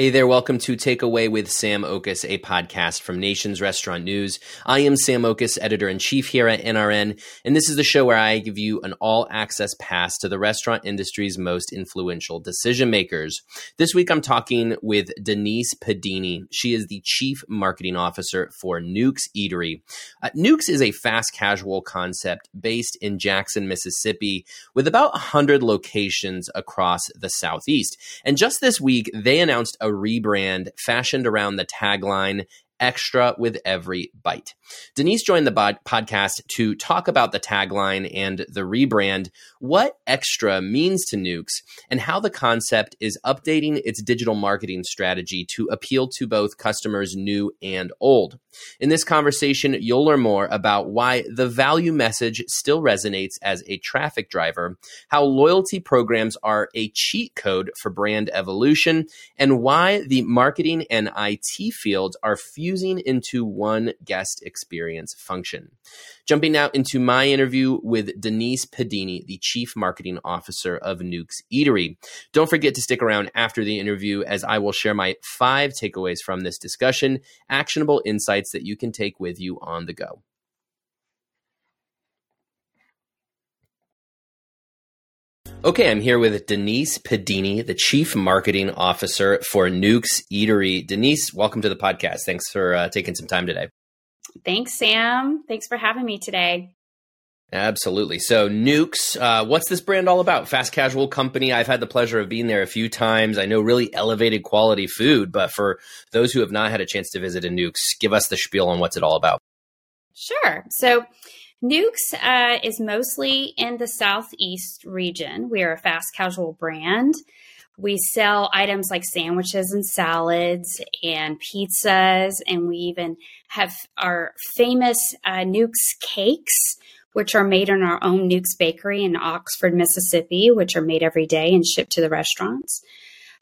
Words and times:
Hey 0.00 0.08
there, 0.08 0.26
welcome 0.26 0.56
to 0.60 0.76
Take-Away 0.76 1.28
with 1.28 1.50
Sam 1.50 1.84
Oches, 1.84 2.24
a 2.24 2.38
podcast 2.38 3.02
from 3.02 3.20
Nation's 3.20 3.60
Restaurant 3.60 4.02
News. 4.02 4.40
I 4.64 4.78
am 4.78 4.96
Sam 4.96 5.26
Oches, 5.26 5.58
editor 5.60 5.90
in 5.90 5.98
chief 5.98 6.28
here 6.28 6.48
at 6.48 6.62
NRN, 6.62 7.22
and 7.44 7.54
this 7.54 7.68
is 7.68 7.76
the 7.76 7.84
show 7.84 8.06
where 8.06 8.16
I 8.16 8.38
give 8.38 8.56
you 8.56 8.80
an 8.80 8.94
all 8.94 9.28
access 9.30 9.74
pass 9.78 10.16
to 10.20 10.28
the 10.30 10.38
restaurant 10.38 10.86
industry's 10.86 11.36
most 11.36 11.70
influential 11.70 12.40
decision 12.40 12.88
makers. 12.88 13.42
This 13.76 13.94
week 13.94 14.10
I'm 14.10 14.22
talking 14.22 14.74
with 14.80 15.10
Denise 15.22 15.74
Pedini. 15.74 16.44
She 16.50 16.72
is 16.72 16.86
the 16.86 17.02
chief 17.04 17.44
marketing 17.46 17.96
officer 17.96 18.50
for 18.58 18.80
Newk's 18.80 19.28
Eatery. 19.36 19.82
Uh, 20.22 20.30
Newk's 20.34 20.70
is 20.70 20.80
a 20.80 20.92
fast 20.92 21.34
casual 21.34 21.82
concept 21.82 22.48
based 22.58 22.96
in 23.02 23.18
Jackson, 23.18 23.68
Mississippi, 23.68 24.46
with 24.74 24.88
about 24.88 25.12
100 25.12 25.62
locations 25.62 26.48
across 26.54 27.02
the 27.14 27.28
Southeast. 27.28 27.98
And 28.24 28.38
just 28.38 28.62
this 28.62 28.80
week, 28.80 29.10
they 29.12 29.40
announced 29.40 29.76
a 29.78 29.89
rebrand 29.90 30.68
fashioned 30.78 31.26
around 31.26 31.56
the 31.56 31.66
tagline 31.66 32.44
extra 32.80 33.34
with 33.38 33.58
every 33.64 34.10
bite. 34.22 34.54
Denise 34.96 35.22
joined 35.22 35.46
the 35.46 35.52
bod- 35.52 35.78
podcast 35.84 36.42
to 36.56 36.74
talk 36.74 37.06
about 37.08 37.30
the 37.30 37.38
tagline 37.38 38.10
and 38.12 38.46
the 38.48 38.62
rebrand, 38.62 39.28
what 39.60 39.96
extra 40.06 40.62
means 40.62 41.04
to 41.06 41.16
Newk's, 41.16 41.62
and 41.90 42.00
how 42.00 42.18
the 42.18 42.30
concept 42.30 42.96
is 43.00 43.18
updating 43.24 43.80
its 43.84 44.02
digital 44.02 44.34
marketing 44.34 44.82
strategy 44.82 45.46
to 45.56 45.66
appeal 45.66 46.08
to 46.08 46.26
both 46.26 46.56
customers 46.56 47.14
new 47.14 47.52
and 47.62 47.92
old. 48.00 48.38
In 48.78 48.88
this 48.88 49.04
conversation, 49.04 49.76
you'll 49.78 50.04
learn 50.04 50.20
more 50.20 50.48
about 50.50 50.90
why 50.90 51.24
the 51.32 51.48
value 51.48 51.92
message 51.92 52.42
still 52.48 52.82
resonates 52.82 53.34
as 53.42 53.62
a 53.66 53.78
traffic 53.78 54.30
driver, 54.30 54.78
how 55.08 55.22
loyalty 55.22 55.80
programs 55.80 56.36
are 56.42 56.68
a 56.74 56.90
cheat 56.90 57.34
code 57.34 57.70
for 57.80 57.90
brand 57.90 58.30
evolution, 58.32 59.06
and 59.36 59.60
why 59.60 60.02
the 60.06 60.22
marketing 60.22 60.86
and 60.90 61.10
IT 61.16 61.72
fields 61.74 62.16
are 62.22 62.36
fusing 62.36 62.98
into 62.98 63.44
one 63.44 63.92
guest 64.04 64.42
experience 64.44 65.14
function. 65.18 65.70
Jumping 66.30 66.52
now 66.52 66.68
into 66.68 67.00
my 67.00 67.26
interview 67.26 67.80
with 67.82 68.20
Denise 68.20 68.64
Pedini, 68.64 69.26
the 69.26 69.36
Chief 69.42 69.74
Marketing 69.74 70.20
Officer 70.24 70.76
of 70.76 71.00
Newk's 71.00 71.42
Eatery. 71.52 71.96
Don't 72.32 72.48
forget 72.48 72.72
to 72.76 72.80
stick 72.80 73.02
around 73.02 73.32
after 73.34 73.64
the 73.64 73.80
interview 73.80 74.22
as 74.22 74.44
I 74.44 74.58
will 74.58 74.70
share 74.70 74.94
my 74.94 75.16
five 75.24 75.72
takeaways 75.72 76.18
from 76.24 76.42
this 76.42 76.56
discussion, 76.56 77.18
actionable 77.48 78.00
insights 78.06 78.52
that 78.52 78.62
you 78.62 78.76
can 78.76 78.92
take 78.92 79.18
with 79.18 79.40
you 79.40 79.58
on 79.60 79.86
the 79.86 79.92
go. 79.92 80.22
Okay, 85.64 85.90
I'm 85.90 86.00
here 86.00 86.20
with 86.20 86.46
Denise 86.46 86.98
Pedini, 86.98 87.66
the 87.66 87.74
Chief 87.74 88.14
Marketing 88.14 88.70
Officer 88.70 89.40
for 89.50 89.68
Newk's 89.68 90.22
Eatery. 90.32 90.86
Denise, 90.86 91.34
welcome 91.34 91.62
to 91.62 91.68
the 91.68 91.74
podcast. 91.74 92.20
Thanks 92.24 92.48
for 92.48 92.76
uh, 92.76 92.88
taking 92.88 93.16
some 93.16 93.26
time 93.26 93.48
today. 93.48 93.70
Thanks, 94.44 94.78
Sam. 94.78 95.44
Thanks 95.46 95.66
for 95.66 95.76
having 95.76 96.04
me 96.04 96.18
today. 96.18 96.74
Absolutely. 97.52 98.20
So, 98.20 98.46
Newk's, 98.46 99.16
uh, 99.16 99.44
what's 99.44 99.68
this 99.68 99.80
brand 99.80 100.08
all 100.08 100.20
about? 100.20 100.48
Fast 100.48 100.72
casual 100.72 101.08
company. 101.08 101.52
I've 101.52 101.66
had 101.66 101.80
the 101.80 101.86
pleasure 101.86 102.20
of 102.20 102.28
being 102.28 102.46
there 102.46 102.62
a 102.62 102.66
few 102.66 102.88
times. 102.88 103.38
I 103.38 103.46
know 103.46 103.60
really 103.60 103.92
elevated 103.92 104.44
quality 104.44 104.86
food, 104.86 105.32
but 105.32 105.50
for 105.50 105.80
those 106.12 106.32
who 106.32 106.40
have 106.40 106.52
not 106.52 106.70
had 106.70 106.80
a 106.80 106.86
chance 106.86 107.10
to 107.10 107.20
visit 107.20 107.44
a 107.44 107.50
Newk's, 107.50 107.94
give 107.98 108.12
us 108.12 108.28
the 108.28 108.36
spiel 108.36 108.68
on 108.68 108.78
what's 108.78 108.96
it 108.96 109.02
all 109.02 109.16
about. 109.16 109.40
Sure. 110.14 110.64
So, 110.70 111.06
Newk's 111.60 112.14
uh, 112.14 112.58
is 112.62 112.80
mostly 112.80 113.52
in 113.56 113.78
the 113.78 113.88
Southeast 113.88 114.84
region. 114.84 115.50
We 115.50 115.62
are 115.62 115.72
a 115.72 115.78
fast 115.78 116.14
casual 116.16 116.52
brand. 116.52 117.14
We 117.80 117.96
sell 117.96 118.50
items 118.52 118.88
like 118.90 119.04
sandwiches 119.04 119.72
and 119.72 119.84
salads 119.84 120.80
and 121.02 121.40
pizzas, 121.40 122.34
and 122.46 122.68
we 122.68 122.76
even 122.76 123.16
have 123.48 123.72
our 123.96 124.34
famous 124.54 124.98
uh, 125.24 125.44
Newk's 125.44 125.94
cakes, 126.00 126.76
which 127.14 127.34
are 127.34 127.44
made 127.44 127.70
in 127.70 127.82
our 127.82 127.98
own 128.02 128.28
Newk's 128.28 128.54
Bakery 128.54 129.02
in 129.02 129.16
Oxford, 129.16 129.74
Mississippi, 129.74 130.50
which 130.50 130.76
are 130.76 130.82
made 130.82 131.02
every 131.02 131.26
day 131.26 131.54
and 131.54 131.64
shipped 131.66 131.92
to 131.92 132.00
the 132.00 132.10
restaurants. 132.10 132.82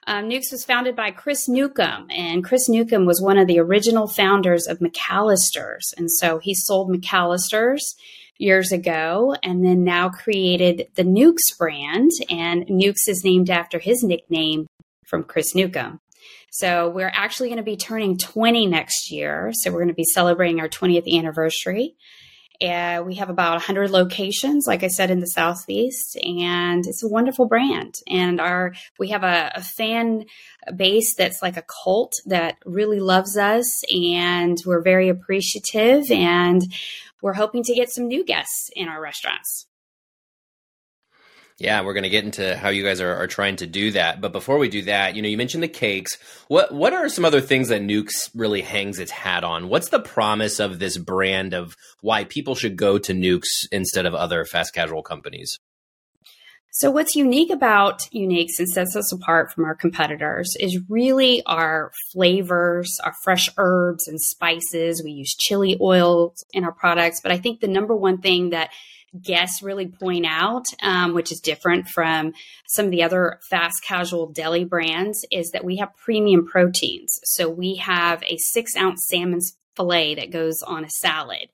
Um, 0.06 0.28
Newk's 0.28 0.52
was 0.52 0.64
founded 0.64 0.94
by 0.96 1.10
Chris 1.10 1.48
Newcomb, 1.48 2.06
and 2.10 2.44
Chris 2.44 2.68
Newcomb 2.68 3.04
was 3.04 3.20
one 3.20 3.38
of 3.38 3.46
the 3.46 3.58
original 3.58 4.06
founders 4.06 4.66
of 4.66 4.78
McAlister's. 4.78 5.92
And 5.98 6.10
so 6.10 6.38
he 6.38 6.54
sold 6.54 6.90
McAlister's 6.90 7.96
years 8.38 8.72
ago 8.72 9.34
and 9.42 9.64
then 9.64 9.84
now 9.84 10.08
created 10.08 10.88
the 10.94 11.04
Newk's 11.04 11.56
brand. 11.56 12.10
And 12.30 12.64
Newk's 12.68 13.08
is 13.08 13.24
named 13.24 13.50
after 13.50 13.78
his 13.78 14.02
nickname 14.02 14.66
from 15.06 15.24
Chris 15.24 15.54
Newcomb. 15.54 16.00
So 16.50 16.88
we're 16.88 17.12
actually 17.12 17.48
going 17.48 17.58
to 17.58 17.62
be 17.62 17.76
turning 17.76 18.16
20 18.16 18.66
next 18.66 19.10
year. 19.10 19.52
So 19.52 19.70
we're 19.70 19.80
going 19.80 19.88
to 19.88 19.94
be 19.94 20.04
celebrating 20.04 20.60
our 20.60 20.68
20th 20.68 21.12
anniversary. 21.14 21.96
Uh, 22.60 23.02
we 23.06 23.14
have 23.14 23.30
about 23.30 23.52
100 23.52 23.90
locations, 23.90 24.66
like 24.66 24.82
I 24.82 24.88
said, 24.88 25.12
in 25.12 25.20
the 25.20 25.26
Southeast, 25.26 26.16
and 26.16 26.84
it's 26.86 27.04
a 27.04 27.08
wonderful 27.08 27.46
brand. 27.46 27.94
And 28.08 28.40
our 28.40 28.74
we 28.98 29.08
have 29.08 29.22
a, 29.22 29.52
a 29.54 29.62
fan 29.62 30.24
base 30.74 31.14
that's 31.14 31.40
like 31.40 31.56
a 31.56 31.64
cult 31.84 32.14
that 32.26 32.56
really 32.66 32.98
loves 32.98 33.36
us, 33.36 33.82
and 33.94 34.58
we're 34.66 34.82
very 34.82 35.08
appreciative. 35.08 36.10
And 36.10 36.62
we're 37.22 37.34
hoping 37.34 37.62
to 37.62 37.74
get 37.74 37.90
some 37.90 38.08
new 38.08 38.24
guests 38.24 38.70
in 38.74 38.88
our 38.88 39.00
restaurants. 39.00 39.67
Yeah, 41.58 41.82
we're 41.82 41.92
going 41.92 42.04
to 42.04 42.08
get 42.08 42.24
into 42.24 42.56
how 42.56 42.68
you 42.68 42.84
guys 42.84 43.00
are, 43.00 43.16
are 43.16 43.26
trying 43.26 43.56
to 43.56 43.66
do 43.66 43.90
that. 43.90 44.20
But 44.20 44.30
before 44.30 44.58
we 44.58 44.68
do 44.68 44.82
that, 44.82 45.16
you 45.16 45.22
know, 45.22 45.28
you 45.28 45.36
mentioned 45.36 45.62
the 45.62 45.68
cakes. 45.68 46.16
What 46.46 46.72
what 46.72 46.92
are 46.92 47.08
some 47.08 47.24
other 47.24 47.40
things 47.40 47.68
that 47.68 47.82
Newk's 47.82 48.30
really 48.34 48.62
hangs 48.62 49.00
its 49.00 49.10
hat 49.10 49.42
on? 49.42 49.68
What's 49.68 49.88
the 49.88 49.98
promise 49.98 50.60
of 50.60 50.78
this 50.78 50.96
brand 50.96 51.54
of 51.54 51.76
why 52.00 52.24
people 52.24 52.54
should 52.54 52.76
go 52.76 52.96
to 52.98 53.12
Newk's 53.12 53.66
instead 53.72 54.06
of 54.06 54.14
other 54.14 54.44
fast 54.44 54.72
casual 54.72 55.02
companies? 55.02 55.58
So, 56.70 56.92
what's 56.92 57.16
unique 57.16 57.50
about 57.50 58.02
Newk's 58.12 58.60
and 58.60 58.68
sets 58.68 58.94
us 58.94 59.10
apart 59.10 59.52
from 59.52 59.64
our 59.64 59.74
competitors 59.74 60.54
is 60.60 60.78
really 60.88 61.42
our 61.44 61.90
flavors, 62.12 63.00
our 63.02 63.14
fresh 63.24 63.48
herbs 63.56 64.06
and 64.06 64.20
spices. 64.20 65.02
We 65.02 65.10
use 65.10 65.34
chili 65.34 65.76
oils 65.80 66.44
in 66.52 66.62
our 66.62 66.70
products. 66.70 67.20
But 67.20 67.32
I 67.32 67.38
think 67.38 67.58
the 67.58 67.66
number 67.66 67.96
one 67.96 68.18
thing 68.18 68.50
that 68.50 68.70
guests 69.20 69.62
really 69.62 69.86
point 69.86 70.26
out, 70.26 70.64
um, 70.82 71.14
which 71.14 71.32
is 71.32 71.40
different 71.40 71.88
from 71.88 72.32
some 72.66 72.86
of 72.86 72.90
the 72.90 73.02
other 73.02 73.40
fast 73.48 73.82
casual 73.82 74.26
deli 74.26 74.64
brands, 74.64 75.24
is 75.30 75.50
that 75.52 75.64
we 75.64 75.76
have 75.76 75.96
premium 75.96 76.46
proteins. 76.46 77.18
So 77.24 77.48
we 77.48 77.76
have 77.76 78.22
a 78.24 78.36
six 78.36 78.76
ounce 78.76 79.06
salmon 79.08 79.40
fillet 79.76 80.16
that 80.16 80.30
goes 80.30 80.62
on 80.62 80.84
a 80.84 80.90
salad. 80.90 81.48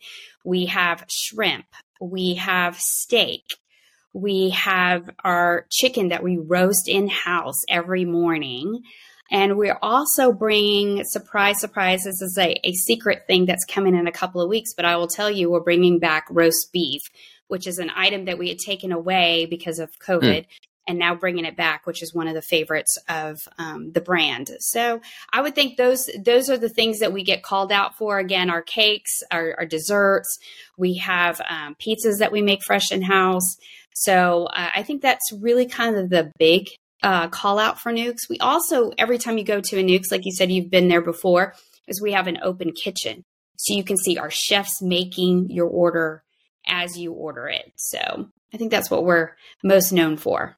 We 0.45 0.67
have 0.67 1.05
shrimp. 1.09 1.67
We 2.01 2.35
have 2.35 2.79
steak. 2.79 3.45
We 4.13 4.51
have 4.51 5.11
our 5.23 5.67
chicken 5.71 6.09
that 6.09 6.23
we 6.23 6.39
roast 6.39 6.89
in 6.89 7.09
house 7.09 7.61
every 7.69 8.05
morning. 8.05 8.83
And 9.31 9.57
we're 9.57 9.79
also 9.83 10.33
bringing, 10.33 11.03
surprise, 11.05 11.59
surprise, 11.61 12.05
this 12.05 12.21
is 12.21 12.37
a, 12.39 12.61
a 12.63 12.73
secret 12.73 13.27
thing 13.27 13.47
that's 13.47 13.65
coming 13.65 13.95
in 13.95 14.07
a 14.07 14.13
couple 14.13 14.41
of 14.41 14.49
weeks, 14.49 14.75
but 14.75 14.85
I 14.85 14.97
will 14.97 15.09
tell 15.09 15.31
you, 15.31 15.51
we're 15.51 15.61
bringing 15.61 15.99
back 15.99 16.27
roast 16.31 16.73
beef 16.73 17.03
which 17.49 17.67
is 17.67 17.79
an 17.79 17.91
item 17.95 18.27
that 18.27 18.39
we 18.39 18.49
had 18.49 18.59
taken 18.59 18.93
away 18.93 19.47
because 19.47 19.79
of 19.79 19.91
COVID. 19.99 20.43
Mm. 20.43 20.47
And 20.87 20.99
now 20.99 21.15
bringing 21.15 21.47
it 21.47 21.57
back, 21.57 21.87
which 21.87 22.03
is 22.03 22.13
one 22.13 22.29
of 22.29 22.35
the 22.35 22.43
favorites 22.43 22.99
of 23.09 23.39
um, 23.57 23.93
the 23.93 24.03
brand. 24.03 24.51
So 24.61 25.01
I 25.33 25.41
would 25.41 25.55
think 25.55 25.79
those 25.79 26.11
those 26.23 26.51
are 26.51 26.59
the 26.59 26.69
things 26.69 26.99
that 26.99 27.11
we 27.11 27.25
get 27.25 27.43
called 27.43 27.73
out 27.73 27.97
for. 27.97 28.19
Again, 28.19 28.51
our 28.51 28.61
cakes, 28.61 29.23
our, 29.31 29.55
our 29.61 29.65
desserts. 29.65 30.39
We 30.77 30.97
have 30.99 31.41
um, 31.49 31.75
pizzas 31.77 32.19
that 32.19 32.33
we 32.33 32.43
make 32.43 32.63
fresh 32.63 32.93
in 32.93 33.01
house. 33.01 33.57
So 33.95 34.45
uh, 34.45 34.73
I 34.77 34.83
think 34.83 35.01
that's 35.01 35.33
really 35.33 35.65
kind 35.65 35.97
of 35.97 36.11
the 36.11 36.31
big 36.39 36.69
uh, 37.03 37.29
call 37.29 37.59
out 37.59 37.81
for 37.81 37.93
Newk's. 37.93 38.29
We 38.29 38.39
also, 38.41 38.91
every 38.99 39.19
time 39.19 39.39
you 39.39 39.45
go 39.45 39.61
to 39.61 39.79
a 39.79 39.83
Newk's, 39.83 40.11
like 40.11 40.27
you 40.27 40.33
said, 40.33 40.51
you've 40.51 40.71
been 40.71 40.89
there 40.89 41.01
before, 41.01 41.55
is 41.87 42.03
we 42.03 42.13
have 42.13 42.27
an 42.27 42.41
open 42.43 42.73
kitchen. 42.73 43.23
So 43.57 43.75
you 43.75 43.85
can 43.85 43.97
see 43.97 44.19
our 44.19 44.31
chefs 44.31 44.83
making 44.83 45.51
your 45.51 45.69
order 45.69 46.24
as 46.67 46.99
you 46.99 47.13
order 47.13 47.49
it. 47.49 47.73
So 47.77 48.29
I 48.53 48.57
think 48.57 48.71
that's 48.71 48.91
what 48.91 49.05
we're 49.05 49.33
most 49.63 49.93
known 49.93 50.17
for. 50.17 50.57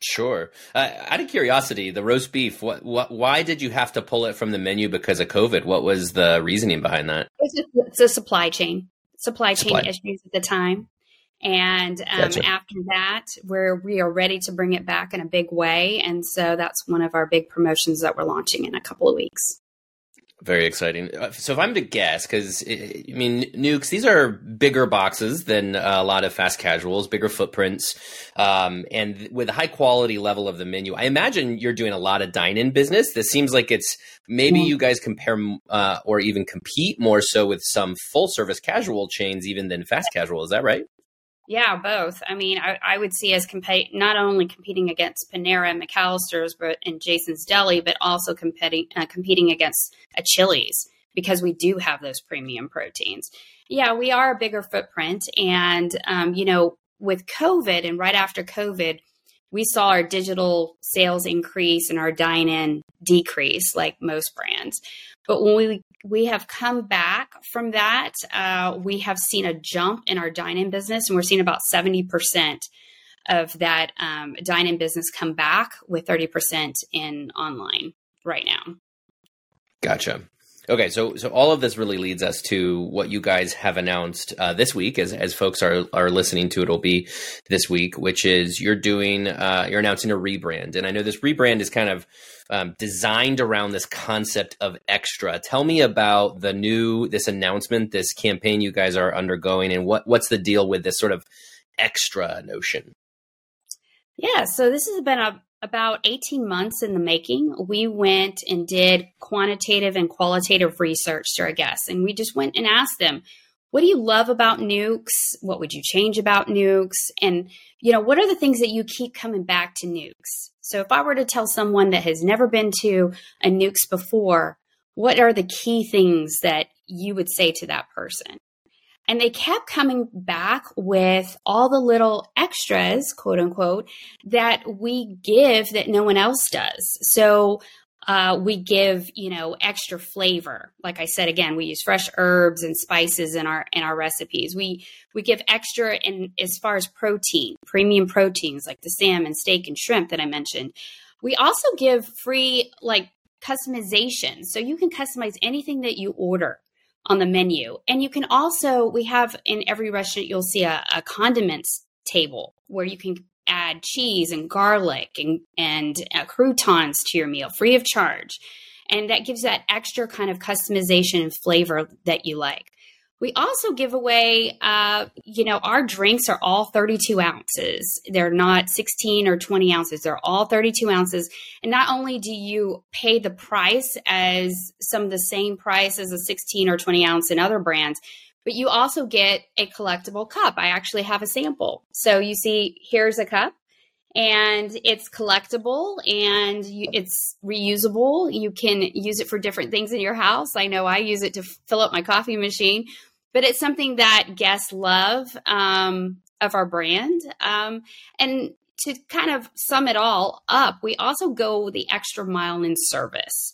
Sure. 0.00 0.50
Uh, 0.74 0.90
out 1.08 1.20
of 1.20 1.28
curiosity, 1.28 1.90
the 1.90 2.02
roast 2.02 2.30
beef. 2.30 2.62
What, 2.62 2.84
what? 2.84 3.10
Why 3.10 3.42
did 3.42 3.62
you 3.62 3.70
have 3.70 3.92
to 3.94 4.02
pull 4.02 4.26
it 4.26 4.36
from 4.36 4.50
the 4.50 4.58
menu 4.58 4.88
because 4.88 5.20
of 5.20 5.28
COVID? 5.28 5.64
What 5.64 5.82
was 5.82 6.12
the 6.12 6.40
reasoning 6.42 6.82
behind 6.82 7.08
that? 7.08 7.28
It's, 7.38 7.54
just, 7.54 7.68
it's 7.74 8.00
a 8.00 8.08
supply 8.08 8.50
chain, 8.50 8.88
supply 9.18 9.54
chain 9.54 9.70
supply. 9.70 9.80
issues 9.80 10.20
at 10.26 10.32
the 10.32 10.40
time, 10.40 10.88
and 11.42 11.98
um, 12.02 12.20
gotcha. 12.20 12.44
after 12.44 12.74
that, 12.88 13.24
we're 13.42 13.74
we 13.76 14.00
are 14.00 14.12
ready 14.12 14.38
to 14.40 14.52
bring 14.52 14.74
it 14.74 14.84
back 14.84 15.14
in 15.14 15.20
a 15.22 15.26
big 15.26 15.50
way, 15.50 16.00
and 16.04 16.26
so 16.26 16.56
that's 16.56 16.86
one 16.86 17.00
of 17.00 17.14
our 17.14 17.26
big 17.26 17.48
promotions 17.48 18.02
that 18.02 18.18
we're 18.18 18.24
launching 18.24 18.66
in 18.66 18.74
a 18.74 18.82
couple 18.82 19.08
of 19.08 19.16
weeks. 19.16 19.62
Very 20.42 20.66
exciting. 20.66 21.16
Uh, 21.16 21.32
so, 21.32 21.54
if 21.54 21.58
I'm 21.58 21.72
to 21.74 21.80
guess, 21.80 22.26
because 22.26 22.62
I 22.68 23.04
mean, 23.08 23.46
Newk's, 23.54 23.88
these 23.88 24.04
are 24.04 24.28
bigger 24.28 24.84
boxes 24.84 25.44
than 25.44 25.74
a 25.74 26.02
lot 26.02 26.24
of 26.24 26.32
fast 26.34 26.58
casuals, 26.58 27.08
bigger 27.08 27.30
footprints, 27.30 27.94
um, 28.36 28.84
and 28.90 29.28
with 29.32 29.48
a 29.48 29.52
high 29.52 29.66
quality 29.66 30.18
level 30.18 30.46
of 30.46 30.58
the 30.58 30.66
menu. 30.66 30.94
I 30.94 31.04
imagine 31.04 31.56
you're 31.58 31.72
doing 31.72 31.92
a 31.92 31.98
lot 31.98 32.20
of 32.20 32.32
dine 32.32 32.58
in 32.58 32.70
business. 32.70 33.14
This 33.14 33.30
seems 33.30 33.54
like 33.54 33.70
it's 33.70 33.96
maybe 34.28 34.60
you 34.60 34.76
guys 34.76 35.00
compare 35.00 35.38
uh, 35.70 36.00
or 36.04 36.20
even 36.20 36.44
compete 36.44 37.00
more 37.00 37.22
so 37.22 37.46
with 37.46 37.62
some 37.62 37.94
full 38.12 38.28
service 38.28 38.60
casual 38.60 39.08
chains 39.08 39.46
even 39.46 39.68
than 39.68 39.84
fast 39.86 40.10
casual. 40.12 40.44
Is 40.44 40.50
that 40.50 40.62
right? 40.62 40.84
Yeah, 41.48 41.76
both. 41.76 42.22
I 42.28 42.34
mean, 42.34 42.58
I, 42.58 42.78
I 42.86 42.98
would 42.98 43.14
see 43.14 43.32
as 43.32 43.46
compete 43.46 43.94
not 43.94 44.16
only 44.16 44.46
competing 44.46 44.90
against 44.90 45.30
Panera 45.32 45.70
and 45.70 45.80
McAlister's, 45.80 46.56
but 46.58 46.78
in 46.82 46.98
Jason's 46.98 47.44
Deli, 47.44 47.80
but 47.80 47.96
also 48.00 48.34
competing 48.34 48.86
uh, 48.96 49.06
competing 49.06 49.50
against 49.50 49.94
a 50.16 50.22
Chili's 50.24 50.88
because 51.14 51.42
we 51.42 51.52
do 51.52 51.78
have 51.78 52.02
those 52.02 52.20
premium 52.20 52.68
proteins. 52.68 53.30
Yeah, 53.68 53.94
we 53.94 54.10
are 54.10 54.32
a 54.32 54.38
bigger 54.38 54.62
footprint, 54.62 55.24
and 55.36 55.90
um, 56.06 56.34
you 56.34 56.44
know, 56.44 56.76
with 56.98 57.26
COVID 57.26 57.86
and 57.88 57.98
right 57.98 58.14
after 58.14 58.42
COVID, 58.42 59.00
we 59.50 59.64
saw 59.64 59.88
our 59.88 60.02
digital 60.02 60.76
sales 60.80 61.26
increase 61.26 61.90
and 61.90 61.98
our 61.98 62.12
dine 62.12 62.48
in 62.48 62.82
decrease, 63.02 63.74
like 63.74 63.96
most 64.00 64.34
brands. 64.34 64.80
But 65.26 65.42
when 65.42 65.56
we 65.56 65.82
we 66.04 66.26
have 66.26 66.46
come 66.46 66.86
back 66.86 67.32
from 67.52 67.72
that, 67.72 68.12
uh, 68.32 68.78
we 68.78 69.00
have 69.00 69.18
seen 69.18 69.44
a 69.44 69.54
jump 69.54 70.04
in 70.06 70.18
our 70.18 70.30
dine 70.30 70.56
in 70.56 70.70
business, 70.70 71.08
and 71.08 71.16
we're 71.16 71.22
seeing 71.22 71.40
about 71.40 71.62
seventy 71.62 72.02
percent 72.02 72.64
of 73.28 73.58
that 73.58 73.92
um, 73.98 74.36
dine 74.44 74.66
in 74.66 74.78
business 74.78 75.10
come 75.10 75.34
back 75.34 75.72
with 75.88 76.06
thirty 76.06 76.26
percent 76.26 76.76
in 76.92 77.30
online 77.32 77.92
right 78.24 78.44
now. 78.46 78.74
Gotcha. 79.82 80.22
Okay, 80.68 80.88
so 80.88 81.14
so 81.14 81.28
all 81.28 81.52
of 81.52 81.60
this 81.60 81.78
really 81.78 81.96
leads 81.96 82.24
us 82.24 82.42
to 82.42 82.80
what 82.80 83.08
you 83.08 83.20
guys 83.20 83.52
have 83.52 83.76
announced 83.76 84.34
uh, 84.36 84.52
this 84.52 84.74
week, 84.74 84.98
as 84.98 85.12
as 85.12 85.32
folks 85.32 85.62
are 85.62 85.84
are 85.92 86.10
listening 86.10 86.48
to 86.50 86.62
it, 86.62 86.68
will 86.68 86.78
be 86.78 87.08
this 87.48 87.70
week, 87.70 87.96
which 87.96 88.24
is 88.24 88.60
you're 88.60 88.74
doing 88.74 89.28
uh, 89.28 89.68
you're 89.70 89.78
announcing 89.78 90.10
a 90.10 90.16
rebrand, 90.16 90.74
and 90.74 90.84
I 90.84 90.90
know 90.90 91.04
this 91.04 91.20
rebrand 91.20 91.60
is 91.60 91.70
kind 91.70 91.88
of 91.88 92.04
um, 92.50 92.74
designed 92.78 93.40
around 93.40 93.72
this 93.72 93.86
concept 93.86 94.56
of 94.60 94.76
extra. 94.88 95.38
Tell 95.38 95.62
me 95.62 95.82
about 95.82 96.40
the 96.40 96.52
new 96.52 97.06
this 97.06 97.28
announcement, 97.28 97.92
this 97.92 98.12
campaign 98.12 98.60
you 98.60 98.72
guys 98.72 98.96
are 98.96 99.14
undergoing, 99.14 99.72
and 99.72 99.86
what 99.86 100.04
what's 100.08 100.28
the 100.28 100.38
deal 100.38 100.68
with 100.68 100.82
this 100.82 100.98
sort 100.98 101.12
of 101.12 101.24
extra 101.78 102.42
notion? 102.44 102.92
Yeah, 104.16 104.44
so 104.44 104.70
this 104.70 104.88
has 104.88 105.00
been 105.02 105.20
a 105.20 105.42
about 105.62 106.00
18 106.04 106.46
months 106.46 106.82
in 106.82 106.92
the 106.92 107.00
making, 107.00 107.54
we 107.68 107.86
went 107.86 108.40
and 108.48 108.66
did 108.66 109.06
quantitative 109.18 109.96
and 109.96 110.08
qualitative 110.08 110.80
research 110.80 111.26
to 111.34 111.42
our 111.42 111.52
guests. 111.52 111.88
And 111.88 112.02
we 112.02 112.12
just 112.12 112.36
went 112.36 112.56
and 112.56 112.66
asked 112.66 112.98
them, 112.98 113.22
what 113.70 113.80
do 113.80 113.86
you 113.86 114.00
love 114.00 114.28
about 114.28 114.60
Newk's? 114.60 115.36
What 115.40 115.60
would 115.60 115.72
you 115.72 115.82
change 115.82 116.18
about 116.18 116.48
Newk's? 116.48 117.10
And, 117.20 117.50
you 117.80 117.92
know, 117.92 118.00
what 118.00 118.18
are 118.18 118.26
the 118.26 118.38
things 118.38 118.60
that 118.60 118.70
you 118.70 118.84
keep 118.84 119.14
coming 119.14 119.44
back 119.44 119.74
to 119.76 119.86
Newk's? 119.86 120.52
So 120.60 120.80
if 120.80 120.90
I 120.90 121.02
were 121.02 121.14
to 121.14 121.24
tell 121.24 121.46
someone 121.46 121.90
that 121.90 122.04
has 122.04 122.22
never 122.22 122.46
been 122.46 122.70
to 122.82 123.12
a 123.42 123.50
Newk's 123.50 123.86
before, 123.86 124.58
what 124.94 125.18
are 125.20 125.32
the 125.32 125.42
key 125.42 125.88
things 125.88 126.38
that 126.42 126.68
you 126.86 127.14
would 127.14 127.28
say 127.28 127.52
to 127.56 127.66
that 127.66 127.90
person? 127.94 128.38
And 129.08 129.20
they 129.20 129.30
kept 129.30 129.68
coming 129.68 130.08
back 130.12 130.64
with 130.76 131.36
all 131.46 131.68
the 131.68 131.78
little 131.78 132.30
extras, 132.36 133.12
quote 133.12 133.38
unquote, 133.38 133.88
that 134.24 134.64
we 134.80 135.16
give 135.22 135.70
that 135.70 135.88
no 135.88 136.02
one 136.02 136.16
else 136.16 136.48
does. 136.50 136.98
So 137.12 137.60
uh, 138.06 138.38
we 138.40 138.56
give, 138.56 139.10
you 139.14 139.30
know, 139.30 139.56
extra 139.60 139.98
flavor. 139.98 140.72
Like 140.82 141.00
I 141.00 141.06
said, 141.06 141.28
again, 141.28 141.56
we 141.56 141.66
use 141.66 141.82
fresh 141.82 142.08
herbs 142.16 142.62
and 142.62 142.76
spices 142.76 143.34
in 143.34 143.46
our 143.46 143.66
in 143.72 143.82
our 143.82 143.96
recipes. 143.96 144.54
We 144.54 144.86
we 145.14 145.22
give 145.22 145.42
extra 145.48 145.96
in 145.96 146.32
as 146.38 146.58
far 146.58 146.76
as 146.76 146.86
protein, 146.86 147.56
premium 147.66 148.06
proteins 148.06 148.66
like 148.66 148.80
the 148.80 148.90
salmon, 148.90 149.34
steak, 149.34 149.66
and 149.66 149.76
shrimp 149.76 150.10
that 150.10 150.20
I 150.20 150.26
mentioned. 150.26 150.72
We 151.20 151.34
also 151.34 151.68
give 151.76 152.06
free 152.22 152.72
like 152.80 153.10
customization, 153.40 154.44
so 154.44 154.60
you 154.60 154.76
can 154.76 154.90
customize 154.90 155.34
anything 155.42 155.80
that 155.80 155.98
you 155.98 156.10
order 156.16 156.60
on 157.06 157.18
the 157.18 157.26
menu. 157.26 157.78
And 157.88 158.02
you 158.02 158.08
can 158.08 158.24
also, 158.24 158.86
we 158.86 159.04
have 159.04 159.36
in 159.44 159.64
every 159.66 159.90
restaurant, 159.90 160.28
you'll 160.28 160.42
see 160.42 160.64
a, 160.64 160.84
a 160.94 161.02
condiments 161.02 161.84
table 162.04 162.54
where 162.66 162.84
you 162.84 162.98
can 162.98 163.16
add 163.46 163.82
cheese 163.82 164.32
and 164.32 164.50
garlic 164.50 165.10
and, 165.18 165.40
and 165.56 165.96
uh, 166.14 166.24
croutons 166.24 166.96
to 167.06 167.18
your 167.18 167.26
meal 167.26 167.48
free 167.48 167.74
of 167.76 167.84
charge. 167.84 168.38
And 168.88 169.10
that 169.10 169.24
gives 169.24 169.42
that 169.42 169.62
extra 169.68 170.06
kind 170.06 170.30
of 170.30 170.38
customization 170.38 171.22
and 171.22 171.34
flavor 171.34 171.88
that 172.04 172.24
you 172.24 172.36
like. 172.36 172.70
We 173.18 173.32
also 173.32 173.72
give 173.72 173.94
away, 173.94 174.58
uh, 174.60 175.06
you 175.24 175.44
know, 175.44 175.58
our 175.58 175.82
drinks 175.82 176.28
are 176.28 176.38
all 176.42 176.66
32 176.66 177.18
ounces. 177.18 178.00
They're 178.10 178.30
not 178.30 178.68
16 178.68 179.26
or 179.26 179.38
20 179.38 179.72
ounces. 179.72 180.02
They're 180.02 180.20
all 180.22 180.44
32 180.44 180.90
ounces. 180.90 181.30
And 181.62 181.70
not 181.70 181.88
only 181.88 182.18
do 182.18 182.30
you 182.30 182.84
pay 182.92 183.18
the 183.18 183.30
price 183.30 183.96
as 184.06 184.72
some 184.82 185.02
of 185.02 185.10
the 185.10 185.18
same 185.18 185.56
price 185.56 185.98
as 185.98 186.12
a 186.12 186.18
16 186.18 186.68
or 186.68 186.76
20 186.76 187.06
ounce 187.06 187.30
in 187.30 187.38
other 187.38 187.58
brands, 187.58 188.00
but 188.44 188.54
you 188.54 188.68
also 188.68 189.06
get 189.06 189.40
a 189.56 189.66
collectible 189.66 190.28
cup. 190.28 190.54
I 190.56 190.68
actually 190.68 191.02
have 191.02 191.22
a 191.22 191.26
sample. 191.26 191.84
So 191.92 192.18
you 192.18 192.34
see, 192.34 192.76
here's 192.90 193.18
a 193.18 193.26
cup 193.26 193.54
and 194.16 194.70
it's 194.82 195.10
collectible 195.10 195.98
and 196.06 196.64
you, 196.64 196.88
it's 196.90 197.36
reusable. 197.44 198.32
You 198.32 198.50
can 198.50 198.80
use 198.80 199.20
it 199.20 199.28
for 199.28 199.38
different 199.38 199.70
things 199.70 199.92
in 199.92 200.00
your 200.00 200.14
house. 200.14 200.56
I 200.56 200.68
know 200.68 200.86
I 200.86 200.96
use 200.96 201.22
it 201.22 201.34
to 201.34 201.42
fill 201.42 201.80
up 201.80 201.92
my 201.92 202.00
coffee 202.00 202.38
machine, 202.38 202.86
but 203.34 203.44
it's 203.44 203.60
something 203.60 203.96
that 203.96 204.28
guests 204.34 204.72
love 204.72 205.36
um, 205.44 206.16
of 206.40 206.54
our 206.54 206.64
brand. 206.64 207.20
Um, 207.40 207.82
and 208.18 208.54
to 208.86 208.94
kind 209.10 209.32
of 209.32 209.50
sum 209.54 209.86
it 209.86 209.96
all 209.96 210.42
up, 210.48 210.78
we 210.82 210.96
also 210.96 211.28
go 211.28 211.68
the 211.68 211.86
extra 211.90 212.24
mile 212.24 212.62
in 212.62 212.74
service. 212.74 213.52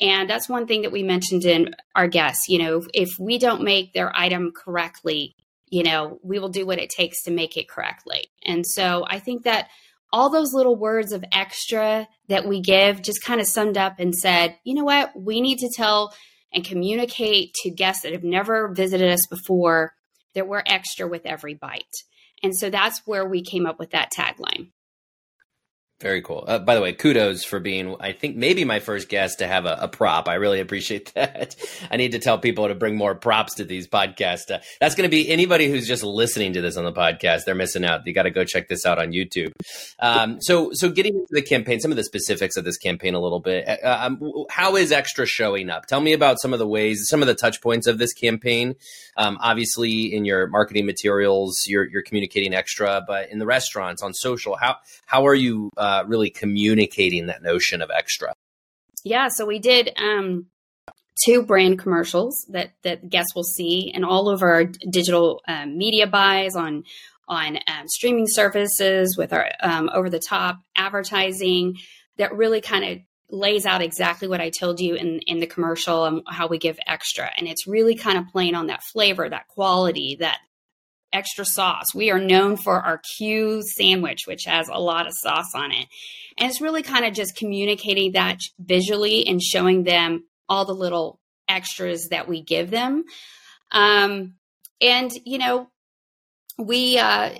And 0.00 0.30
that's 0.30 0.48
one 0.48 0.68
thing 0.68 0.82
that 0.82 0.92
we 0.92 1.02
mentioned 1.02 1.44
in 1.44 1.74
our 1.96 2.06
guests. 2.06 2.48
You 2.48 2.60
know, 2.60 2.82
if 2.94 3.18
we 3.18 3.38
don't 3.38 3.62
make 3.62 3.92
their 3.92 4.16
item 4.16 4.52
correctly, 4.52 5.34
you 5.70 5.82
know, 5.82 6.20
we 6.22 6.38
will 6.38 6.50
do 6.50 6.66
what 6.66 6.78
it 6.78 6.90
takes 6.90 7.24
to 7.24 7.32
make 7.32 7.56
it 7.56 7.68
correctly. 7.68 8.28
And 8.44 8.64
so 8.64 9.04
I 9.08 9.18
think 9.18 9.42
that 9.42 9.68
all 10.14 10.30
those 10.30 10.54
little 10.54 10.76
words 10.76 11.10
of 11.10 11.24
extra 11.32 12.06
that 12.28 12.46
we 12.46 12.60
give 12.60 13.02
just 13.02 13.24
kind 13.24 13.40
of 13.40 13.48
summed 13.48 13.76
up 13.76 13.98
and 13.98 14.14
said, 14.14 14.56
you 14.62 14.72
know 14.72 14.84
what, 14.84 15.10
we 15.16 15.40
need 15.40 15.58
to 15.58 15.68
tell 15.74 16.14
and 16.52 16.64
communicate 16.64 17.52
to 17.52 17.70
guests 17.72 18.04
that 18.04 18.12
have 18.12 18.22
never 18.22 18.72
visited 18.72 19.10
us 19.10 19.26
before 19.28 19.92
that 20.36 20.46
we're 20.46 20.62
extra 20.66 21.08
with 21.08 21.26
every 21.26 21.54
bite. 21.54 21.82
And 22.44 22.56
so 22.56 22.70
that's 22.70 23.02
where 23.04 23.28
we 23.28 23.42
came 23.42 23.66
up 23.66 23.80
with 23.80 23.90
that 23.90 24.12
tagline. 24.16 24.68
Very 26.04 26.20
cool. 26.20 26.44
Uh, 26.46 26.58
by 26.58 26.74
the 26.74 26.82
way, 26.82 26.92
kudos 26.92 27.44
for 27.44 27.58
being, 27.60 27.96
I 27.98 28.12
think, 28.12 28.36
maybe 28.36 28.66
my 28.66 28.78
first 28.78 29.08
guest 29.08 29.38
to 29.38 29.46
have 29.46 29.64
a, 29.64 29.78
a, 29.80 29.88
prop. 29.88 30.28
I 30.28 30.34
really 30.34 30.60
appreciate 30.60 31.10
that. 31.14 31.56
I 31.90 31.96
need 31.96 32.12
to 32.12 32.18
tell 32.18 32.38
people 32.38 32.68
to 32.68 32.74
bring 32.74 32.94
more 32.94 33.14
props 33.14 33.54
to 33.54 33.64
these 33.64 33.88
podcasts. 33.88 34.50
Uh, 34.50 34.58
that's 34.82 34.94
going 34.94 35.08
to 35.08 35.10
be 35.10 35.30
anybody 35.30 35.66
who's 35.66 35.88
just 35.88 36.04
listening 36.04 36.52
to 36.52 36.60
this 36.60 36.76
on 36.76 36.84
the 36.84 36.92
podcast. 36.92 37.46
They're 37.46 37.54
missing 37.54 37.86
out. 37.86 38.06
You 38.06 38.12
got 38.12 38.24
to 38.24 38.30
go 38.30 38.44
check 38.44 38.68
this 38.68 38.84
out 38.84 38.98
on 38.98 39.12
YouTube. 39.12 39.52
Um, 39.98 40.42
so, 40.42 40.72
so 40.74 40.90
getting 40.90 41.14
into 41.14 41.30
the 41.30 41.40
campaign, 41.40 41.80
some 41.80 41.90
of 41.90 41.96
the 41.96 42.04
specifics 42.04 42.58
of 42.58 42.66
this 42.66 42.76
campaign 42.76 43.14
a 43.14 43.20
little 43.20 43.40
bit. 43.40 43.66
Uh, 43.66 43.98
um, 44.02 44.44
how 44.50 44.76
is 44.76 44.92
Extra 44.92 45.24
showing 45.24 45.70
up? 45.70 45.86
Tell 45.86 46.02
me 46.02 46.12
about 46.12 46.38
some 46.38 46.52
of 46.52 46.58
the 46.58 46.68
ways, 46.68 47.08
some 47.08 47.22
of 47.22 47.28
the 47.28 47.34
touch 47.34 47.62
points 47.62 47.86
of 47.86 47.96
this 47.96 48.12
campaign. 48.12 48.74
Um, 49.16 49.38
obviously, 49.40 50.14
in 50.14 50.26
your 50.26 50.48
marketing 50.48 50.84
materials, 50.84 51.64
you're, 51.66 51.88
you're 51.88 52.02
communicating 52.02 52.52
Extra, 52.52 53.02
but 53.06 53.30
in 53.30 53.38
the 53.38 53.46
restaurants, 53.46 54.02
on 54.02 54.12
social, 54.12 54.56
how 54.56 54.76
how 55.06 55.26
are 55.26 55.34
you? 55.34 55.70
Uh, 55.76 55.93
uh, 55.94 56.04
really 56.06 56.30
communicating 56.30 57.26
that 57.26 57.42
notion 57.42 57.82
of 57.82 57.90
extra? 57.90 58.32
Yeah, 59.04 59.28
so 59.28 59.46
we 59.46 59.58
did 59.58 59.90
um, 59.96 60.46
two 61.24 61.42
brand 61.42 61.78
commercials 61.78 62.46
that 62.50 62.72
that 62.82 63.08
guests 63.08 63.34
will 63.34 63.44
see, 63.44 63.92
and 63.94 64.04
all 64.04 64.28
of 64.28 64.42
our 64.42 64.64
digital 64.64 65.42
um, 65.46 65.76
media 65.76 66.06
buys 66.06 66.56
on 66.56 66.84
on 67.28 67.56
um, 67.56 67.86
streaming 67.86 68.26
services 68.26 69.16
with 69.16 69.32
our 69.32 69.50
um, 69.62 69.90
over 69.92 70.10
the 70.10 70.18
top 70.18 70.58
advertising 70.76 71.76
that 72.16 72.34
really 72.34 72.60
kind 72.60 72.84
of 72.84 72.98
lays 73.30 73.66
out 73.66 73.82
exactly 73.82 74.28
what 74.28 74.40
I 74.40 74.50
told 74.50 74.80
you 74.80 74.94
in 74.94 75.20
in 75.26 75.40
the 75.40 75.46
commercial 75.46 76.04
and 76.04 76.22
how 76.26 76.48
we 76.48 76.58
give 76.58 76.78
extra, 76.86 77.30
and 77.36 77.46
it's 77.46 77.66
really 77.66 77.94
kind 77.94 78.18
of 78.18 78.28
playing 78.28 78.54
on 78.54 78.68
that 78.68 78.82
flavor, 78.82 79.28
that 79.28 79.48
quality, 79.48 80.16
that 80.20 80.38
extra 81.14 81.44
sauce. 81.44 81.94
We 81.94 82.10
are 82.10 82.18
known 82.18 82.56
for 82.56 82.80
our 82.80 83.00
Q 83.16 83.62
sandwich, 83.62 84.26
which 84.26 84.44
has 84.46 84.68
a 84.68 84.80
lot 84.80 85.06
of 85.06 85.14
sauce 85.14 85.54
on 85.54 85.72
it. 85.72 85.86
And 86.36 86.50
it's 86.50 86.60
really 86.60 86.82
kind 86.82 87.06
of 87.06 87.14
just 87.14 87.36
communicating 87.36 88.12
that 88.12 88.40
visually 88.58 89.26
and 89.26 89.40
showing 89.40 89.84
them 89.84 90.24
all 90.48 90.64
the 90.64 90.74
little 90.74 91.20
extras 91.48 92.08
that 92.08 92.28
we 92.28 92.42
give 92.42 92.70
them. 92.70 93.04
Um, 93.70 94.34
and, 94.80 95.10
you 95.24 95.38
know, 95.38 95.68
we, 96.58 96.98
uh, 96.98 97.30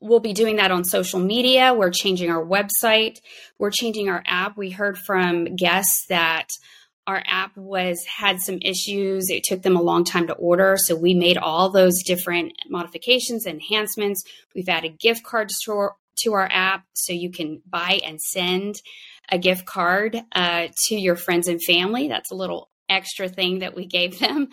we'll 0.00 0.20
be 0.20 0.34
doing 0.34 0.56
that 0.56 0.70
on 0.70 0.84
social 0.84 1.18
media. 1.18 1.74
We're 1.74 1.90
changing 1.90 2.30
our 2.30 2.44
website. 2.44 3.16
We're 3.58 3.70
changing 3.70 4.08
our 4.08 4.22
app. 4.26 4.56
We 4.56 4.70
heard 4.70 4.98
from 4.98 5.56
guests 5.56 6.04
that 6.08 6.48
our 7.08 7.22
app 7.26 7.56
was 7.56 8.04
had 8.04 8.40
some 8.40 8.58
issues. 8.60 9.30
It 9.30 9.42
took 9.42 9.62
them 9.62 9.76
a 9.76 9.82
long 9.82 10.04
time 10.04 10.26
to 10.26 10.34
order. 10.34 10.76
So 10.76 10.94
we 10.94 11.14
made 11.14 11.38
all 11.38 11.70
those 11.70 12.02
different 12.02 12.52
modifications, 12.68 13.46
enhancements. 13.46 14.22
We've 14.54 14.68
added 14.68 15.00
gift 15.00 15.24
cards 15.24 15.58
to 15.64 15.72
our, 15.72 15.96
to 16.18 16.34
our 16.34 16.48
app 16.52 16.84
so 16.92 17.14
you 17.14 17.32
can 17.32 17.62
buy 17.66 18.00
and 18.04 18.20
send 18.20 18.82
a 19.30 19.38
gift 19.38 19.64
card 19.64 20.20
uh, 20.32 20.68
to 20.88 20.96
your 20.96 21.16
friends 21.16 21.48
and 21.48 21.62
family. 21.64 22.08
That's 22.08 22.30
a 22.30 22.36
little 22.36 22.68
extra 22.88 23.28
thing 23.28 23.60
that 23.60 23.74
we 23.76 23.86
gave 23.86 24.18
them. 24.18 24.48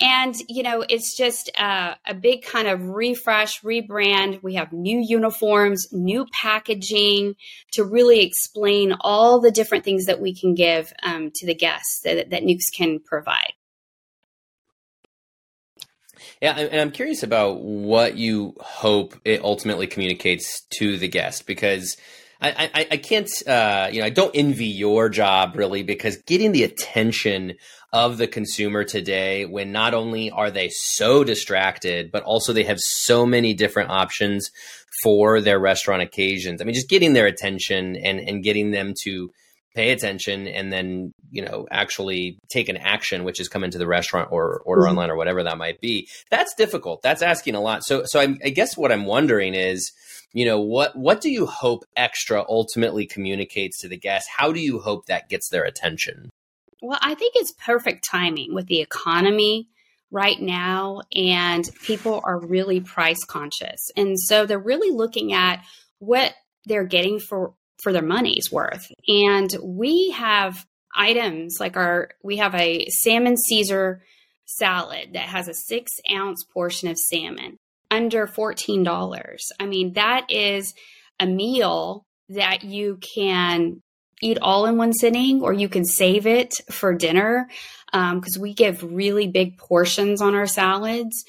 And, 0.00 0.34
you 0.48 0.62
know, 0.62 0.84
it's 0.88 1.16
just 1.16 1.50
uh, 1.58 1.94
a 2.06 2.14
big 2.14 2.42
kind 2.42 2.68
of 2.68 2.82
refresh, 2.82 3.62
rebrand. 3.62 4.42
We 4.42 4.54
have 4.54 4.72
new 4.72 5.02
uniforms, 5.06 5.88
new 5.92 6.26
packaging 6.32 7.34
to 7.72 7.84
really 7.84 8.20
explain 8.20 8.94
all 9.00 9.40
the 9.40 9.50
different 9.50 9.84
things 9.84 10.06
that 10.06 10.20
we 10.20 10.34
can 10.34 10.54
give 10.54 10.92
um, 11.02 11.30
to 11.34 11.46
the 11.46 11.54
guests 11.54 12.00
that, 12.04 12.30
that 12.30 12.44
Newk's 12.44 12.70
can 12.70 13.00
provide. 13.00 13.52
Yeah, 16.40 16.56
and 16.56 16.80
I'm 16.80 16.92
curious 16.92 17.22
about 17.22 17.62
what 17.62 18.16
you 18.16 18.54
hope 18.60 19.14
it 19.24 19.42
ultimately 19.42 19.86
communicates 19.88 20.62
to 20.78 20.96
the 20.96 21.08
guest 21.08 21.46
because 21.46 21.96
I, 22.40 22.70
I, 22.72 22.86
I 22.92 22.96
can't, 22.98 23.28
uh, 23.48 23.88
you 23.90 24.00
know, 24.00 24.06
I 24.06 24.10
don't 24.10 24.34
envy 24.34 24.66
your 24.66 25.08
job 25.08 25.56
really 25.56 25.82
because 25.82 26.18
getting 26.18 26.52
the 26.52 26.62
attention 26.62 27.54
of 27.92 28.18
the 28.18 28.28
consumer 28.28 28.84
today 28.84 29.44
when 29.44 29.72
not 29.72 29.92
only 29.92 30.30
are 30.30 30.50
they 30.50 30.68
so 30.68 31.24
distracted, 31.24 32.12
but 32.12 32.22
also 32.22 32.52
they 32.52 32.64
have 32.64 32.78
so 32.78 33.26
many 33.26 33.54
different 33.54 33.90
options 33.90 34.50
for 35.02 35.40
their 35.40 35.58
restaurant 35.58 36.02
occasions. 36.02 36.60
I 36.60 36.64
mean, 36.64 36.74
just 36.74 36.88
getting 36.88 37.12
their 37.12 37.26
attention 37.26 37.96
and, 37.96 38.20
and 38.20 38.44
getting 38.44 38.70
them 38.70 38.94
to 39.02 39.32
pay 39.74 39.90
attention 39.90 40.46
and 40.46 40.72
then, 40.72 41.12
you 41.30 41.44
know, 41.44 41.66
actually 41.70 42.38
take 42.48 42.68
an 42.68 42.76
action, 42.76 43.24
which 43.24 43.40
is 43.40 43.48
come 43.48 43.64
into 43.64 43.78
the 43.78 43.86
restaurant 43.86 44.28
or 44.30 44.60
order 44.64 44.82
mm-hmm. 44.82 44.90
online 44.90 45.10
or 45.10 45.16
whatever 45.16 45.42
that 45.42 45.58
might 45.58 45.80
be. 45.80 46.08
That's 46.30 46.54
difficult. 46.54 47.02
That's 47.02 47.22
asking 47.22 47.56
a 47.56 47.60
lot. 47.60 47.84
So, 47.84 48.04
so 48.04 48.20
I'm, 48.20 48.38
I 48.44 48.50
guess 48.50 48.76
what 48.76 48.92
I'm 48.92 49.06
wondering 49.06 49.54
is, 49.54 49.92
you 50.32 50.44
know, 50.44 50.60
what, 50.60 50.96
what 50.96 51.20
do 51.20 51.30
you 51.30 51.46
hope 51.46 51.84
extra 51.96 52.44
ultimately 52.48 53.06
communicates 53.06 53.80
to 53.80 53.88
the 53.88 53.96
guest? 53.96 54.28
How 54.36 54.52
do 54.52 54.60
you 54.60 54.78
hope 54.78 55.06
that 55.06 55.28
gets 55.28 55.48
their 55.48 55.64
attention? 55.64 56.30
Well, 56.82 56.98
I 57.00 57.14
think 57.14 57.34
it's 57.36 57.52
perfect 57.52 58.06
timing 58.08 58.54
with 58.54 58.66
the 58.66 58.80
economy 58.80 59.68
right 60.10 60.40
now, 60.40 61.00
and 61.14 61.68
people 61.82 62.20
are 62.24 62.38
really 62.38 62.80
price 62.80 63.24
conscious. 63.24 63.90
And 63.96 64.18
so 64.18 64.46
they're 64.46 64.58
really 64.58 64.94
looking 64.94 65.32
at 65.32 65.62
what 65.98 66.34
they're 66.66 66.84
getting 66.84 67.18
for, 67.18 67.54
for 67.82 67.92
their 67.92 68.02
money's 68.02 68.50
worth. 68.52 68.90
And 69.06 69.54
we 69.62 70.10
have 70.10 70.66
items 70.94 71.56
like 71.60 71.76
our, 71.76 72.10
we 72.22 72.36
have 72.36 72.54
a 72.54 72.86
salmon 72.88 73.36
Caesar 73.36 74.02
salad 74.46 75.10
that 75.12 75.28
has 75.28 75.48
a 75.48 75.54
six 75.54 75.92
ounce 76.10 76.44
portion 76.44 76.88
of 76.88 76.96
salmon 76.96 77.58
under 77.90 78.26
$14. 78.26 79.38
I 79.58 79.66
mean, 79.66 79.94
that 79.94 80.26
is 80.28 80.74
a 81.20 81.26
meal 81.26 82.06
that 82.28 82.64
you 82.64 82.98
can 83.14 83.82
eat 84.20 84.38
all 84.40 84.66
in 84.66 84.76
one 84.76 84.92
sitting 84.92 85.42
or 85.42 85.52
you 85.52 85.68
can 85.68 85.84
save 85.84 86.26
it 86.26 86.54
for 86.70 86.94
dinner 86.94 87.48
because 87.92 88.36
um, 88.36 88.42
we 88.42 88.52
give 88.52 88.82
really 88.82 89.28
big 89.28 89.56
portions 89.56 90.20
on 90.20 90.34
our 90.34 90.46
salads 90.46 91.24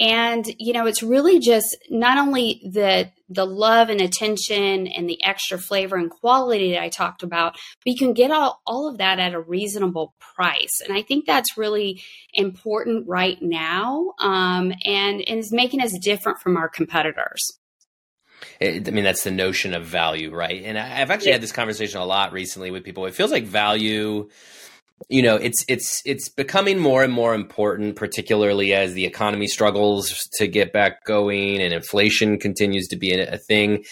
and 0.00 0.46
you 0.58 0.72
know 0.72 0.86
it's 0.86 1.02
really 1.02 1.38
just 1.38 1.76
not 1.90 2.18
only 2.18 2.60
the 2.64 3.10
the 3.28 3.46
love 3.46 3.88
and 3.88 4.00
attention 4.00 4.86
and 4.86 5.08
the 5.08 5.22
extra 5.24 5.56
flavor 5.58 5.96
and 5.96 6.10
quality 6.10 6.72
that 6.72 6.82
i 6.82 6.88
talked 6.88 7.22
about 7.22 7.52
but 7.52 7.92
you 7.92 7.96
can 7.96 8.12
get 8.12 8.30
all, 8.30 8.60
all 8.66 8.88
of 8.88 8.98
that 8.98 9.18
at 9.18 9.34
a 9.34 9.40
reasonable 9.40 10.14
price 10.18 10.80
and 10.84 10.96
i 10.96 11.02
think 11.02 11.26
that's 11.26 11.56
really 11.56 12.02
important 12.32 13.06
right 13.06 13.40
now 13.40 14.12
um, 14.18 14.72
and, 14.84 15.22
and 15.26 15.38
is 15.38 15.52
making 15.52 15.80
us 15.80 15.96
different 16.00 16.40
from 16.40 16.56
our 16.56 16.68
competitors 16.68 17.58
I 18.60 18.78
mean, 18.78 19.04
that's 19.04 19.24
the 19.24 19.30
notion 19.30 19.74
of 19.74 19.84
value, 19.84 20.34
right? 20.34 20.62
And 20.64 20.78
I've 20.78 21.10
actually 21.10 21.28
yeah. 21.28 21.34
had 21.34 21.42
this 21.42 21.52
conversation 21.52 22.00
a 22.00 22.04
lot 22.04 22.32
recently 22.32 22.70
with 22.70 22.84
people. 22.84 23.06
It 23.06 23.14
feels 23.14 23.32
like 23.32 23.44
value, 23.44 24.28
you 25.08 25.22
know, 25.22 25.36
it's 25.36 25.64
it's 25.68 26.02
it's 26.04 26.28
becoming 26.28 26.78
more 26.78 27.02
and 27.02 27.12
more 27.12 27.34
important, 27.34 27.96
particularly 27.96 28.72
as 28.72 28.94
the 28.94 29.04
economy 29.04 29.46
struggles 29.46 30.28
to 30.34 30.46
get 30.46 30.72
back 30.72 31.04
going 31.04 31.60
and 31.60 31.72
inflation 31.72 32.38
continues 32.38 32.88
to 32.88 32.96
be 32.96 33.12
a 33.12 33.38
thing. 33.38 33.84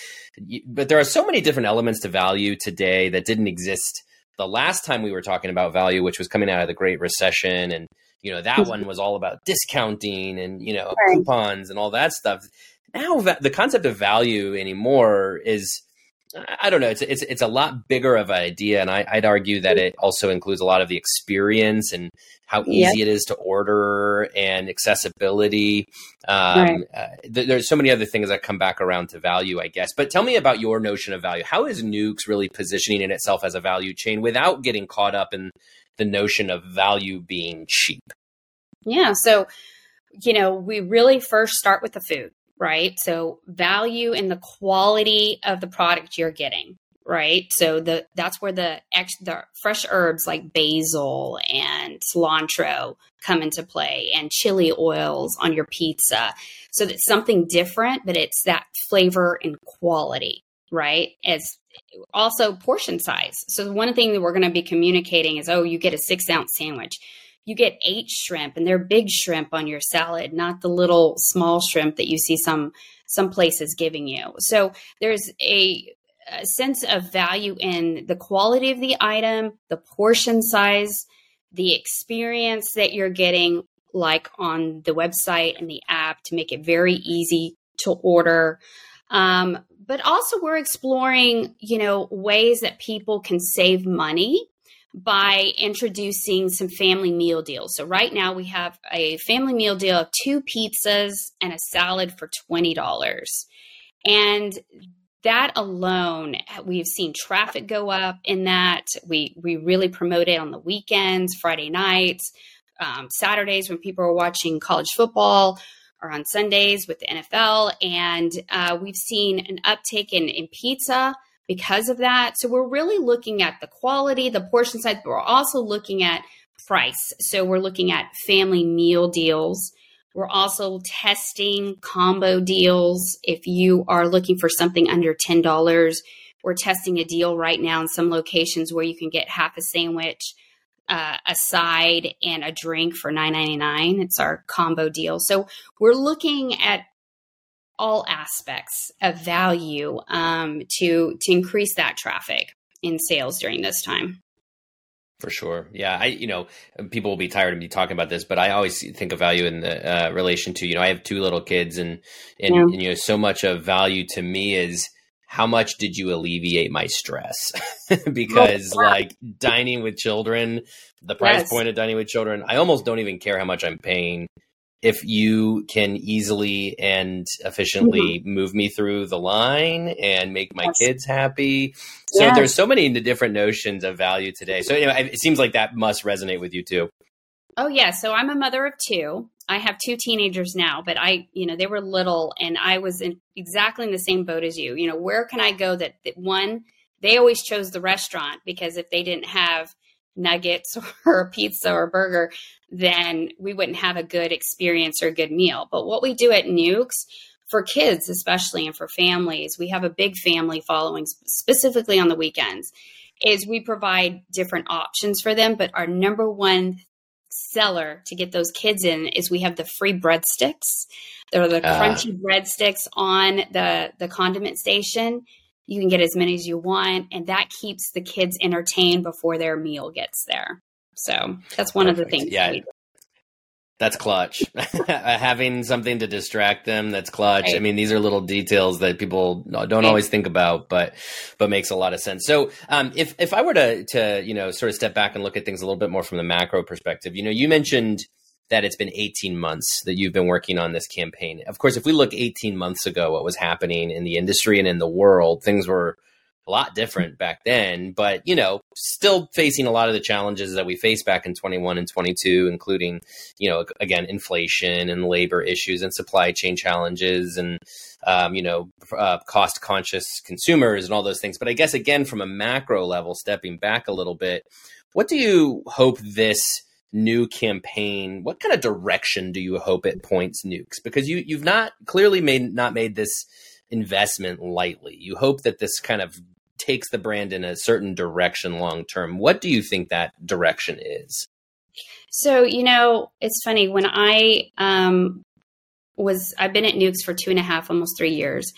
But 0.66 0.88
there 0.88 0.98
are 0.98 1.04
so 1.04 1.24
many 1.26 1.40
different 1.40 1.66
elements 1.66 2.00
to 2.00 2.08
value 2.08 2.56
today 2.56 3.08
that 3.10 3.26
didn't 3.26 3.48
exist 3.48 4.02
the 4.38 4.48
last 4.48 4.84
time 4.84 5.02
we 5.02 5.12
were 5.12 5.22
talking 5.22 5.50
about 5.50 5.72
value, 5.72 6.02
which 6.02 6.18
was 6.18 6.28
coming 6.28 6.48
out 6.48 6.62
of 6.62 6.68
the 6.68 6.74
Great 6.74 7.00
Recession 7.00 7.70
and 7.70 7.86
you 8.22 8.32
know 8.32 8.40
that 8.40 8.58
mm-hmm. 8.58 8.70
one 8.70 8.86
was 8.86 8.98
all 8.98 9.16
about 9.16 9.44
discounting 9.44 10.38
and 10.38 10.62
you 10.62 10.74
know 10.74 10.94
right. 11.06 11.16
coupons 11.16 11.70
and 11.70 11.78
all 11.78 11.90
that 11.90 12.12
stuff 12.12 12.40
now 12.94 13.20
the 13.20 13.50
concept 13.50 13.84
of 13.84 13.96
value 13.96 14.54
anymore 14.54 15.40
is 15.44 15.82
I 16.34 16.70
don't 16.70 16.80
know. 16.80 16.88
It's 16.88 17.02
it's 17.02 17.22
it's 17.22 17.42
a 17.42 17.46
lot 17.46 17.88
bigger 17.88 18.16
of 18.16 18.30
an 18.30 18.36
idea, 18.36 18.80
and 18.80 18.90
I, 18.90 19.06
would 19.14 19.24
argue 19.24 19.60
that 19.60 19.78
it 19.78 19.94
also 19.98 20.30
includes 20.30 20.60
a 20.60 20.64
lot 20.64 20.80
of 20.80 20.88
the 20.88 20.96
experience 20.96 21.92
and 21.92 22.10
how 22.46 22.62
easy 22.62 22.98
yep. 22.98 23.08
it 23.08 23.08
is 23.08 23.24
to 23.24 23.34
order 23.34 24.28
and 24.36 24.68
accessibility. 24.68 25.86
Um, 26.28 26.58
right. 26.58 26.80
uh, 26.94 27.06
th- 27.32 27.48
there's 27.48 27.68
so 27.68 27.76
many 27.76 27.90
other 27.90 28.04
things 28.04 28.28
that 28.28 28.42
come 28.42 28.58
back 28.58 28.80
around 28.80 29.08
to 29.10 29.18
value, 29.18 29.60
I 29.60 29.68
guess. 29.68 29.90
But 29.96 30.10
tell 30.10 30.22
me 30.22 30.36
about 30.36 30.60
your 30.60 30.80
notion 30.80 31.14
of 31.14 31.22
value. 31.22 31.44
How 31.44 31.66
is 31.66 31.82
Newk's 31.82 32.28
really 32.28 32.48
positioning 32.48 33.02
in 33.02 33.10
itself 33.10 33.44
as 33.44 33.54
a 33.54 33.60
value 33.60 33.94
chain 33.94 34.20
without 34.20 34.62
getting 34.62 34.86
caught 34.86 35.14
up 35.14 35.34
in 35.34 35.50
the 35.96 36.04
notion 36.04 36.50
of 36.50 36.64
value 36.64 37.20
being 37.20 37.66
cheap? 37.68 38.02
Yeah. 38.84 39.12
So, 39.14 39.46
you 40.22 40.32
know, 40.32 40.54
we 40.54 40.80
really 40.80 41.20
first 41.20 41.54
start 41.54 41.82
with 41.82 41.92
the 41.92 42.00
food 42.00 42.32
right? 42.62 42.94
So 43.00 43.40
value 43.48 44.12
in 44.12 44.28
the 44.28 44.38
quality 44.40 45.40
of 45.42 45.60
the 45.60 45.66
product 45.66 46.16
you're 46.16 46.30
getting, 46.30 46.78
right? 47.04 47.46
So 47.50 47.80
the 47.80 48.06
that's 48.14 48.40
where 48.40 48.52
the 48.52 48.80
ex, 48.94 49.16
the 49.20 49.42
fresh 49.60 49.84
herbs 49.90 50.28
like 50.28 50.52
basil 50.52 51.40
and 51.52 52.00
cilantro 52.00 52.94
come 53.20 53.42
into 53.42 53.64
play 53.64 54.12
and 54.14 54.30
chili 54.30 54.72
oils 54.78 55.36
on 55.40 55.54
your 55.54 55.64
pizza. 55.64 56.34
So 56.70 56.86
that's 56.86 57.04
something 57.04 57.48
different, 57.48 58.06
but 58.06 58.16
it's 58.16 58.44
that 58.44 58.66
flavor 58.88 59.40
and 59.42 59.60
quality, 59.62 60.44
right? 60.70 61.08
As 61.24 61.58
also 62.14 62.54
portion 62.54 63.00
size. 63.00 63.44
So 63.48 63.72
one 63.72 63.92
thing 63.92 64.12
that 64.12 64.20
we're 64.20 64.32
going 64.32 64.42
to 64.42 64.50
be 64.50 64.62
communicating 64.62 65.38
is, 65.38 65.48
oh, 65.48 65.64
you 65.64 65.78
get 65.78 65.94
a 65.94 65.98
six 65.98 66.30
ounce 66.30 66.52
sandwich 66.54 66.94
you 67.44 67.54
get 67.54 67.78
eight 67.84 68.08
shrimp 68.08 68.56
and 68.56 68.66
they're 68.66 68.78
big 68.78 69.08
shrimp 69.10 69.48
on 69.52 69.66
your 69.66 69.80
salad, 69.80 70.32
not 70.32 70.60
the 70.60 70.68
little 70.68 71.14
small 71.18 71.60
shrimp 71.60 71.96
that 71.96 72.08
you 72.08 72.18
see 72.18 72.36
some 72.36 72.72
some 73.06 73.30
places 73.30 73.74
giving 73.74 74.08
you. 74.08 74.32
So 74.38 74.72
there's 75.00 75.30
a, 75.40 75.86
a 76.30 76.46
sense 76.46 76.82
of 76.82 77.12
value 77.12 77.56
in 77.58 78.06
the 78.06 78.16
quality 78.16 78.70
of 78.70 78.80
the 78.80 78.96
item, 79.00 79.58
the 79.68 79.76
portion 79.76 80.40
size, 80.40 81.06
the 81.52 81.74
experience 81.74 82.72
that 82.74 82.94
you're 82.94 83.10
getting 83.10 83.64
like 83.92 84.30
on 84.38 84.80
the 84.86 84.94
website 84.94 85.58
and 85.58 85.68
the 85.68 85.82
app 85.88 86.22
to 86.24 86.34
make 86.34 86.52
it 86.52 86.64
very 86.64 86.94
easy 86.94 87.58
to 87.78 87.90
order. 87.90 88.58
Um, 89.10 89.58
but 89.84 90.00
also 90.06 90.40
we're 90.40 90.56
exploring, 90.56 91.54
you 91.58 91.76
know, 91.76 92.08
ways 92.10 92.60
that 92.60 92.78
people 92.78 93.20
can 93.20 93.40
save 93.40 93.84
money 93.84 94.48
by 94.94 95.52
introducing 95.56 96.48
some 96.48 96.68
family 96.68 97.12
meal 97.12 97.42
deals. 97.42 97.74
So 97.76 97.84
right 97.84 98.12
now 98.12 98.34
we 98.34 98.44
have 98.46 98.78
a 98.90 99.16
family 99.18 99.54
meal 99.54 99.76
deal 99.76 99.96
of 99.96 100.10
two 100.22 100.42
pizzas 100.42 101.12
and 101.40 101.52
a 101.52 101.58
salad 101.58 102.12
for 102.18 102.28
$20. 102.50 103.46
And 104.04 104.58
that 105.22 105.52
alone, 105.56 106.36
we've 106.64 106.86
seen 106.86 107.14
traffic 107.16 107.66
go 107.66 107.90
up 107.90 108.18
in 108.24 108.44
that. 108.44 108.84
We 109.06 109.34
we 109.40 109.56
really 109.56 109.88
promote 109.88 110.28
it 110.28 110.40
on 110.40 110.50
the 110.50 110.58
weekends, 110.58 111.36
Friday 111.40 111.70
nights, 111.70 112.32
um, 112.80 113.08
Saturdays 113.10 113.68
when 113.68 113.78
people 113.78 114.04
are 114.04 114.12
watching 114.12 114.58
college 114.58 114.90
football, 114.96 115.60
or 116.02 116.10
on 116.10 116.24
Sundays 116.24 116.88
with 116.88 116.98
the 116.98 117.06
NFL. 117.06 117.72
And 117.80 118.32
uh, 118.50 118.78
we've 118.82 118.96
seen 118.96 119.46
an 119.46 119.60
uptick 119.64 120.08
in, 120.10 120.28
in 120.28 120.48
pizza 120.48 121.14
because 121.54 121.90
of 121.90 121.98
that. 121.98 122.38
So 122.38 122.48
we're 122.48 122.66
really 122.66 122.96
looking 122.96 123.42
at 123.42 123.60
the 123.60 123.66
quality, 123.66 124.30
the 124.30 124.40
portion 124.40 124.80
size, 124.80 124.96
but 125.04 125.10
we're 125.10 125.20
also 125.20 125.60
looking 125.60 126.02
at 126.02 126.22
price. 126.66 127.12
So 127.20 127.44
we're 127.44 127.58
looking 127.58 127.92
at 127.92 128.14
family 128.26 128.64
meal 128.64 129.08
deals. 129.08 129.72
We're 130.14 130.28
also 130.28 130.80
testing 130.84 131.76
combo 131.82 132.40
deals. 132.40 133.18
If 133.22 133.46
you 133.46 133.84
are 133.86 134.08
looking 134.08 134.38
for 134.38 134.48
something 134.48 134.88
under 134.88 135.14
$10, 135.14 135.96
we're 136.42 136.54
testing 136.54 136.98
a 136.98 137.04
deal 137.04 137.36
right 137.36 137.60
now 137.60 137.82
in 137.82 137.88
some 137.88 138.08
locations 138.08 138.72
where 138.72 138.84
you 138.84 138.96
can 138.96 139.10
get 139.10 139.28
half 139.28 139.58
a 139.58 139.62
sandwich, 139.62 140.34
uh, 140.88 141.18
a 141.26 141.34
side, 141.34 142.14
and 142.22 142.42
a 142.42 142.52
drink 142.52 142.94
for 142.94 143.12
$9.99. 143.12 144.02
It's 144.02 144.18
our 144.18 144.42
combo 144.46 144.88
deal. 144.88 145.18
So 145.20 145.48
we're 145.78 145.92
looking 145.92 146.60
at 146.62 146.86
all 147.82 148.04
aspects 148.08 148.92
of 149.02 149.20
value 149.20 149.98
um, 150.06 150.62
to 150.78 151.18
to 151.20 151.32
increase 151.32 151.74
that 151.74 151.96
traffic 151.96 152.54
in 152.80 152.98
sales 153.00 153.40
during 153.40 153.60
this 153.60 153.82
time. 153.82 154.22
For 155.18 155.30
sure. 155.30 155.68
Yeah. 155.72 155.96
I, 156.00 156.06
you 156.06 156.26
know, 156.26 156.48
people 156.90 157.12
will 157.12 157.16
be 157.16 157.28
tired 157.28 157.54
of 157.54 157.60
me 157.60 157.68
talking 157.68 157.92
about 157.92 158.08
this, 158.08 158.24
but 158.24 158.40
I 158.40 158.50
always 158.50 158.80
think 158.96 159.12
of 159.12 159.20
value 159.20 159.44
in 159.44 159.60
the 159.60 160.08
uh, 160.08 160.10
relation 160.10 160.52
to, 160.54 160.66
you 160.66 160.74
know, 160.74 160.80
I 160.80 160.88
have 160.88 161.04
two 161.04 161.20
little 161.20 161.40
kids 161.40 161.78
and, 161.78 162.00
and, 162.40 162.54
yeah. 162.54 162.62
and, 162.62 162.82
you 162.82 162.88
know, 162.88 162.94
so 162.94 163.16
much 163.16 163.44
of 163.44 163.64
value 163.64 164.04
to 164.14 164.22
me 164.22 164.56
is 164.56 164.88
how 165.28 165.46
much 165.46 165.78
did 165.78 165.96
you 165.96 166.12
alleviate 166.12 166.72
my 166.72 166.86
stress? 166.86 167.52
because 168.12 168.72
oh, 168.76 168.80
like 168.80 169.14
dining 169.38 169.84
with 169.84 169.96
children, 169.96 170.62
the 171.02 171.14
price 171.14 171.42
yes. 171.42 171.50
point 171.50 171.68
of 171.68 171.76
dining 171.76 171.94
with 171.94 172.08
children, 172.08 172.42
I 172.48 172.56
almost 172.56 172.84
don't 172.84 172.98
even 172.98 173.20
care 173.20 173.38
how 173.38 173.44
much 173.44 173.62
I'm 173.62 173.78
paying 173.78 174.26
if 174.82 175.04
you 175.04 175.64
can 175.68 175.96
easily 175.96 176.78
and 176.78 177.26
efficiently 177.44 178.18
mm-hmm. 178.18 178.34
move 178.34 178.52
me 178.52 178.68
through 178.68 179.06
the 179.06 179.18
line 179.18 179.94
and 180.02 180.32
make 180.32 180.54
my 180.54 180.64
yes. 180.64 180.78
kids 180.78 181.04
happy. 181.06 181.74
So 182.12 182.24
yes. 182.24 182.36
there's 182.36 182.54
so 182.54 182.66
many 182.66 182.88
different 183.00 183.34
notions 183.34 183.84
of 183.84 183.96
value 183.96 184.32
today. 184.32 184.62
So 184.62 184.74
anyway, 184.74 185.10
it 185.12 185.20
seems 185.20 185.38
like 185.38 185.52
that 185.52 185.74
must 185.74 186.04
resonate 186.04 186.40
with 186.40 186.52
you 186.52 186.64
too. 186.64 186.90
Oh 187.56 187.68
yeah, 187.68 187.90
so 187.90 188.12
I'm 188.12 188.30
a 188.30 188.34
mother 188.34 188.66
of 188.66 188.72
two. 188.84 189.28
I 189.48 189.58
have 189.58 189.76
two 189.84 189.96
teenagers 189.96 190.54
now, 190.56 190.82
but 190.84 190.96
I, 190.98 191.28
you 191.32 191.46
know, 191.46 191.56
they 191.56 191.66
were 191.66 191.80
little 191.80 192.32
and 192.38 192.56
I 192.58 192.78
was 192.78 193.00
in 193.00 193.20
exactly 193.36 193.84
in 193.84 193.92
the 193.92 193.98
same 193.98 194.24
boat 194.24 194.42
as 194.42 194.56
you. 194.56 194.74
You 194.74 194.88
know, 194.88 194.96
where 194.96 195.26
can 195.26 195.40
I 195.40 195.52
go 195.52 195.76
that, 195.76 195.94
that 196.04 196.16
one 196.16 196.64
they 197.02 197.18
always 197.18 197.42
chose 197.42 197.70
the 197.70 197.80
restaurant 197.80 198.40
because 198.46 198.76
if 198.76 198.88
they 198.90 199.02
didn't 199.02 199.26
have 199.26 199.74
nuggets 200.16 200.76
or 201.06 201.20
a 201.20 201.30
pizza 201.30 201.72
or 201.72 201.84
a 201.84 201.88
burger, 201.88 202.32
then 202.70 203.30
we 203.38 203.54
wouldn't 203.54 203.78
have 203.78 203.96
a 203.96 204.02
good 204.02 204.32
experience 204.32 205.02
or 205.02 205.08
a 205.08 205.14
good 205.14 205.30
meal. 205.30 205.68
But 205.70 205.86
what 205.86 206.02
we 206.02 206.14
do 206.14 206.32
at 206.32 206.46
Newk's, 206.46 207.06
for 207.50 207.62
kids 207.62 208.08
especially 208.08 208.66
and 208.66 208.74
for 208.74 208.88
families, 208.88 209.56
we 209.58 209.68
have 209.68 209.84
a 209.84 209.90
big 209.90 210.16
family 210.16 210.62
following 210.66 211.04
specifically 211.26 211.98
on 211.98 212.08
the 212.08 212.14
weekends, 212.14 212.72
is 213.24 213.46
we 213.46 213.60
provide 213.60 214.22
different 214.32 214.66
options 214.70 215.20
for 215.20 215.34
them. 215.34 215.56
But 215.56 215.70
our 215.74 215.86
number 215.86 216.30
one 216.30 216.78
seller 217.28 218.02
to 218.06 218.14
get 218.14 218.32
those 218.32 218.50
kids 218.50 218.84
in 218.84 219.06
is 219.06 219.30
we 219.30 219.40
have 219.40 219.56
the 219.56 219.64
free 219.64 219.98
breadsticks. 219.98 220.86
They're 221.30 221.48
the 221.48 221.66
uh. 221.66 221.80
crunchy 221.80 222.18
breadsticks 222.18 222.88
on 222.94 223.36
the, 223.52 223.92
the 223.98 224.08
condiment 224.08 224.58
station. 224.58 225.22
You 225.66 225.80
can 225.80 225.88
get 225.88 226.00
as 226.00 226.16
many 226.16 226.34
as 226.34 226.46
you 226.46 226.58
want, 226.58 227.06
and 227.12 227.26
that 227.28 227.48
keeps 227.48 227.92
the 227.92 228.00
kids 228.00 228.36
entertained 228.40 229.04
before 229.04 229.38
their 229.38 229.56
meal 229.56 229.90
gets 229.90 230.24
there. 230.26 230.62
So 230.94 231.38
that's 231.56 231.74
one 231.74 231.86
Perfect. 231.86 232.00
of 232.00 232.04
the 232.04 232.10
things. 232.10 232.32
Yeah. 232.32 232.52
That 232.52 232.64
that's 233.82 233.96
clutch. 233.96 234.44
Having 234.86 235.64
something 235.64 235.98
to 235.98 236.06
distract 236.06 236.66
them, 236.66 236.92
that's 236.92 237.10
clutch. 237.10 237.46
Right. 237.46 237.56
I 237.56 237.58
mean, 237.58 237.74
these 237.74 237.90
are 237.90 237.98
little 237.98 238.20
details 238.20 238.78
that 238.78 238.96
people 238.96 239.42
don't 239.50 239.72
right. 239.72 239.84
always 239.84 240.08
think 240.08 240.28
about, 240.28 240.68
but 240.68 240.94
but 241.36 241.50
makes 241.50 241.70
a 241.70 241.74
lot 241.74 241.92
of 241.92 241.98
sense. 241.98 242.24
So, 242.24 242.52
um, 242.68 242.92
if 242.94 243.16
if 243.18 243.34
I 243.34 243.42
were 243.42 243.54
to 243.54 243.84
to 243.86 244.22
you 244.24 244.34
know 244.34 244.52
sort 244.52 244.68
of 244.68 244.76
step 244.76 244.94
back 244.94 245.16
and 245.16 245.24
look 245.24 245.36
at 245.36 245.44
things 245.44 245.62
a 245.62 245.66
little 245.66 245.80
bit 245.80 245.90
more 245.90 246.04
from 246.04 246.18
the 246.18 246.24
macro 246.24 246.62
perspective, 246.62 247.16
you 247.16 247.24
know, 247.24 247.30
you 247.30 247.48
mentioned 247.48 247.98
that 248.52 248.64
it's 248.66 248.76
been 248.76 248.90
18 248.92 249.38
months 249.38 249.82
that 249.86 249.96
you've 249.96 250.12
been 250.12 250.26
working 250.26 250.58
on 250.58 250.72
this 250.72 250.86
campaign. 250.86 251.42
Of 251.46 251.56
course, 251.56 251.78
if 251.78 251.86
we 251.86 251.92
look 251.92 252.12
18 252.12 252.54
months 252.54 252.84
ago, 252.84 253.10
what 253.10 253.24
was 253.24 253.34
happening 253.34 253.90
in 253.90 254.04
the 254.04 254.18
industry 254.18 254.58
and 254.58 254.68
in 254.68 254.76
the 254.76 254.86
world, 254.86 255.42
things 255.42 255.66
were 255.66 255.96
a 256.46 256.50
lot 256.50 256.74
different 256.74 257.16
back 257.16 257.44
then, 257.44 257.92
but 257.92 258.20
you 258.26 258.34
know, 258.34 258.60
still 258.74 259.30
facing 259.32 259.66
a 259.66 259.70
lot 259.70 259.88
of 259.88 259.94
the 259.94 260.00
challenges 260.00 260.54
that 260.54 260.66
we 260.66 260.76
faced 260.76 261.06
back 261.06 261.24
in 261.24 261.32
21 261.32 261.78
and 261.78 261.88
22, 261.88 262.48
including, 262.52 263.00
you 263.38 263.48
know, 263.48 263.64
again, 263.80 264.04
inflation 264.04 264.90
and 264.90 265.06
labor 265.06 265.40
issues 265.40 265.80
and 265.80 265.94
supply 265.94 266.30
chain 266.30 266.54
challenges 266.54 267.38
and, 267.38 267.58
um, 268.06 268.34
you 268.34 268.42
know, 268.42 268.68
uh, 268.98 269.18
cost 269.20 269.62
conscious 269.62 270.20
consumers 270.20 270.84
and 270.84 270.92
all 270.92 271.02
those 271.02 271.20
things. 271.20 271.38
But 271.38 271.48
I 271.48 271.54
guess, 271.54 271.72
again, 271.72 272.04
from 272.04 272.20
a 272.20 272.26
macro 272.26 272.84
level, 272.84 273.14
stepping 273.14 273.56
back 273.56 273.88
a 273.88 273.92
little 273.92 274.16
bit, 274.16 274.44
what 274.92 275.08
do 275.08 275.16
you 275.16 275.62
hope 275.66 275.98
this 276.00 276.61
new 276.92 277.26
campaign 277.26 278.22
what 278.22 278.38
kind 278.38 278.52
of 278.52 278.60
direction 278.60 279.32
do 279.32 279.40
you 279.40 279.58
hope 279.58 279.86
it 279.86 280.02
points 280.02 280.44
Newk's 280.44 280.80
because 280.80 281.08
you 281.08 281.22
you've 281.26 281.44
not 281.44 281.72
clearly 281.86 282.20
made 282.20 282.54
not 282.54 282.74
made 282.74 282.96
this 282.96 283.24
investment 283.70 284.40
lightly 284.42 284.94
you 284.98 285.16
hope 285.16 285.42
that 285.42 285.58
this 285.58 285.80
kind 285.80 286.02
of 286.02 286.20
takes 286.62 286.90
the 286.90 286.98
brand 286.98 287.32
in 287.32 287.44
a 287.44 287.56
certain 287.56 287.94
direction 287.94 288.58
long 288.58 288.84
term. 288.84 289.18
What 289.18 289.40
do 289.40 289.48
you 289.48 289.62
think 289.62 289.88
that 289.88 290.14
direction 290.24 290.78
is? 290.80 291.26
So, 292.10 292.42
you 292.42 292.62
know, 292.62 293.10
it's 293.20 293.42
funny 293.42 293.68
when 293.68 293.86
I 293.86 294.50
um, 294.58 295.22
was, 295.96 296.34
I've 296.38 296.52
been 296.52 296.64
at 296.64 296.76
Newk's 296.76 297.02
for 297.02 297.14
two 297.14 297.30
and 297.30 297.38
a 297.38 297.42
half, 297.42 297.70
almost 297.70 297.96
three 297.98 298.14
years. 298.14 298.52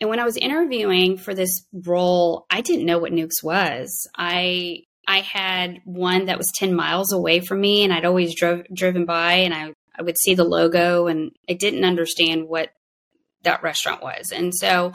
And 0.00 0.10
when 0.10 0.18
I 0.18 0.24
was 0.24 0.36
interviewing 0.36 1.16
for 1.16 1.34
this 1.34 1.64
role, 1.72 2.46
I 2.50 2.60
didn't 2.62 2.86
know 2.86 2.98
what 2.98 3.12
Newk's 3.12 3.42
was. 3.42 4.08
I 4.16 4.82
I 5.06 5.20
had 5.20 5.80
one 5.84 6.26
that 6.26 6.38
was 6.38 6.52
10 6.56 6.74
miles 6.74 7.12
away 7.12 7.40
from 7.40 7.60
me 7.60 7.84
and 7.84 7.92
I'd 7.92 8.04
always 8.04 8.34
drove 8.34 8.62
driven 8.72 9.04
by 9.04 9.34
and 9.34 9.54
I, 9.54 9.72
I 9.96 10.02
would 10.02 10.18
see 10.18 10.34
the 10.34 10.44
logo 10.44 11.06
and 11.06 11.32
I 11.48 11.54
didn't 11.54 11.84
understand 11.84 12.48
what 12.48 12.70
that 13.42 13.62
restaurant 13.62 14.02
was. 14.02 14.32
And 14.32 14.54
so 14.54 14.92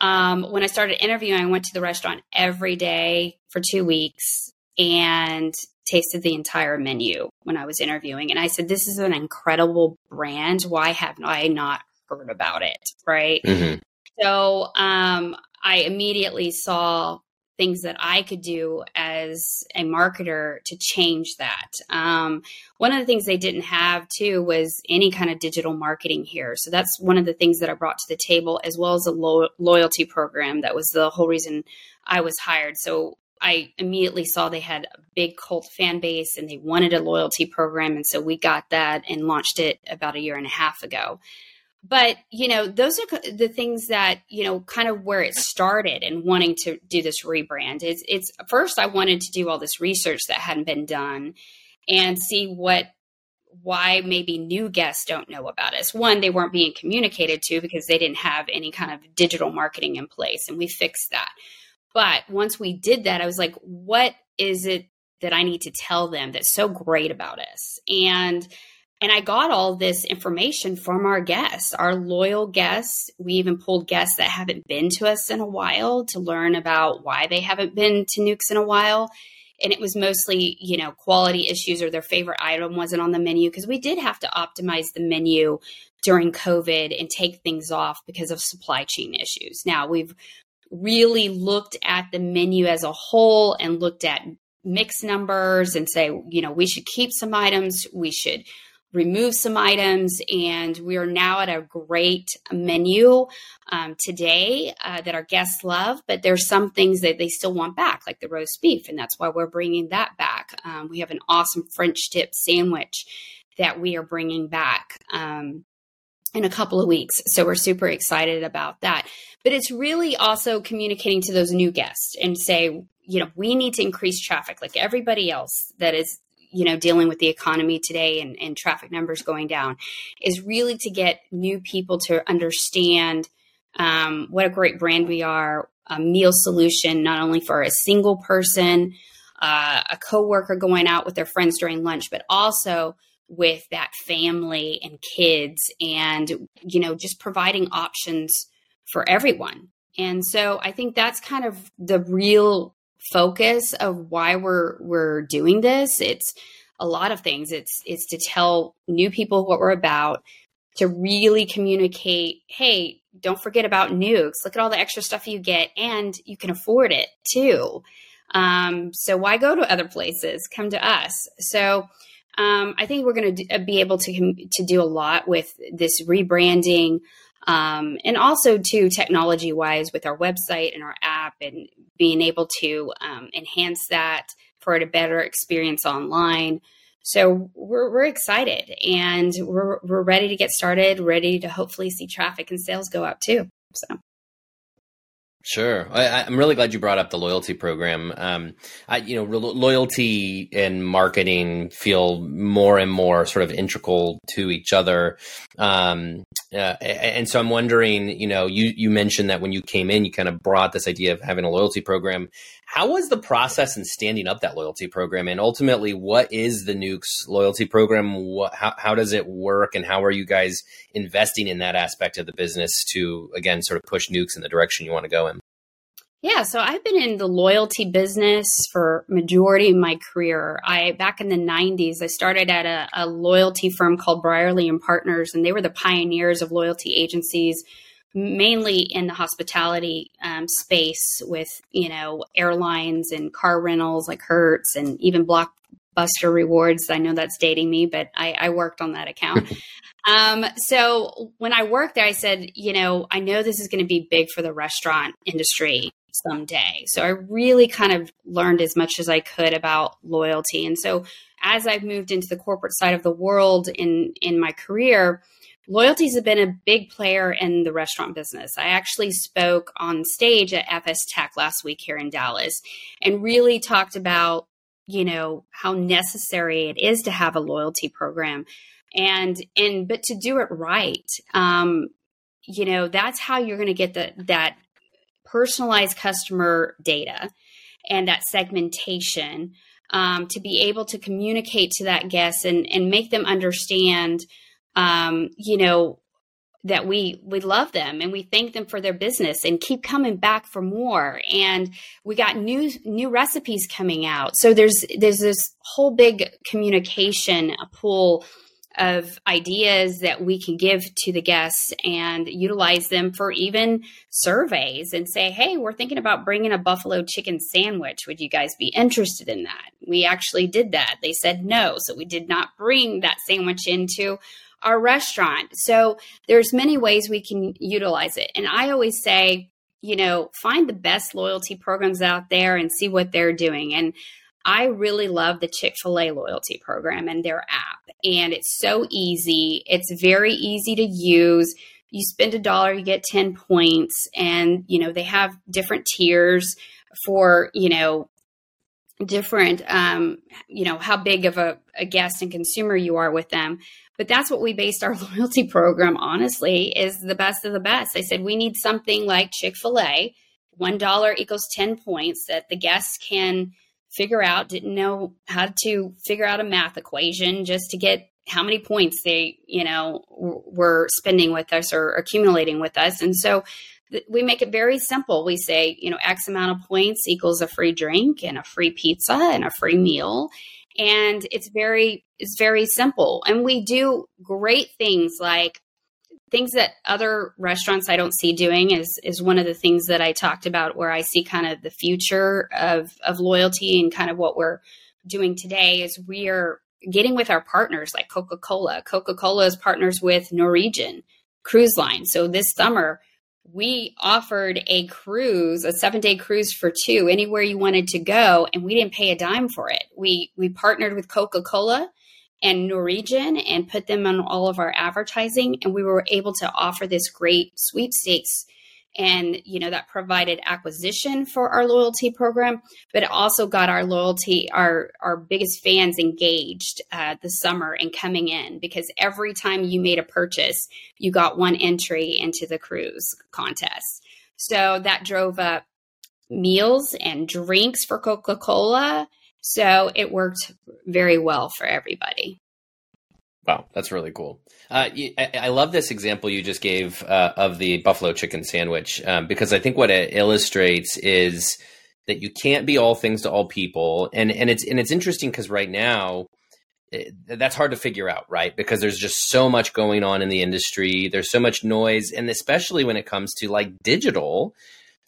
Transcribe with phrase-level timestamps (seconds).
[0.00, 4.52] um, when I started interviewing, I went to the restaurant every day for two weeks
[4.78, 5.52] and
[5.86, 8.30] tasted the entire menu when I was interviewing.
[8.30, 10.62] And I said, This is an incredible brand.
[10.62, 12.78] Why have I not heard about it?
[13.06, 13.40] Right.
[13.44, 13.80] Mm-hmm.
[14.20, 17.18] So um, I immediately saw
[17.58, 21.72] things that I could do as a marketer to change that.
[21.90, 22.42] Um,
[22.78, 26.54] one of the things they didn't have too was any kind of digital marketing here.
[26.56, 29.06] So that's one of the things that I brought to the table, as well as
[29.06, 30.62] a lo- loyalty program.
[30.62, 31.64] That was the whole reason
[32.06, 32.78] I was hired.
[32.78, 37.00] So I immediately saw they had a big cult fan base and they wanted a
[37.00, 37.96] loyalty program.
[37.96, 41.20] And so we got that and launched it about a year and a half ago
[41.82, 46.02] but you know those are the things that you know kind of where it started
[46.02, 47.82] and wanting to do this rebrand.
[47.82, 51.34] It's it's first i wanted to do all this research that hadn't been done
[51.88, 52.86] and see what
[53.62, 55.94] why maybe new guests don't know about us.
[55.94, 59.96] One they weren't being communicated to because they didn't have any kind of digital marketing
[59.96, 61.30] in place and we fixed that.
[61.94, 64.86] But once we did that i was like what is it
[65.20, 67.78] that i need to tell them that's so great about us?
[67.88, 68.46] And
[69.00, 73.10] and I got all this information from our guests, our loyal guests.
[73.18, 77.04] We even pulled guests that haven't been to us in a while to learn about
[77.04, 79.10] why they haven't been to Newk's in a while.
[79.62, 83.18] And it was mostly, you know, quality issues or their favorite item wasn't on the
[83.20, 85.58] menu because we did have to optimize the menu
[86.02, 89.62] during COVID and take things off because of supply chain issues.
[89.64, 90.14] Now we've
[90.70, 94.22] really looked at the menu as a whole and looked at
[94.64, 98.44] mix numbers and say, you know, we should keep some items, we should
[98.92, 103.26] remove some items, and we are now at a great menu
[103.70, 106.00] um, today uh, that our guests love.
[106.06, 109.18] But there's some things that they still want back, like the roast beef, and that's
[109.18, 110.60] why we're bringing that back.
[110.64, 113.06] Um, we have an awesome French dip sandwich
[113.58, 115.00] that we are bringing back.
[115.12, 115.64] Um,
[116.34, 117.22] in a couple of weeks.
[117.26, 119.06] So we're super excited about that.
[119.44, 123.74] But it's really also communicating to those new guests and say, you know, we need
[123.74, 126.18] to increase traffic like everybody else that is
[126.50, 129.76] you know dealing with the economy today and, and traffic numbers going down
[130.20, 133.28] is really to get new people to understand
[133.76, 138.16] um, what a great brand we are a meal solution not only for a single
[138.16, 138.94] person
[139.40, 142.96] uh, a coworker going out with their friends during lunch, but also
[143.28, 148.32] with that family and kids and you know just providing options
[148.90, 149.68] for everyone.
[149.98, 152.74] And so i think that's kind of the real
[153.12, 156.00] focus of why we're we're doing this.
[156.00, 156.34] It's
[156.80, 157.52] a lot of things.
[157.52, 160.22] It's it's to tell new people what we're about
[160.76, 164.44] to really communicate hey don't forget about Newk's.
[164.44, 167.82] look at all the extra stuff you get and you can afford it too.
[168.34, 170.46] Um, so why go to other places?
[170.46, 171.28] Come to us.
[171.38, 171.88] So
[172.36, 175.52] um, I think we're going to uh, be able to to do a lot with
[175.72, 177.00] this rebranding,
[177.46, 182.48] um, and also to technology wise with our website and our app, and being able
[182.60, 184.28] to um, enhance that
[184.60, 186.60] for a better experience online.
[187.02, 192.06] So we're, we're excited and we're, we're ready to get started, ready to hopefully see
[192.06, 193.48] traffic and sales go up too.
[193.74, 193.98] So.
[195.42, 198.12] Sure, I, am really glad you brought up the loyalty program.
[198.14, 198.54] Um,
[198.86, 204.74] I, you know, loyalty and marketing feel more and more sort of integral to each
[204.74, 205.16] other.
[205.56, 209.90] Um, uh, and so I'm wondering, you know, you you mentioned that when you came
[209.90, 212.28] in, you kind of brought this idea of having a loyalty program.
[212.64, 216.74] How was the process in standing up that loyalty program, and ultimately, what is the
[216.74, 218.14] Newk's loyalty program?
[218.14, 220.62] What, how how does it work, and how are you guys
[220.94, 224.48] investing in that aspect of the business to again sort of push Newk's in the
[224.48, 225.40] direction you want to go in?
[226.20, 230.58] Yeah, so I've been in the loyalty business for majority of my career.
[230.64, 234.80] I back in the 90s, I started at a, a loyalty firm called Brierley and
[234.80, 237.62] Partners, and they were the pioneers of loyalty agencies,
[238.14, 244.74] mainly in the hospitality um, space with you know airlines and car rentals like Hertz
[244.74, 246.90] and even Blockbuster Rewards.
[246.90, 249.52] I know that's dating me, but I, I worked on that account.
[250.06, 253.84] Um, so when I worked there, I said, you know, I know this is going
[253.84, 255.92] to be big for the restaurant industry
[256.26, 256.84] someday.
[256.86, 260.66] So I really kind of learned as much as I could about loyalty.
[260.66, 261.04] And so
[261.42, 265.22] as I've moved into the corporate side of the world in in my career,
[265.68, 268.52] loyalties have been a big player in the restaurant business.
[268.56, 272.60] I actually spoke on stage at FS Tech last week here in Dallas
[273.02, 274.48] and really talked about,
[274.86, 278.46] you know, how necessary it is to have a loyalty program.
[278.94, 281.88] And and but to do it right, um,
[282.46, 284.56] you know, that's how you're going to get the that
[285.30, 287.30] personalized customer data
[287.88, 289.52] and that segmentation
[289.90, 294.20] um, to be able to communicate to that guest and, and make them understand,
[294.76, 296.00] um, you know,
[296.64, 300.16] that we we love them and we thank them for their business and keep coming
[300.16, 301.20] back for more.
[301.32, 301.70] And
[302.04, 304.32] we got new new recipes coming out.
[304.36, 308.24] So there's there's this whole big communication pool
[308.78, 314.92] of ideas that we can give to the guests and utilize them for even surveys
[314.92, 318.06] and say, hey, we're thinking about bringing a buffalo chicken sandwich.
[318.06, 319.70] Would you guys be interested in that?
[319.86, 320.96] We actually did that.
[321.02, 321.76] They said no.
[321.78, 324.18] So we did not bring that sandwich into
[324.62, 325.50] our restaurant.
[325.54, 328.30] So there's many ways we can utilize it.
[328.34, 332.88] And I always say, you know, find the best loyalty programs out there and see
[332.88, 333.74] what they're doing.
[333.74, 333.92] And
[334.48, 337.80] I really love the Chick fil A loyalty program and their app.
[338.02, 341.54] And it's so easy, it's very easy to use.
[341.90, 344.08] You spend a dollar, you get 10 points.
[344.16, 346.56] And, you know, they have different tiers
[347.04, 348.08] for, you know,
[349.04, 350.16] different, um,
[350.48, 353.58] you know, how big of a, a guest and consumer you are with them.
[353.98, 357.98] But that's what we based our loyalty program, honestly, is the best of the best.
[357.98, 360.14] I said, we need something like Chick fil A.
[360.58, 363.52] $1 equals 10 points that the guests can
[363.90, 368.42] figure out, didn't know how to figure out a math equation just to get how
[368.42, 373.00] many points they, you know, were spending with us or accumulating with us.
[373.00, 373.44] And so
[374.08, 375.24] we make it very simple.
[375.24, 378.70] We say, you know, X amount of points equals a free drink and a free
[378.70, 380.28] pizza and a free meal.
[380.76, 383.24] And it's very, it's very simple.
[383.26, 385.60] And we do great things like
[386.30, 390.00] things that other restaurants I don't see doing is is one of the things that
[390.00, 394.10] I talked about where I see kind of the future of of loyalty and kind
[394.10, 394.60] of what we're
[395.06, 396.60] doing today is we are
[396.90, 398.82] getting with our partners like Coca-Cola.
[398.82, 401.02] Coca-Cola is partners with Norwegian
[401.42, 402.04] Cruise Line.
[402.04, 403.00] So this summer
[403.50, 408.62] we offered a cruise, a 7-day cruise for two anywhere you wanted to go and
[408.62, 409.84] we didn't pay a dime for it.
[409.96, 411.90] We we partnered with Coca-Cola
[412.42, 415.58] and Norwegian and put them on all of our advertising.
[415.62, 418.46] And we were able to offer this great sweepstakes.
[418.96, 423.84] And, you know, that provided acquisition for our loyalty program, but it also got our
[423.84, 429.62] loyalty, our, our biggest fans engaged uh, this summer and coming in because every time
[429.62, 434.04] you made a purchase, you got one entry into the cruise contest.
[434.36, 435.64] So that drove up
[436.30, 439.08] meals and drinks for Coca Cola.
[439.48, 440.52] So it worked
[440.84, 442.38] very well for everybody.
[443.46, 444.42] Wow, that's really cool.
[444.70, 449.26] Uh, I, love this example you just gave uh, of the buffalo chicken sandwich um,
[449.26, 451.56] because I think what it illustrates is
[452.06, 455.30] that you can't be all things to all people, and and it's and it's interesting
[455.30, 456.26] because right now
[456.92, 458.54] it, eh, that's hard to figure out, right?
[458.54, 461.08] Because there's just so much going on in the industry.
[461.08, 464.52] There's so much noise, and especially when it comes to like digital,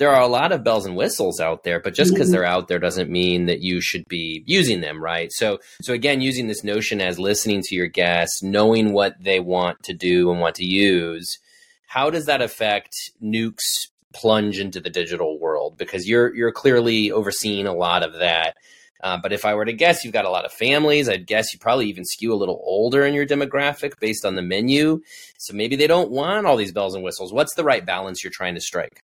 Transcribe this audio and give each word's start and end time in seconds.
there 0.01 0.11
are 0.11 0.23
a 0.23 0.27
lot 0.27 0.51
of 0.51 0.65
bells 0.65 0.87
and 0.87 0.97
whistles 0.97 1.41
out 1.41 1.63
there, 1.63 1.79
but 1.79 1.93
just 1.93 2.15
because 2.15 2.29
mm-hmm. 2.29 2.33
they're 2.33 2.45
out 2.45 2.69
there 2.69 2.79
doesn't 2.79 3.11
mean 3.11 3.45
that 3.45 3.61
you 3.61 3.83
should 3.83 4.09
be 4.09 4.43
using 4.47 4.81
them, 4.81 5.05
right? 5.05 5.31
So, 5.31 5.59
so 5.83 5.93
again, 5.93 6.23
using 6.23 6.47
this 6.47 6.65
notion 6.65 7.03
as 7.03 7.19
listening 7.19 7.61
to 7.65 7.75
your 7.75 7.87
guests, 7.87 8.43
knowing 8.43 8.95
what 8.95 9.23
they 9.23 9.41
want 9.41 9.83
to 9.83 9.93
do 9.93 10.31
and 10.31 10.41
want 10.41 10.55
to 10.55 10.65
use, 10.65 11.39
how 11.87 12.09
does 12.09 12.25
that 12.25 12.41
affect 12.41 12.95
Newk's 13.21 13.89
plunge 14.15 14.59
into 14.59 14.81
the 14.81 14.89
digital 14.89 15.39
world? 15.39 15.77
Because 15.77 16.09
you're 16.09 16.35
you're 16.35 16.51
clearly 16.51 17.13
overseeing 17.13 17.67
a 17.67 17.75
lot 17.75 18.03
of 18.03 18.15
that. 18.15 18.57
Uh, 19.03 19.19
but 19.23 19.35
if 19.35 19.45
I 19.45 19.55
were 19.55 19.67
to 19.67 19.73
guess, 19.75 20.03
you've 20.03 20.15
got 20.15 20.25
a 20.25 20.31
lot 20.31 20.47
of 20.47 20.53
families. 20.53 21.11
I'd 21.11 21.27
guess 21.27 21.53
you 21.53 21.59
probably 21.59 21.91
even 21.91 22.07
skew 22.07 22.33
a 22.33 22.41
little 22.41 22.63
older 22.65 23.05
in 23.05 23.13
your 23.13 23.27
demographic 23.27 24.01
based 24.01 24.25
on 24.25 24.35
the 24.35 24.43
menu. 24.43 25.03
So 25.37 25.53
maybe 25.53 25.77
they 25.77 25.87
don't 25.87 26.11
want 26.11 26.47
all 26.47 26.57
these 26.57 26.73
bells 26.73 26.95
and 26.95 27.05
whistles. 27.05 27.35
What's 27.35 27.55
the 27.55 27.65
right 27.65 27.85
balance 27.85 28.25
you're 28.25 28.33
trying 28.33 28.55
to 28.55 28.63
strike? 28.63 29.03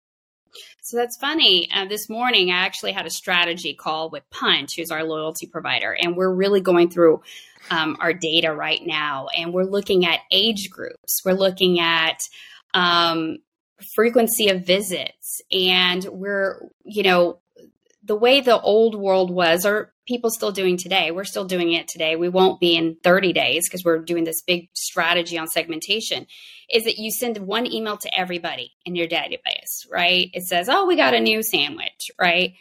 So 0.85 0.97
that's 0.97 1.17
funny. 1.17 1.71
Uh, 1.73 1.85
this 1.85 2.09
morning, 2.09 2.51
I 2.51 2.57
actually 2.57 2.91
had 2.91 3.07
a 3.07 3.11
strategy 3.11 3.73
call 3.73 4.11
with 4.11 4.29
Punchh, 4.31 4.75
who's 4.75 4.91
our 4.91 5.05
loyalty 5.05 5.47
provider, 5.47 5.97
and 5.97 6.17
we're 6.17 6.35
really 6.35 6.61
going 6.61 6.91
through 6.91 7.23
um, 7.71 7.97
our 8.01 8.13
data 8.13 8.53
right 8.53 8.81
now, 8.85 9.29
and 9.39 9.55
we're 9.55 9.63
looking 9.63 10.05
at 10.05 10.19
age 10.33 10.71
groups. 10.71 11.23
We're 11.25 11.35
looking 11.35 11.79
at 11.79 12.19
um, 12.75 13.39
frequency 13.95 14.49
of 14.49 14.67
visits, 14.67 15.41
and 15.53 16.05
we're, 16.07 16.61
you 16.85 17.05
know, 17.05 17.39
the 18.03 18.17
way 18.17 18.41
the 18.41 18.61
old 18.61 18.97
world 18.97 19.31
was, 19.31 19.65
or 19.65 19.93
people 20.09 20.31
still 20.31 20.51
doing 20.51 20.77
today. 20.77 21.13
We're 21.13 21.23
still 21.23 21.45
doing 21.45 21.73
it 21.73 21.87
today. 21.87 22.17
We 22.17 22.29
won't 22.29 22.59
be 22.59 22.77
in 22.77 22.97
30 23.05 23.33
days 23.33 23.69
because 23.69 23.85
we're 23.85 24.01
doing 24.01 24.25
this 24.25 24.43
big 24.43 24.69
strategy 24.75 25.39
on 25.39 25.47
segmentation. 25.47 26.27
Is 26.73 26.85
that 26.85 26.99
you 26.99 27.11
send 27.11 27.39
one 27.39 27.71
email 27.71 27.99
to 27.99 28.19
everybody 28.19 28.73
in 28.87 28.97
your 28.97 29.07
database, 29.07 29.87
right? 29.91 30.31
It 30.33 30.45
says, 30.45 30.69
oh, 30.71 30.87
we 30.87 30.97
got 30.97 31.15
a 31.15 31.21
new 31.21 31.43
sandwich, 31.43 32.11
right? 32.19 32.55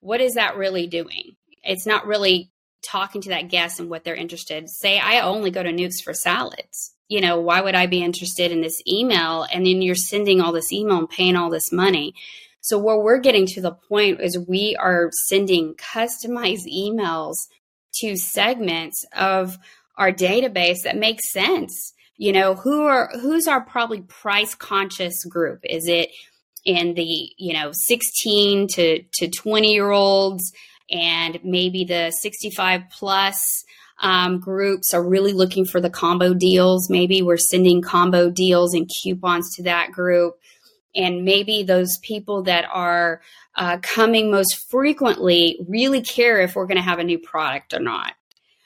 What 0.00 0.20
is 0.20 0.34
that 0.34 0.56
really 0.56 0.88
doing? 0.88 1.36
It's 1.62 1.86
not 1.86 2.06
really 2.06 2.50
talking 2.82 3.22
to 3.22 3.28
that 3.28 3.48
guest 3.48 3.78
and 3.78 3.88
what 3.88 4.02
they're 4.02 4.16
interested. 4.16 4.68
Say, 4.68 4.98
I 4.98 5.20
only 5.20 5.52
go 5.52 5.62
to 5.62 5.70
Newk's 5.70 6.00
for 6.00 6.12
salads. 6.12 6.92
You 7.08 7.20
know, 7.20 7.40
why 7.40 7.60
would 7.60 7.76
I 7.76 7.86
be 7.86 8.02
interested 8.02 8.50
in 8.50 8.62
this 8.62 8.82
email? 8.88 9.46
And 9.52 9.64
then 9.64 9.80
you're 9.80 9.94
sending 9.94 10.40
all 10.40 10.52
this 10.52 10.72
email 10.72 10.98
and 10.98 11.08
paying 11.08 11.36
all 11.36 11.50
this 11.50 11.70
money. 11.70 12.14
So 12.62 12.78
where 12.78 12.98
we're 12.98 13.18
getting 13.18 13.46
to 13.46 13.60
the 13.60 13.72
point 13.88 14.20
is 14.20 14.38
we 14.38 14.76
are 14.76 15.10
sending 15.26 15.74
customized 15.74 16.66
emails 16.72 17.36
to 18.00 18.16
segments 18.16 19.04
of 19.16 19.58
our 19.96 20.10
database 20.10 20.82
that 20.84 20.96
makes 20.96 21.30
sense. 21.30 21.91
You 22.16 22.32
know, 22.32 22.54
who 22.54 22.84
are 22.84 23.10
who's 23.20 23.48
our 23.48 23.60
probably 23.60 24.02
price 24.02 24.54
conscious 24.54 25.24
group? 25.24 25.60
Is 25.64 25.86
it 25.88 26.10
in 26.64 26.94
the, 26.94 27.30
you 27.36 27.54
know, 27.54 27.70
16 27.72 28.68
to 28.74 29.02
to 29.14 29.28
20 29.28 29.72
year 29.72 29.90
olds 29.90 30.52
and 30.90 31.38
maybe 31.42 31.84
the 31.84 32.10
65 32.10 32.82
plus 32.90 33.64
um, 34.00 34.40
groups 34.40 34.92
are 34.92 35.02
really 35.02 35.32
looking 35.32 35.64
for 35.64 35.80
the 35.80 35.90
combo 35.90 36.34
deals. 36.34 36.90
Maybe 36.90 37.22
we're 37.22 37.36
sending 37.36 37.82
combo 37.82 38.30
deals 38.30 38.74
and 38.74 38.88
coupons 39.02 39.54
to 39.56 39.62
that 39.64 39.92
group 39.92 40.34
and 40.94 41.24
maybe 41.24 41.62
those 41.62 41.98
people 42.02 42.42
that 42.42 42.66
are 42.70 43.22
uh, 43.56 43.78
coming 43.78 44.30
most 44.30 44.70
frequently 44.70 45.58
really 45.68 46.02
care 46.02 46.40
if 46.40 46.54
we're 46.54 46.66
going 46.66 46.76
to 46.76 46.82
have 46.82 46.98
a 46.98 47.04
new 47.04 47.18
product 47.18 47.74
or 47.74 47.80
not. 47.80 48.14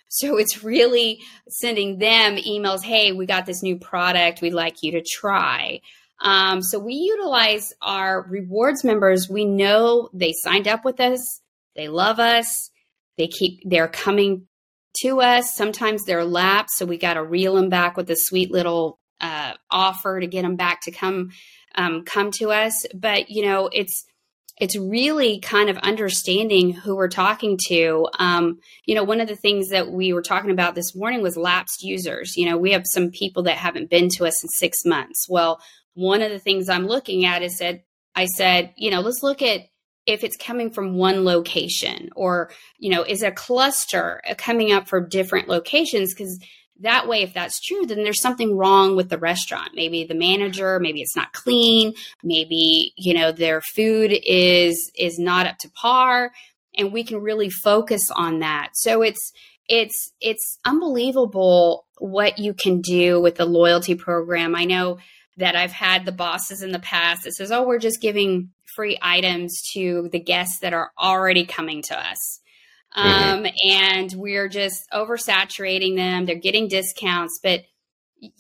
So 0.17 0.39
it's 0.39 0.63
really 0.63 1.21
sending 1.49 1.99
them 1.99 2.37
emails, 2.37 2.83
hey, 2.83 3.13
we 3.13 3.27
got 3.27 3.45
this 3.45 3.63
new 3.63 3.77
product, 3.77 4.41
we'd 4.41 4.55
like 4.55 4.77
you 4.83 4.93
to 4.93 5.03
try. 5.03 5.81
Um, 6.21 6.63
so 6.63 6.79
we 6.79 6.95
utilize 6.95 7.73
our 7.83 8.27
rewards 8.29 8.85
members. 8.85 9.29
We 9.29 9.45
know 9.45 10.09
they 10.15 10.33
signed 10.33 10.69
up 10.69 10.85
with 10.85 11.01
us, 11.01 11.41
they 11.75 11.89
love 11.89 12.19
us, 12.19 12.71
they 13.19 13.27
keep 13.27 13.61
they're 13.65 13.89
coming 13.89 14.47
to 15.03 15.21
us. 15.21 15.55
Sometimes 15.55 16.05
they're 16.05 16.25
lapsed, 16.25 16.77
so 16.77 16.87
we 16.87 16.97
got 16.97 17.15
to 17.15 17.25
reel 17.25 17.55
them 17.55 17.69
back 17.69 17.97
with 17.97 18.11
a 18.11 18.17
sweet 18.17 18.51
little 18.51 18.99
uh, 19.21 19.55
offer 19.71 20.21
to 20.21 20.27
get 20.27 20.43
them 20.43 20.57
back 20.57 20.81
to 20.83 20.91
come 20.91 21.31
um, 21.75 22.05
come 22.05 22.31
to 22.33 22.51
us. 22.51 22.87
But 22.95 23.31
you 23.31 23.45
know, 23.45 23.69
it's 23.73 24.05
it's 24.59 24.77
really 24.77 25.41
kind 25.41 25.69
of 25.69 25.77
understanding 25.79 26.73
who 26.73 26.97
we're 26.97 27.09
talking 27.09 27.59
to. 27.69 28.09
Um, 28.19 28.59
you 28.87 28.95
know, 28.95 29.05
one 29.05 29.21
of 29.21 29.29
the 29.29 29.37
things 29.37 29.69
that 29.69 29.91
we 29.91 30.13
were 30.13 30.23
talking 30.23 30.51
about 30.51 30.75
this 30.75 30.95
morning 30.97 31.23
was 31.23 31.37
lapsed 31.37 31.83
users. 31.83 32.37
You 32.37 32.49
know, 32.49 32.57
we 32.57 32.73
have 32.73 32.85
some 32.87 33.11
people 33.11 33.43
that 33.45 33.59
haven't 33.59 33.91
been 33.91 34.09
to 34.17 34.27
us 34.27 34.43
in 34.43 34.49
six 34.49 34.85
months. 34.85 35.27
Well, 35.29 35.61
one 35.95 36.23
of 36.23 36.31
the 36.31 36.39
things 36.39 36.69
I'm 36.69 36.87
looking 36.87 37.25
at 37.25 37.43
is 37.43 37.59
that 37.59 37.85
I 38.15 38.27
said, 38.27 38.73
you 38.77 38.91
know, 38.91 39.01
let's 39.01 39.23
look 39.23 39.43
at 39.43 39.63
if 40.07 40.25
it's 40.25 40.37
coming 40.37 40.71
from 40.71 40.95
one 40.95 41.25
location 41.25 42.11
or, 42.15 42.51
you 42.79 42.91
know, 42.91 43.03
is 43.03 43.23
a 43.23 43.33
cluster 43.33 44.23
coming 44.39 44.73
up 44.73 44.89
for 44.89 45.01
different 45.01 45.49
locations? 45.49 46.15
Because 46.15 46.39
that 46.81 47.09
way 47.09 47.23
if 47.23 47.33
that's 47.35 47.61
true 47.61 47.87
then 47.87 48.05
there's 48.05 48.21
something 48.21 48.57
wrong 48.57 48.97
with 48.97 49.09
the 49.09 49.19
restaurant. 49.19 49.71
Maybe 49.75 50.05
the 50.05 50.15
manager 50.15 50.79
maybe 50.81 51.01
it's 51.01 51.17
not 51.17 51.33
clean 51.33 51.95
maybe 52.23 52.93
you 52.97 53.15
know 53.15 53.33
their 53.33 53.61
food 53.61 54.13
is 54.25 54.91
is 54.99 55.19
not 55.19 55.47
up 55.47 55.59
to 55.59 55.71
par 55.71 56.33
and 56.77 56.93
we 56.93 57.05
can 57.05 57.19
really 57.19 57.51
focus 57.51 58.11
on 58.15 58.41
that. 58.41 58.71
So 58.75 59.03
it's 59.03 59.33
it's 59.69 60.13
it's 60.21 60.59
unbelievable 60.65 61.87
what 61.99 62.39
you 62.39 62.55
can 62.55 62.81
do 62.81 63.21
with 63.21 63.37
the 63.37 63.47
loyalty 63.47 63.95
program. 63.95 64.55
I 64.55 64.65
know 64.65 64.99
that 65.39 65.55
i've 65.55 65.73
had 65.73 66.07
the 66.07 66.13
bosses 66.13 66.63
in 66.63 66.73
the 66.73 66.79
past 66.79 67.25
that 67.25 67.35
says 67.35 67.53
oh 67.53 67.63
we're 67.63 67.79
just 67.79 68.01
giving 68.01 68.49
free 68.77 68.99
items 69.01 69.63
to 69.73 70.09
the 70.13 70.21
guests 70.21 70.59
that 70.61 70.75
are 70.75 70.93
already 70.99 71.47
coming 71.47 71.83
to 71.83 71.99
us. 71.99 72.41
Um, 72.97 73.45
mm-hmm. 73.45 73.47
and 73.69 74.13
we're 74.15 74.49
just 74.49 74.91
oversaturating 74.91 75.97
them. 75.97 76.25
They're 76.25 76.35
getting 76.35 76.67
discounts, 76.67 77.39
but 77.43 77.61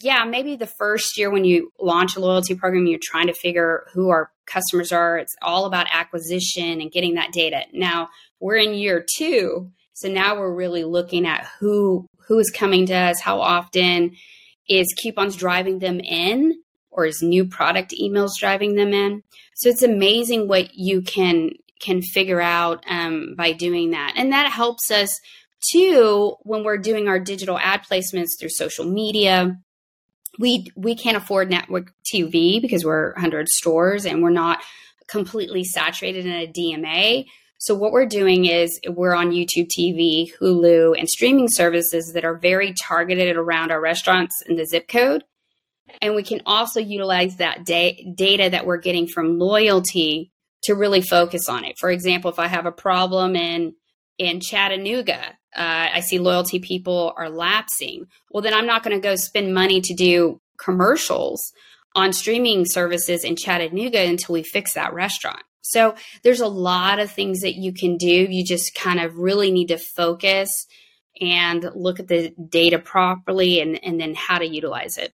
yeah, 0.01 0.25
maybe 0.25 0.57
the 0.57 0.66
first 0.66 1.19
year 1.19 1.31
when 1.31 1.45
you 1.45 1.71
launch 1.79 2.16
a 2.16 2.21
loyalty 2.21 2.55
program, 2.55 2.87
you're 2.87 2.99
trying 3.03 3.27
to 3.27 3.35
figure 3.35 3.87
who 3.92 4.09
our 4.09 4.33
customers 4.47 4.92
are. 4.92 5.19
It's 5.19 5.37
all 5.42 5.66
about 5.66 5.87
acquisition 5.92 6.81
and 6.81 6.90
getting 6.90 7.14
that 7.14 7.33
data. 7.33 7.64
Now 7.73 8.09
we're 8.40 8.57
in 8.57 8.73
year 8.73 9.05
two, 9.19 9.71
so 9.92 10.09
now 10.09 10.38
we're 10.38 10.55
really 10.55 10.85
looking 10.85 11.27
at 11.27 11.47
who 11.61 12.09
who 12.27 12.38
is 12.38 12.51
coming 12.51 12.87
to 12.87 12.95
us, 12.95 13.21
how 13.21 13.40
often 13.40 14.16
is 14.69 14.95
coupons 15.01 15.37
driving 15.37 15.79
them 15.79 16.01
in, 16.01 16.55
or 16.90 17.07
is 17.07 17.23
new 17.23 17.45
product 17.45 17.95
emails 18.01 18.31
driving 18.38 18.75
them 18.75 18.92
in. 18.92 19.23
So 19.55 19.69
it's 19.69 19.83
amazing 19.83 20.49
what 20.49 20.75
you 20.75 21.03
can 21.03 21.51
can 21.81 22.03
figure 22.03 22.41
out 22.41 22.85
um, 22.89 23.35
by 23.37 23.53
doing 23.53 23.91
that. 23.91 24.15
And 24.17 24.33
that 24.33 24.51
helps 24.51 24.91
us 24.91 25.21
too 25.73 26.37
when 26.43 26.65
we're 26.65 26.79
doing 26.79 27.09
our 27.09 27.19
digital 27.19 27.59
ad 27.59 27.83
placements 27.91 28.39
through 28.39 28.51
social 28.51 28.85
media. 28.85 29.57
We 30.39 30.67
we 30.77 30.95
can't 30.95 31.17
afford 31.17 31.51
network 31.51 31.93
TV 32.12 32.61
because 32.61 32.85
we're 32.85 33.12
100 33.15 33.49
stores 33.49 34.05
and 34.05 34.23
we're 34.23 34.31
not 34.31 34.62
completely 35.09 35.65
saturated 35.65 36.27
in 36.27 36.33
a 36.33 36.47
DMA. 36.47 37.27
So 37.59 37.75
what 37.75 37.93
we're 37.93 38.07
doing 38.07 38.45
is 38.45 38.79
we're 38.87 39.15
on 39.15 39.31
YouTube 39.31 39.69
TV, 39.69 40.31
Hulu, 40.41 40.99
and 40.99 41.09
streaming 41.09 41.49
services 41.49 42.12
that 42.12 42.25
are 42.25 42.37
very 42.37 42.75
targeted 42.75 43.37
around 43.37 43.71
our 43.71 43.81
restaurants 43.81 44.43
in 44.47 44.57
the 44.57 44.67
zip 44.67 44.89
code. 44.89 45.25
And 46.03 46.15
we 46.15 46.23
can 46.23 46.43
also 46.45 46.81
utilize 46.81 47.37
that 47.37 47.65
da- 47.65 48.12
data 48.15 48.51
that 48.51 48.67
we're 48.67 48.77
getting 48.77 49.07
from 49.07 49.39
loyalty 49.39 50.33
to 50.66 50.74
really 50.74 51.00
focus 51.00 51.48
on 51.48 51.64
it. 51.64 51.79
For 51.79 51.90
example, 51.90 52.31
if 52.31 52.38
I 52.38 52.46
have 52.46 52.66
a 52.66 52.72
problem 52.72 53.35
in 53.35 53.74
in 54.18 54.40
Chattanooga, 54.40 55.20
uh, 55.55 55.88
I 55.94 56.00
see 56.00 56.18
loyalty 56.18 56.59
people 56.59 57.12
are 57.16 57.29
lapsing. 57.29 58.07
Well, 58.31 58.42
then 58.42 58.55
I'm 58.55 58.66
not 58.66 58.83
going 58.83 58.96
to 58.96 59.09
go 59.09 59.14
spend 59.16 59.52
money 59.52 59.81
to 59.83 59.94
do 59.94 60.40
commercials 60.59 61.52
on 61.94 62.12
streaming 62.12 62.64
services 62.64 63.24
in 63.24 63.37
Chattanooga 63.37 64.00
until 64.00 64.35
we 64.35 64.42
fix 64.42 64.74
that 64.74 64.94
restaurant. 64.94 65.42
So 65.61 65.96
there's 66.22 66.40
a 66.40 66.46
lot 66.46 66.98
of 66.98 67.11
things 67.11 67.40
that 67.40 67.57
you 67.57 67.72
can 67.72 67.96
do. 67.96 68.07
You 68.07 68.44
just 68.44 68.74
kind 68.74 69.00
of 69.00 69.18
really 69.18 69.50
need 69.50 69.68
to 69.68 69.79
focus 69.79 70.66
and 71.20 71.68
look 71.74 71.98
at 71.98 72.09
the 72.09 72.33
data 72.48 72.79
properly 72.79 73.61
and, 73.61 73.83
and 73.83 74.00
then 74.00 74.14
how 74.14 74.38
to 74.38 74.46
utilize 74.46 74.96
it. 74.96 75.12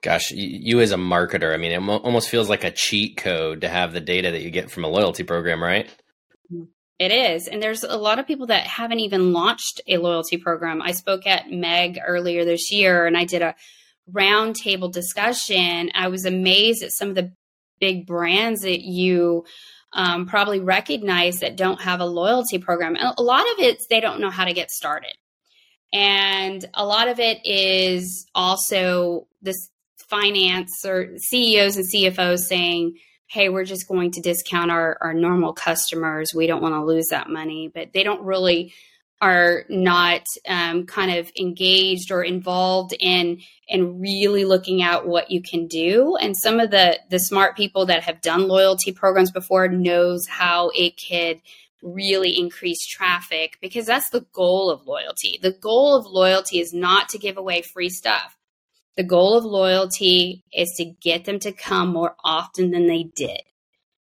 Gosh, 0.00 0.30
you 0.30 0.80
as 0.80 0.92
a 0.92 0.96
marketer, 0.96 1.52
I 1.52 1.56
mean, 1.56 1.72
it 1.72 1.82
almost 1.82 2.28
feels 2.28 2.48
like 2.48 2.62
a 2.62 2.70
cheat 2.70 3.16
code 3.16 3.62
to 3.62 3.68
have 3.68 3.92
the 3.92 4.00
data 4.00 4.30
that 4.30 4.42
you 4.42 4.50
get 4.50 4.70
from 4.70 4.84
a 4.84 4.88
loyalty 4.88 5.24
program, 5.24 5.62
right? 5.62 5.88
It 6.98 7.12
is. 7.12 7.48
And 7.48 7.62
there's 7.62 7.84
a 7.84 7.96
lot 7.96 8.18
of 8.18 8.26
people 8.26 8.46
that 8.46 8.66
haven't 8.66 9.00
even 9.00 9.32
launched 9.32 9.80
a 9.86 9.98
loyalty 9.98 10.36
program. 10.36 10.82
I 10.82 10.92
spoke 10.92 11.26
at 11.26 11.50
Meg 11.50 11.98
earlier 12.04 12.44
this 12.44 12.72
year 12.72 13.06
and 13.06 13.16
I 13.16 13.24
did 13.24 13.42
a 13.42 13.54
roundtable 14.12 14.92
discussion. 14.92 15.90
I 15.94 16.08
was 16.08 16.24
amazed 16.24 16.82
at 16.82 16.92
some 16.92 17.08
of 17.08 17.14
the 17.14 17.32
big 17.80 18.06
brands 18.06 18.62
that 18.62 18.80
you 18.80 19.44
um, 19.92 20.26
probably 20.26 20.60
recognize 20.60 21.38
that 21.38 21.56
don't 21.56 21.80
have 21.80 22.00
a 22.00 22.06
loyalty 22.06 22.58
program. 22.58 22.96
And 22.96 23.14
a 23.16 23.22
lot 23.22 23.42
of 23.52 23.60
it, 23.60 23.82
they 23.88 24.00
don't 24.00 24.20
know 24.20 24.30
how 24.30 24.44
to 24.44 24.52
get 24.52 24.70
started. 24.70 25.14
And 25.92 26.64
a 26.74 26.84
lot 26.84 27.08
of 27.08 27.18
it 27.18 27.40
is 27.44 28.26
also 28.34 29.26
this 29.40 29.70
finance 30.08 30.84
or 30.84 31.16
CEOs 31.18 31.76
and 31.76 31.86
CFOs 31.86 32.40
saying, 32.40 32.98
hey, 33.26 33.48
we're 33.48 33.64
just 33.64 33.88
going 33.88 34.10
to 34.12 34.22
discount 34.22 34.70
our, 34.70 34.96
our 35.00 35.12
normal 35.12 35.52
customers. 35.52 36.32
We 36.34 36.46
don't 36.46 36.62
want 36.62 36.74
to 36.74 36.84
lose 36.84 37.08
that 37.10 37.28
money. 37.28 37.70
But 37.72 37.92
they 37.92 38.02
don't 38.02 38.22
really 38.22 38.72
are 39.20 39.64
not 39.68 40.22
um, 40.46 40.86
kind 40.86 41.18
of 41.18 41.30
engaged 41.38 42.10
or 42.10 42.22
involved 42.22 42.94
in 42.98 43.40
in 43.66 44.00
really 44.00 44.44
looking 44.44 44.82
at 44.82 45.06
what 45.06 45.30
you 45.30 45.42
can 45.42 45.66
do 45.66 46.16
and 46.16 46.36
some 46.36 46.60
of 46.60 46.70
the 46.70 46.98
the 47.10 47.18
smart 47.18 47.56
people 47.56 47.86
that 47.86 48.04
have 48.04 48.20
done 48.20 48.46
loyalty 48.46 48.92
programs 48.92 49.32
before 49.32 49.66
knows 49.68 50.26
how 50.28 50.70
it 50.74 50.92
could 51.08 51.40
really 51.82 52.38
increase 52.38 52.86
traffic 52.86 53.58
because 53.60 53.86
that's 53.86 54.10
the 54.10 54.24
goal 54.32 54.70
of 54.70 54.86
loyalty 54.86 55.38
the 55.42 55.52
goal 55.52 55.96
of 55.96 56.06
loyalty 56.06 56.60
is 56.60 56.72
not 56.72 57.08
to 57.08 57.18
give 57.18 57.36
away 57.36 57.60
free 57.60 57.90
stuff 57.90 58.37
the 58.98 59.04
goal 59.04 59.38
of 59.38 59.44
loyalty 59.44 60.44
is 60.52 60.70
to 60.76 60.84
get 60.84 61.24
them 61.24 61.38
to 61.38 61.52
come 61.52 61.88
more 61.88 62.14
often 62.22 62.70
than 62.70 62.86
they 62.86 63.04
did 63.04 63.40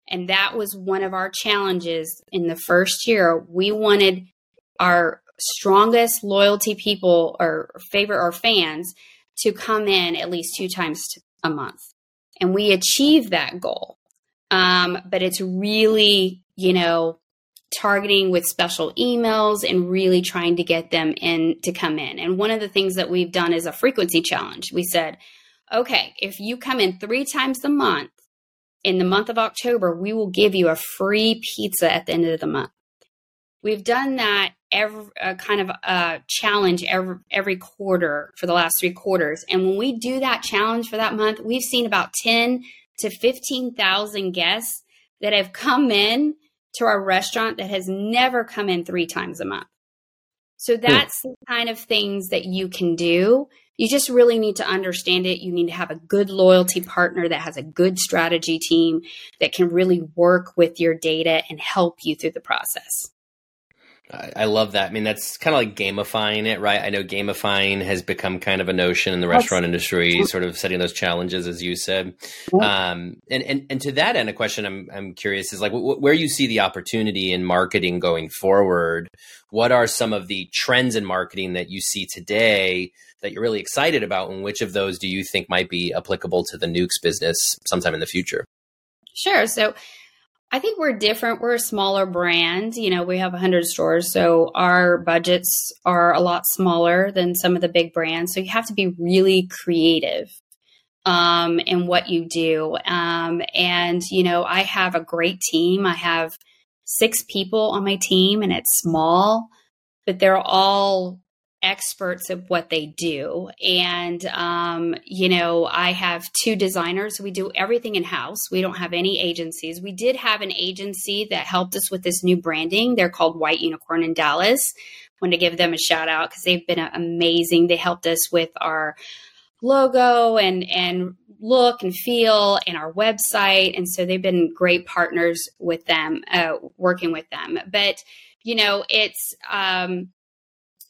and 0.08 0.29
that 0.29 0.56
was 0.56 0.73
one 0.73 1.03
of 1.03 1.13
our 1.13 1.29
challenges 1.29 2.23
in 2.32 2.47
the 2.47 2.56
first 2.56 3.06
year 3.06 3.43
we 3.49 3.71
wanted 3.71 4.25
our 4.79 5.21
strongest 5.39 6.23
loyalty 6.23 6.75
people 6.75 7.36
or 7.39 7.69
favorite 7.91 8.21
or 8.21 8.32
fans 8.32 8.93
to 9.38 9.51
come 9.51 9.88
in 9.88 10.15
at 10.15 10.29
least 10.29 10.56
two 10.56 10.69
times 10.69 11.06
a 11.43 11.49
month. 11.49 11.79
And 12.39 12.53
we 12.53 12.71
achieved 12.71 13.32
that 13.32 13.60
goal. 13.60 13.97
Um, 14.51 14.99
but 15.06 15.21
it's 15.21 15.41
really, 15.41 16.41
you 16.56 16.73
know, 16.73 17.19
targeting 17.76 18.30
with 18.30 18.45
special 18.45 18.93
emails 18.93 19.67
and 19.67 19.89
really 19.89 20.21
trying 20.21 20.56
to 20.58 20.63
get 20.63 20.91
them 20.91 21.13
in 21.17 21.60
to 21.63 21.71
come 21.71 21.97
in. 21.97 22.19
And 22.19 22.38
one 22.38 22.52
of 22.52 22.60
the 22.60 22.69
things 22.69 22.95
that 22.95 23.10
we've 23.10 23.32
done 23.32 23.54
is 23.54 23.65
a 23.65 23.71
frequency 23.71 24.21
challenge. 24.21 24.71
We 24.71 24.84
said, 24.84 25.17
okay, 25.71 26.13
if 26.19 26.39
you 26.39 26.58
come 26.58 26.80
in 26.80 26.99
three 26.99 27.26
times 27.26 27.63
a 27.63 27.69
month 27.69 28.12
in 28.84 28.97
the 28.97 29.06
month 29.06 29.30
of 29.30 29.38
October, 29.38 29.95
we 29.95 30.13
will 30.13 30.30
give 30.30 30.54
you 30.54 30.67
a 30.67 30.76
free 30.76 31.41
pizza 31.56 31.91
at 31.91 32.06
the 32.06 32.13
end 32.13 32.26
of 32.26 32.39
the 32.39 32.47
month. 32.47 32.71
We've 33.63 33.84
done 33.84 34.17
that 34.17 34.54
every 34.73 35.06
uh, 35.21 35.36
kind 35.36 35.62
of 35.62 35.69
a 35.69 36.21
challenge 36.28 36.84
every 36.84 37.15
every 37.32 37.56
quarter 37.56 38.34
for 38.38 38.45
the 38.45 38.54
last 38.54 38.76
three 38.80 38.91
quarters, 38.91 39.45
and 39.49 39.65
when 39.65 39.78
we 39.78 39.97
do 39.97 40.19
that 40.19 40.43
challenge 40.43 40.89
for 40.89 40.97
that 40.97 41.15
month, 41.15 41.39
we've 41.39 41.62
seen 41.62 41.86
about 41.86 42.12
ten 42.12 42.63
to 42.99 43.10
fifteen 43.10 43.73
thousand 43.73 44.34
guests 44.34 44.84
that 45.21 45.32
have 45.32 45.54
come 45.54 45.91
in 45.91 46.36
to 46.75 46.86
our 46.86 47.01
restaurant 47.01 47.57
that 47.57 47.69
has 47.69 47.88
never 47.88 48.43
come 48.43 48.69
in 48.69 48.86
three 48.86 49.05
times 49.05 49.39
a 49.39 49.45
month. 49.45 49.67
So 50.57 50.75
hmm. 50.75 50.81
that's 50.81 51.21
the 51.21 51.36
kind 51.47 51.69
of 51.69 51.79
things 51.79 52.29
that 52.29 52.45
you 52.45 52.69
can 52.69 52.95
do. 52.95 53.47
You 53.77 53.89
just 53.89 54.09
really 54.09 54.38
need 54.38 54.57
to 54.57 54.67
understand 54.67 55.25
it. 55.25 55.43
You 55.43 55.51
need 55.51 55.67
to 55.67 55.73
have 55.73 55.89
a 55.89 55.95
good 55.95 56.29
loyalty 56.29 56.81
partner 56.81 57.27
that 57.27 57.41
has 57.41 57.57
a 57.57 57.63
good 57.63 57.97
strategy 57.97 58.59
team 58.59 59.01
that 59.39 59.51
can 59.51 59.69
really 59.69 60.01
work 60.15 60.53
with 60.55 60.79
your 60.79 60.93
data 60.93 61.41
and 61.49 61.59
help 61.59 61.99
you 62.03 62.15
through 62.15 62.31
the 62.31 62.39
process. 62.39 63.09
I 64.36 64.45
love 64.45 64.73
that. 64.73 64.89
I 64.89 64.93
mean, 64.93 65.04
that's 65.04 65.38
kind 65.38 65.56
of 65.56 65.60
like 65.60 65.76
gamifying 65.76 66.45
it, 66.45 66.60
right? 66.60 66.82
I 66.82 66.89
know 66.89 67.04
gamifying 67.04 67.82
has 67.84 68.02
become 68.02 68.39
kind 68.39 68.62
of 68.62 68.69
a 68.69 68.73
notion 68.73 69.13
in 69.13 69.21
the 69.21 69.28
restaurant 69.28 69.65
industry, 69.65 70.23
sort 70.26 70.43
of 70.43 70.58
setting 70.58 70.80
those 70.80 70.93
challenges, 70.93 71.47
as 71.47 71.63
you 71.63 71.76
said. 71.76 72.13
Um, 72.54 73.17
and, 73.30 73.43
and 73.43 73.65
and 73.69 73.82
to 73.82 73.91
that 73.93 74.15
end, 74.15 74.30
a 74.30 74.34
question 74.34 74.65
I'm 74.65 74.89
I'm 74.93 75.13
curious 75.13 75.52
is 75.54 75.62
like 75.62 75.71
wh- 75.71 76.02
where 76.02 76.13
you 76.13 76.30
see 76.30 76.47
the 76.47 76.60
opportunity 76.60 77.34
in 77.34 77.43
marketing 77.43 77.99
going 77.99 78.30
forward. 78.30 79.10
What 79.49 79.71
are 79.71 79.88
some 79.88 80.13
of 80.13 80.28
the 80.28 80.49
trends 80.54 80.95
in 80.95 81.06
marketing 81.06 81.54
that 81.54 81.69
you 81.69 81.82
see 81.82 82.06
today 82.06 82.91
that 83.21 83.32
you're 83.32 83.41
really 83.41 83.60
excited 83.60 84.04
about, 84.04 84.30
and 84.30 84.43
which 84.43 84.62
of 84.62 84.73
those 84.73 84.99
do 84.99 85.08
you 85.08 85.23
think 85.23 85.49
might 85.49 85.69
be 85.69 85.93
applicable 85.93 86.43
to 86.45 86.58
the 86.58 86.67
Newk's 86.67 86.99
business 86.99 87.58
sometime 87.65 87.93
in 87.93 87.99
the 87.99 88.06
future? 88.06 88.45
Sure. 89.15 89.47
So 89.47 89.73
I 90.54 90.60
think 90.60 90.78
we're 90.78 90.94
different. 90.94 91.42
We're 91.42 91.56
a 91.56 91.60
smaller 91.60 92.06
brand. 92.06 92.76
You 92.76 92.92
know, 92.92 93.02
we 93.02 93.18
have 93.18 93.32
100 93.32 93.66
stores, 93.66 94.13
so 94.13 94.52
our 94.54 95.00
budgets 95.00 95.74
are 95.84 96.13
a 96.13 96.20
lot 96.20 96.46
smaller 96.46 97.12
than 97.12 97.34
some 97.34 97.56
of 97.56 97.63
the 97.63 97.70
big 97.70 97.92
brands. 97.92 98.36
So 98.36 98.39
you 98.39 98.52
have 98.52 98.68
to 98.68 98.74
be 98.74 98.94
really 99.00 99.48
creative 99.48 100.30
um, 101.06 101.60
in 101.60 101.88
what 101.88 102.08
you 102.08 102.28
do. 102.30 102.78
Um, 102.86 103.42
and, 103.56 104.04
you 104.12 104.22
know, 104.22 104.44
I 104.44 104.62
have 104.62 104.94
a 104.94 105.04
great 105.04 105.42
team. 105.42 105.88
I 105.88 105.96
have 105.96 106.38
six 106.84 107.26
people 107.28 107.72
on 107.72 107.84
my 107.84 107.98
team, 108.00 108.44
and 108.44 108.54
it's 108.54 108.78
small, 108.78 109.48
but 110.06 110.20
they're 110.20 110.38
all 110.38 111.20
experts 111.63 112.30
of 112.30 112.49
what 112.49 112.69
they 112.69 112.86
do. 112.86 113.49
And, 113.65 114.23
um, 114.26 114.95
you 115.06 115.30
know, 115.30 115.65
I 115.65 115.93
have 115.93 116.32
two 116.34 116.56
designers. 116.56 117.19
We 117.19 117.32
do 117.32 117.52
everything 117.56 117.95
in 117.95 118.04
house. 118.04 118.52
We 118.52 118.62
don't 118.62 118.78
have 118.78 118.93
any 118.93 119.19
agencies. 119.19 119.82
We 119.82 119.93
did 119.93 120.17
have 120.17 120.41
an 120.41 120.52
agency 120.52 121.28
that 121.32 121.45
helped 121.45 121.76
us 121.76 121.89
with 121.89 122.04
this 122.04 122.23
new 122.23 122.38
branding. 122.38 122.95
They're 122.95 123.10
called 123.10 123.39
White 123.39 123.62
Unicorn 123.62 124.04
in 124.04 124.13
Dallas. 124.13 124.73
Want 125.21 125.32
to 125.32 125.38
give 125.38 125.56
them 125.56 125.73
a 125.73 125.78
shout 125.78 126.10
out 126.10 126.30
because 126.30 126.43
they've 126.43 126.67
been 126.67 126.80
amazing. 126.80 127.67
They 127.67 127.78
helped 127.78 128.06
us 128.06 128.30
with 128.30 128.49
our 128.58 128.97
logo 129.62 130.36
and, 130.38 130.69
and 130.69 131.15
look 131.39 131.82
and 131.82 131.95
feel 131.95 132.60
and 132.67 132.76
our 132.76 132.91
website. 132.91 133.78
And 133.78 133.88
so 133.88 134.06
they've 134.06 134.21
been 134.21 134.54
great 134.54 134.86
partners 134.86 135.47
with 135.60 135.86
them, 135.86 136.23
uh, 136.30 136.58
working 136.76 137.13
with 137.13 137.30
them. 137.30 137.58
But, 137.71 138.04
you 138.43 138.56
know, 138.56 138.84
it's, 138.89 139.34
um, 139.49 140.10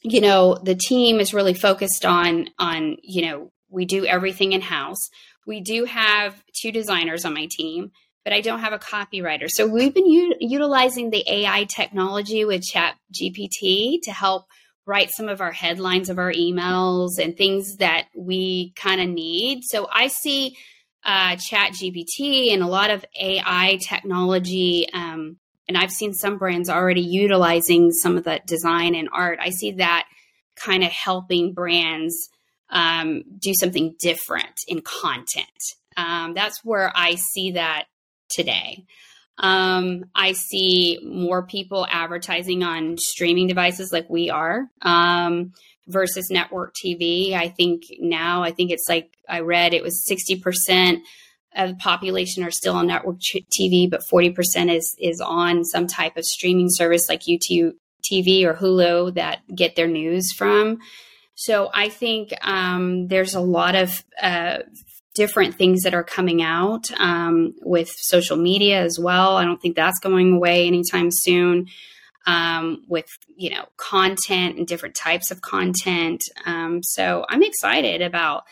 you 0.04 0.20
know, 0.20 0.54
the 0.62 0.74
team 0.74 1.18
is 1.18 1.34
really 1.34 1.54
focused 1.54 2.04
on 2.04 2.48
on, 2.58 2.98
you 3.02 3.26
know, 3.26 3.50
we 3.70 3.86
do 3.86 4.04
everything 4.04 4.52
in 4.52 4.60
house. 4.60 5.08
We 5.46 5.60
do 5.60 5.86
have 5.86 6.40
two 6.52 6.70
designers 6.70 7.24
on 7.24 7.34
my 7.34 7.48
team, 7.50 7.90
but 8.22 8.34
I 8.34 8.42
don't 8.42 8.60
have 8.60 8.74
a 8.74 8.78
copywriter. 8.78 9.48
So 9.48 9.66
we've 9.66 9.94
been 9.94 10.06
u- 10.06 10.36
utilizing 10.40 11.10
the 11.10 11.24
AI 11.26 11.66
technology 11.74 12.44
with 12.44 12.62
Chat 12.62 12.96
GPT 13.12 14.00
to 14.02 14.12
help 14.12 14.44
write 14.86 15.10
some 15.10 15.30
of 15.30 15.40
our 15.40 15.52
headlines 15.52 16.10
of 16.10 16.18
our 16.18 16.32
emails 16.32 17.18
and 17.18 17.34
things 17.34 17.76
that 17.76 18.08
we 18.14 18.74
kind 18.76 19.00
of 19.00 19.08
need. 19.08 19.62
So 19.64 19.88
I 19.90 20.08
see 20.08 20.54
uh, 21.02 21.36
ChatGPT 21.36 22.52
and 22.52 22.62
a 22.62 22.66
lot 22.66 22.90
of 22.90 23.04
AI 23.18 23.78
technology 23.82 24.86
um, 24.92 25.38
and 25.68 25.76
I've 25.76 25.90
seen 25.90 26.12
some 26.12 26.38
brands 26.38 26.68
already 26.68 27.00
utilizing 27.00 27.90
some 27.90 28.16
of 28.16 28.24
that 28.24 28.46
design 28.46 28.94
and 28.94 29.08
art. 29.12 29.38
I 29.40 29.50
see 29.50 29.72
that 29.72 30.06
kind 30.56 30.84
of 30.84 30.90
helping 30.90 31.52
brands 31.52 32.28
um, 32.70 33.22
do 33.38 33.52
something 33.58 33.94
different 34.00 34.54
in 34.68 34.80
content. 34.80 35.46
Um, 35.96 36.34
that's 36.34 36.64
where 36.64 36.92
I 36.94 37.14
see 37.14 37.52
that 37.52 37.84
today. 38.28 38.84
Um, 39.38 40.04
I 40.14 40.32
see 40.32 40.98
more 41.02 41.44
people 41.44 41.86
advertising 41.90 42.62
on 42.62 42.96
streaming 42.98 43.48
devices 43.48 43.92
like 43.92 44.08
we 44.08 44.30
are 44.30 44.68
um, 44.82 45.52
versus 45.88 46.30
network 46.30 46.74
TV. 46.74 47.32
I 47.32 47.48
think 47.48 47.82
now, 47.98 48.42
I 48.42 48.52
think 48.52 48.70
it's 48.70 48.88
like 48.88 49.10
I 49.28 49.40
read 49.40 49.74
it 49.74 49.82
was 49.82 50.06
60% 50.08 51.00
of 51.54 51.70
the 51.70 51.76
population 51.76 52.42
are 52.42 52.50
still 52.50 52.74
on 52.74 52.86
network 52.86 53.18
TV, 53.18 53.88
but 53.90 54.02
40% 54.12 54.74
is 54.74 54.96
is 54.98 55.20
on 55.20 55.64
some 55.64 55.86
type 55.86 56.16
of 56.16 56.24
streaming 56.24 56.68
service 56.68 57.08
like 57.08 57.22
YouTube 57.22 57.74
TV 58.04 58.44
or 58.44 58.54
Hulu 58.54 59.14
that 59.14 59.40
get 59.54 59.76
their 59.76 59.88
news 59.88 60.32
from. 60.32 60.78
So 61.34 61.70
I 61.74 61.88
think 61.88 62.32
um, 62.42 63.08
there's 63.08 63.34
a 63.34 63.40
lot 63.40 63.74
of 63.74 64.04
uh, 64.20 64.58
different 65.14 65.54
things 65.54 65.82
that 65.82 65.94
are 65.94 66.04
coming 66.04 66.42
out 66.42 66.90
um, 66.98 67.54
with 67.62 67.88
social 67.88 68.36
media 68.36 68.82
as 68.82 68.98
well. 68.98 69.36
I 69.36 69.44
don't 69.44 69.60
think 69.60 69.76
that's 69.76 69.98
going 69.98 70.34
away 70.34 70.66
anytime 70.66 71.08
soon. 71.10 71.68
Um, 72.26 72.84
with 72.88 73.08
you 73.36 73.50
know 73.50 73.66
content 73.76 74.56
and 74.56 74.66
different 74.66 74.94
types 74.94 75.30
of 75.30 75.42
content, 75.42 76.22
um, 76.46 76.82
so 76.82 77.26
I'm 77.28 77.42
excited 77.42 78.00
about 78.00 78.44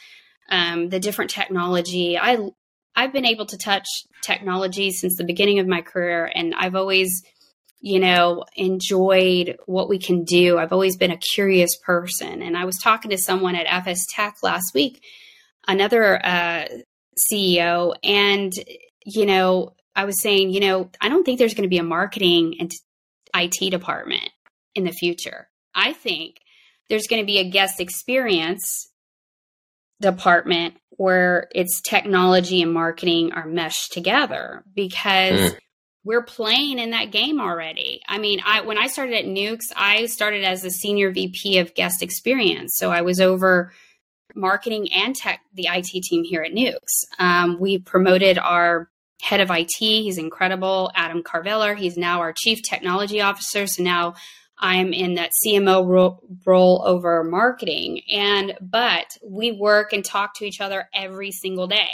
um, 0.50 0.90
the 0.90 1.00
different 1.00 1.30
technology. 1.30 2.18
I 2.18 2.50
I've 2.94 3.12
been 3.12 3.26
able 3.26 3.46
to 3.46 3.58
touch 3.58 3.86
technology 4.22 4.90
since 4.90 5.16
the 5.16 5.24
beginning 5.24 5.58
of 5.58 5.66
my 5.66 5.80
career, 5.80 6.30
and 6.34 6.54
I've 6.54 6.74
always, 6.74 7.22
you 7.80 7.98
know, 8.00 8.44
enjoyed 8.54 9.56
what 9.66 9.88
we 9.88 9.98
can 9.98 10.24
do. 10.24 10.58
I've 10.58 10.72
always 10.72 10.96
been 10.96 11.10
a 11.10 11.16
curious 11.16 11.76
person. 11.76 12.42
And 12.42 12.56
I 12.56 12.64
was 12.64 12.76
talking 12.82 13.10
to 13.10 13.18
someone 13.18 13.54
at 13.54 13.66
FSTEC 13.66 14.34
last 14.42 14.74
week 14.74 15.02
another 15.66 16.24
uh, 16.24 16.66
CEO, 17.32 17.94
and 18.02 18.52
you 19.04 19.26
know, 19.26 19.74
I 19.94 20.04
was 20.04 20.20
saying, 20.22 20.50
you 20.50 20.60
know, 20.60 20.90
I 21.00 21.08
don't 21.08 21.24
think 21.24 21.38
there's 21.38 21.54
going 21.54 21.64
to 21.64 21.68
be 21.68 21.78
a 21.78 21.84
marketing 21.84 22.56
and 22.60 22.70
IT 23.34 23.70
department 23.70 24.30
in 24.74 24.84
the 24.84 24.92
future. 24.92 25.48
I 25.74 25.92
think 25.92 26.36
there's 26.88 27.06
going 27.06 27.20
to 27.20 27.26
be 27.26 27.38
a 27.38 27.50
guest 27.50 27.80
experience 27.80 28.88
department 30.02 30.74
where 30.90 31.48
it's 31.54 31.80
technology 31.80 32.60
and 32.60 32.74
marketing 32.74 33.32
are 33.32 33.46
meshed 33.46 33.92
together 33.92 34.62
because 34.74 35.52
mm. 35.52 35.58
we're 36.04 36.22
playing 36.22 36.78
in 36.78 36.90
that 36.90 37.10
game 37.10 37.40
already. 37.40 38.02
I 38.06 38.18
mean, 38.18 38.40
I 38.44 38.60
when 38.60 38.76
I 38.76 38.88
started 38.88 39.14
at 39.14 39.26
Newk's, 39.26 39.72
I 39.74 40.06
started 40.06 40.44
as 40.44 40.64
a 40.64 40.70
senior 40.70 41.10
VP 41.10 41.58
of 41.58 41.74
guest 41.74 42.02
experience. 42.02 42.72
So 42.76 42.90
I 42.90 43.00
was 43.00 43.20
over 43.20 43.72
marketing 44.34 44.88
and 44.94 45.14
tech, 45.14 45.40
the 45.54 45.68
IT 45.70 45.86
team 46.04 46.24
here 46.24 46.42
at 46.42 46.52
Newk's. 46.52 47.04
Um, 47.18 47.58
we 47.58 47.78
promoted 47.78 48.38
our 48.38 48.90
head 49.22 49.40
of 49.40 49.50
IT. 49.50 49.76
He's 49.78 50.18
incredible. 50.18 50.90
Adam 50.94 51.22
Carveller. 51.22 51.76
He's 51.76 51.96
now 51.96 52.20
our 52.20 52.32
chief 52.32 52.60
technology 52.62 53.20
officer. 53.20 53.66
So 53.66 53.82
now 53.82 54.14
I'm 54.62 54.92
in 54.92 55.14
that 55.14 55.32
CMO 55.44 55.86
role, 55.86 56.22
role 56.46 56.82
over 56.86 57.24
marketing. 57.24 58.02
And, 58.10 58.56
but 58.60 59.18
we 59.22 59.50
work 59.50 59.92
and 59.92 60.04
talk 60.04 60.34
to 60.36 60.44
each 60.44 60.60
other 60.60 60.88
every 60.94 61.32
single 61.32 61.66
day. 61.66 61.88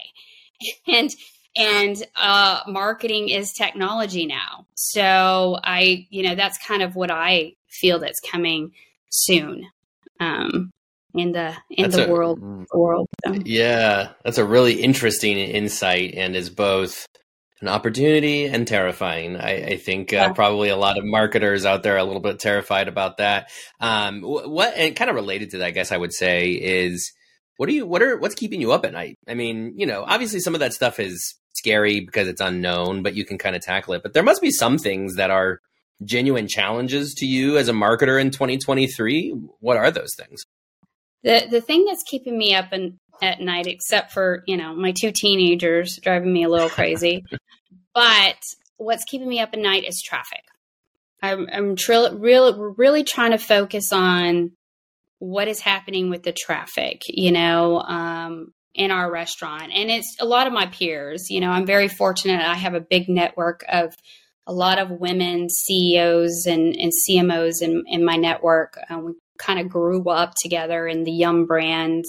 And, 0.89 1.11
and 1.57 2.05
uh, 2.17 2.63
marketing 2.67 3.29
is 3.29 3.53
technology 3.53 4.27
now. 4.27 4.67
So 4.75 5.59
I, 5.63 6.09
you 6.11 6.25
know, 6.25 6.35
that's 6.35 6.59
kind 6.59 6.83
of 6.83 6.97
what 6.97 7.13
I 7.13 7.55
feel 7.69 8.01
that's 8.01 8.21
coming 8.21 8.73
soon. 9.09 9.65
Um, 10.19 10.71
in 11.15 11.33
the 11.33 11.55
in 11.71 11.85
that's 11.85 11.97
the 11.97 12.07
a, 12.07 12.11
world 12.11 12.41
world. 12.73 13.07
So. 13.25 13.33
Yeah, 13.45 14.11
that's 14.25 14.39
a 14.39 14.45
really 14.45 14.75
interesting 14.83 15.39
insight, 15.39 16.15
and 16.15 16.37
is 16.37 16.51
both 16.51 17.07
an 17.61 17.69
opportunity 17.69 18.47
and 18.47 18.67
terrifying. 18.67 19.37
I, 19.37 19.67
I 19.67 19.77
think 19.77 20.13
uh, 20.13 20.17
yeah. 20.17 20.33
probably 20.33 20.69
a 20.69 20.77
lot 20.77 20.99
of 20.99 21.05
marketers 21.05 21.65
out 21.65 21.83
there 21.83 21.95
are 21.95 21.99
a 21.99 22.05
little 22.05 22.23
bit 22.23 22.39
terrified 22.39 22.89
about 22.89 23.17
that. 23.17 23.51
Um, 23.81 24.23
what 24.23 24.75
and 24.77 24.95
kind 24.95 25.11
of 25.11 25.17
related 25.17 25.51
to 25.51 25.59
that, 25.59 25.67
I 25.67 25.71
guess 25.71 25.93
I 25.93 25.97
would 25.97 26.13
say 26.13 26.51
is 26.51 27.13
what 27.57 27.69
are 27.69 27.73
you 27.73 27.87
what 27.87 28.03
are 28.03 28.17
what's 28.17 28.37
keeping 28.37 28.61
you 28.61 28.73
up 28.73 28.85
at 28.85 28.93
night? 28.93 29.19
I 29.29 29.35
mean, 29.35 29.75
you 29.77 29.87
know, 29.87 30.05
obviously 30.07 30.41
some 30.41 30.55
of 30.55 30.61
that 30.61 30.73
stuff 30.73 31.01
is 31.01 31.35
scary 31.57 32.01
because 32.01 32.29
it's 32.29 32.41
unknown, 32.41 33.03
but 33.03 33.15
you 33.15 33.25
can 33.25 33.39
kind 33.39 33.57
of 33.57 33.63
tackle 33.63 33.95
it. 33.95 34.03
But 34.03 34.13
there 34.13 34.23
must 34.23 34.41
be 34.41 34.51
some 34.51 34.79
things 34.79 35.17
that 35.17 35.31
are 35.31 35.59
genuine 36.05 36.47
challenges 36.47 37.15
to 37.15 37.27
you 37.27 37.59
as 37.59 37.69
a 37.69 37.73
marketer 37.73 38.21
in 38.21 38.31
2023. 38.31 39.31
What 39.61 39.77
are 39.77 39.91
those 39.91 40.15
things? 40.17 40.45
The 41.25 41.49
the 41.51 41.61
thing 41.61 41.85
that's 41.85 42.05
keeping 42.05 42.39
me 42.39 42.55
up 42.55 42.73
and 42.73 42.99
at 43.23 43.41
night, 43.41 43.67
except 43.67 44.13
for 44.13 44.43
you 44.47 44.57
know 44.57 44.75
my 44.75 44.93
two 44.93 45.13
teenagers 45.13 45.99
driving 46.03 46.33
me 46.33 46.45
a 46.45 46.49
little 46.49 46.69
crazy, 46.69 47.25
but 47.95 48.37
what's 48.77 49.05
keeping 49.05 49.29
me 49.29 49.41
up 49.41 49.51
at 49.53 49.59
night 49.59 49.85
is 49.85 50.03
traffic. 50.03 50.45
I'm, 51.21 51.49
I'm 51.53 51.77
tri- 51.77 52.11
really 52.11 52.75
really 52.77 53.05
trying 53.05 53.33
to 53.33 53.39
focus 53.39 53.93
on 53.93 54.53
what 55.19 55.49
is 55.49 55.61
happening 55.61 56.11
with 56.11 56.23
the 56.23 56.33
traffic. 56.33 57.03
You 57.09 57.33
know, 57.33 57.81
um, 57.81 58.53
in 58.79 58.93
our 58.93 59.11
restaurant. 59.11 59.73
And 59.75 59.91
it's 59.91 60.17
a 60.21 60.25
lot 60.25 60.47
of 60.47 60.53
my 60.53 60.67
peers. 60.67 61.31
You 61.31 61.41
know, 61.41 61.51
I'm 61.51 61.67
very 61.67 61.89
fortunate. 61.89 62.41
I 62.41 62.55
have 62.55 62.75
a 62.75 62.81
big 62.81 63.09
network 63.09 63.65
of 63.69 63.93
a 64.47 64.53
lot 64.53 64.79
of 64.79 64.91
women 64.91 65.51
CEOs 65.51 66.47
and, 66.47 66.75
and 66.77 66.93
CMOs 66.93 67.61
in, 67.61 67.83
in 67.87 68.05
my 68.05 68.17
network. 68.17 68.79
Uh, 68.89 68.99
we 68.99 69.13
kind 69.37 69.59
of 69.59 69.69
grew 69.69 70.09
up 70.09 70.33
together 70.41 70.87
in 70.87 71.05
the 71.05 71.13
Yum 71.13 71.47
brand 71.47 72.05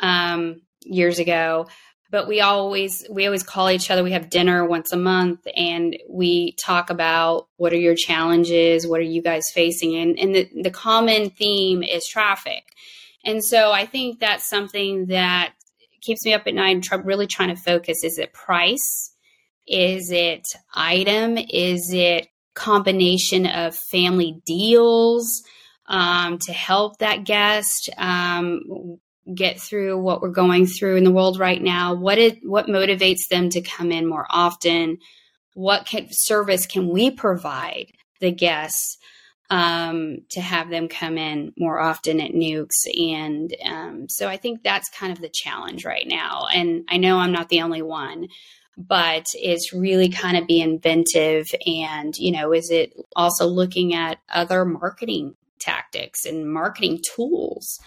um, 0.00 0.62
years 0.82 1.18
ago. 1.18 1.68
But 2.10 2.28
we 2.28 2.42
always 2.42 3.06
we 3.10 3.24
always 3.24 3.42
call 3.42 3.70
each 3.70 3.90
other. 3.90 4.04
We 4.04 4.12
have 4.12 4.28
dinner 4.28 4.66
once 4.66 4.92
a 4.92 4.98
month, 4.98 5.46
and 5.56 5.96
we 6.10 6.52
talk 6.52 6.90
about 6.90 7.48
what 7.56 7.72
are 7.72 7.78
your 7.78 7.94
challenges, 7.94 8.86
what 8.86 9.00
are 9.00 9.04
you 9.04 9.22
guys 9.22 9.50
facing, 9.54 9.96
and 9.96 10.18
and 10.18 10.34
the, 10.34 10.48
the 10.62 10.70
common 10.70 11.30
theme 11.30 11.82
is 11.82 12.06
traffic. 12.06 12.64
And 13.24 13.42
so 13.42 13.72
I 13.72 13.86
think 13.86 14.20
that's 14.20 14.46
something 14.46 15.06
that 15.06 15.54
keeps 16.02 16.24
me 16.26 16.34
up 16.34 16.46
at 16.46 16.54
night. 16.54 16.86
Really 17.02 17.26
trying 17.26 17.54
to 17.54 17.62
focus: 17.62 18.04
is 18.04 18.18
it 18.18 18.34
price? 18.34 19.14
Is 19.66 20.10
it 20.10 20.44
item? 20.74 21.38
Is 21.38 21.94
it 21.94 22.28
combination 22.54 23.46
of 23.46 23.74
family 23.74 24.42
deals? 24.44 25.42
um, 25.86 26.38
to 26.38 26.52
help 26.52 26.98
that 26.98 27.24
guest 27.24 27.90
um, 27.98 28.98
get 29.32 29.60
through 29.60 30.00
what 30.00 30.20
we're 30.20 30.30
going 30.30 30.66
through 30.66 30.96
in 30.96 31.04
the 31.04 31.12
world 31.12 31.38
right 31.38 31.62
now. 31.62 31.94
What 31.94 32.18
it 32.18 32.38
what 32.42 32.66
motivates 32.66 33.28
them 33.30 33.50
to 33.50 33.60
come 33.60 33.92
in 33.92 34.06
more 34.06 34.26
often? 34.30 34.98
What 35.54 35.86
can, 35.86 36.08
service 36.10 36.66
can 36.66 36.88
we 36.88 37.10
provide 37.10 37.92
the 38.20 38.32
guests 38.32 38.96
um, 39.50 40.18
to 40.30 40.40
have 40.40 40.70
them 40.70 40.88
come 40.88 41.18
in 41.18 41.52
more 41.58 41.78
often 41.78 42.20
at 42.20 42.34
Newk's? 42.34 42.82
And 42.86 43.54
um, 43.64 44.08
so 44.08 44.28
I 44.28 44.36
think 44.36 44.62
that's 44.62 44.88
kind 44.88 45.12
of 45.12 45.20
the 45.20 45.30
challenge 45.32 45.84
right 45.84 46.06
now. 46.06 46.46
And 46.52 46.84
I 46.88 46.96
know 46.96 47.18
I'm 47.18 47.32
not 47.32 47.48
the 47.48 47.62
only 47.62 47.82
one 47.82 48.28
but 48.78 49.26
it's 49.34 49.72
really 49.72 50.08
kind 50.08 50.36
of 50.36 50.46
be 50.46 50.60
inventive 50.60 51.46
and 51.66 52.16
you 52.16 52.32
know 52.32 52.52
is 52.54 52.70
it 52.70 52.94
also 53.14 53.46
looking 53.46 53.94
at 53.94 54.18
other 54.30 54.64
marketing 54.64 55.34
tactics 55.58 56.24
and 56.24 56.50
marketing 56.50 57.00
tools 57.14 57.78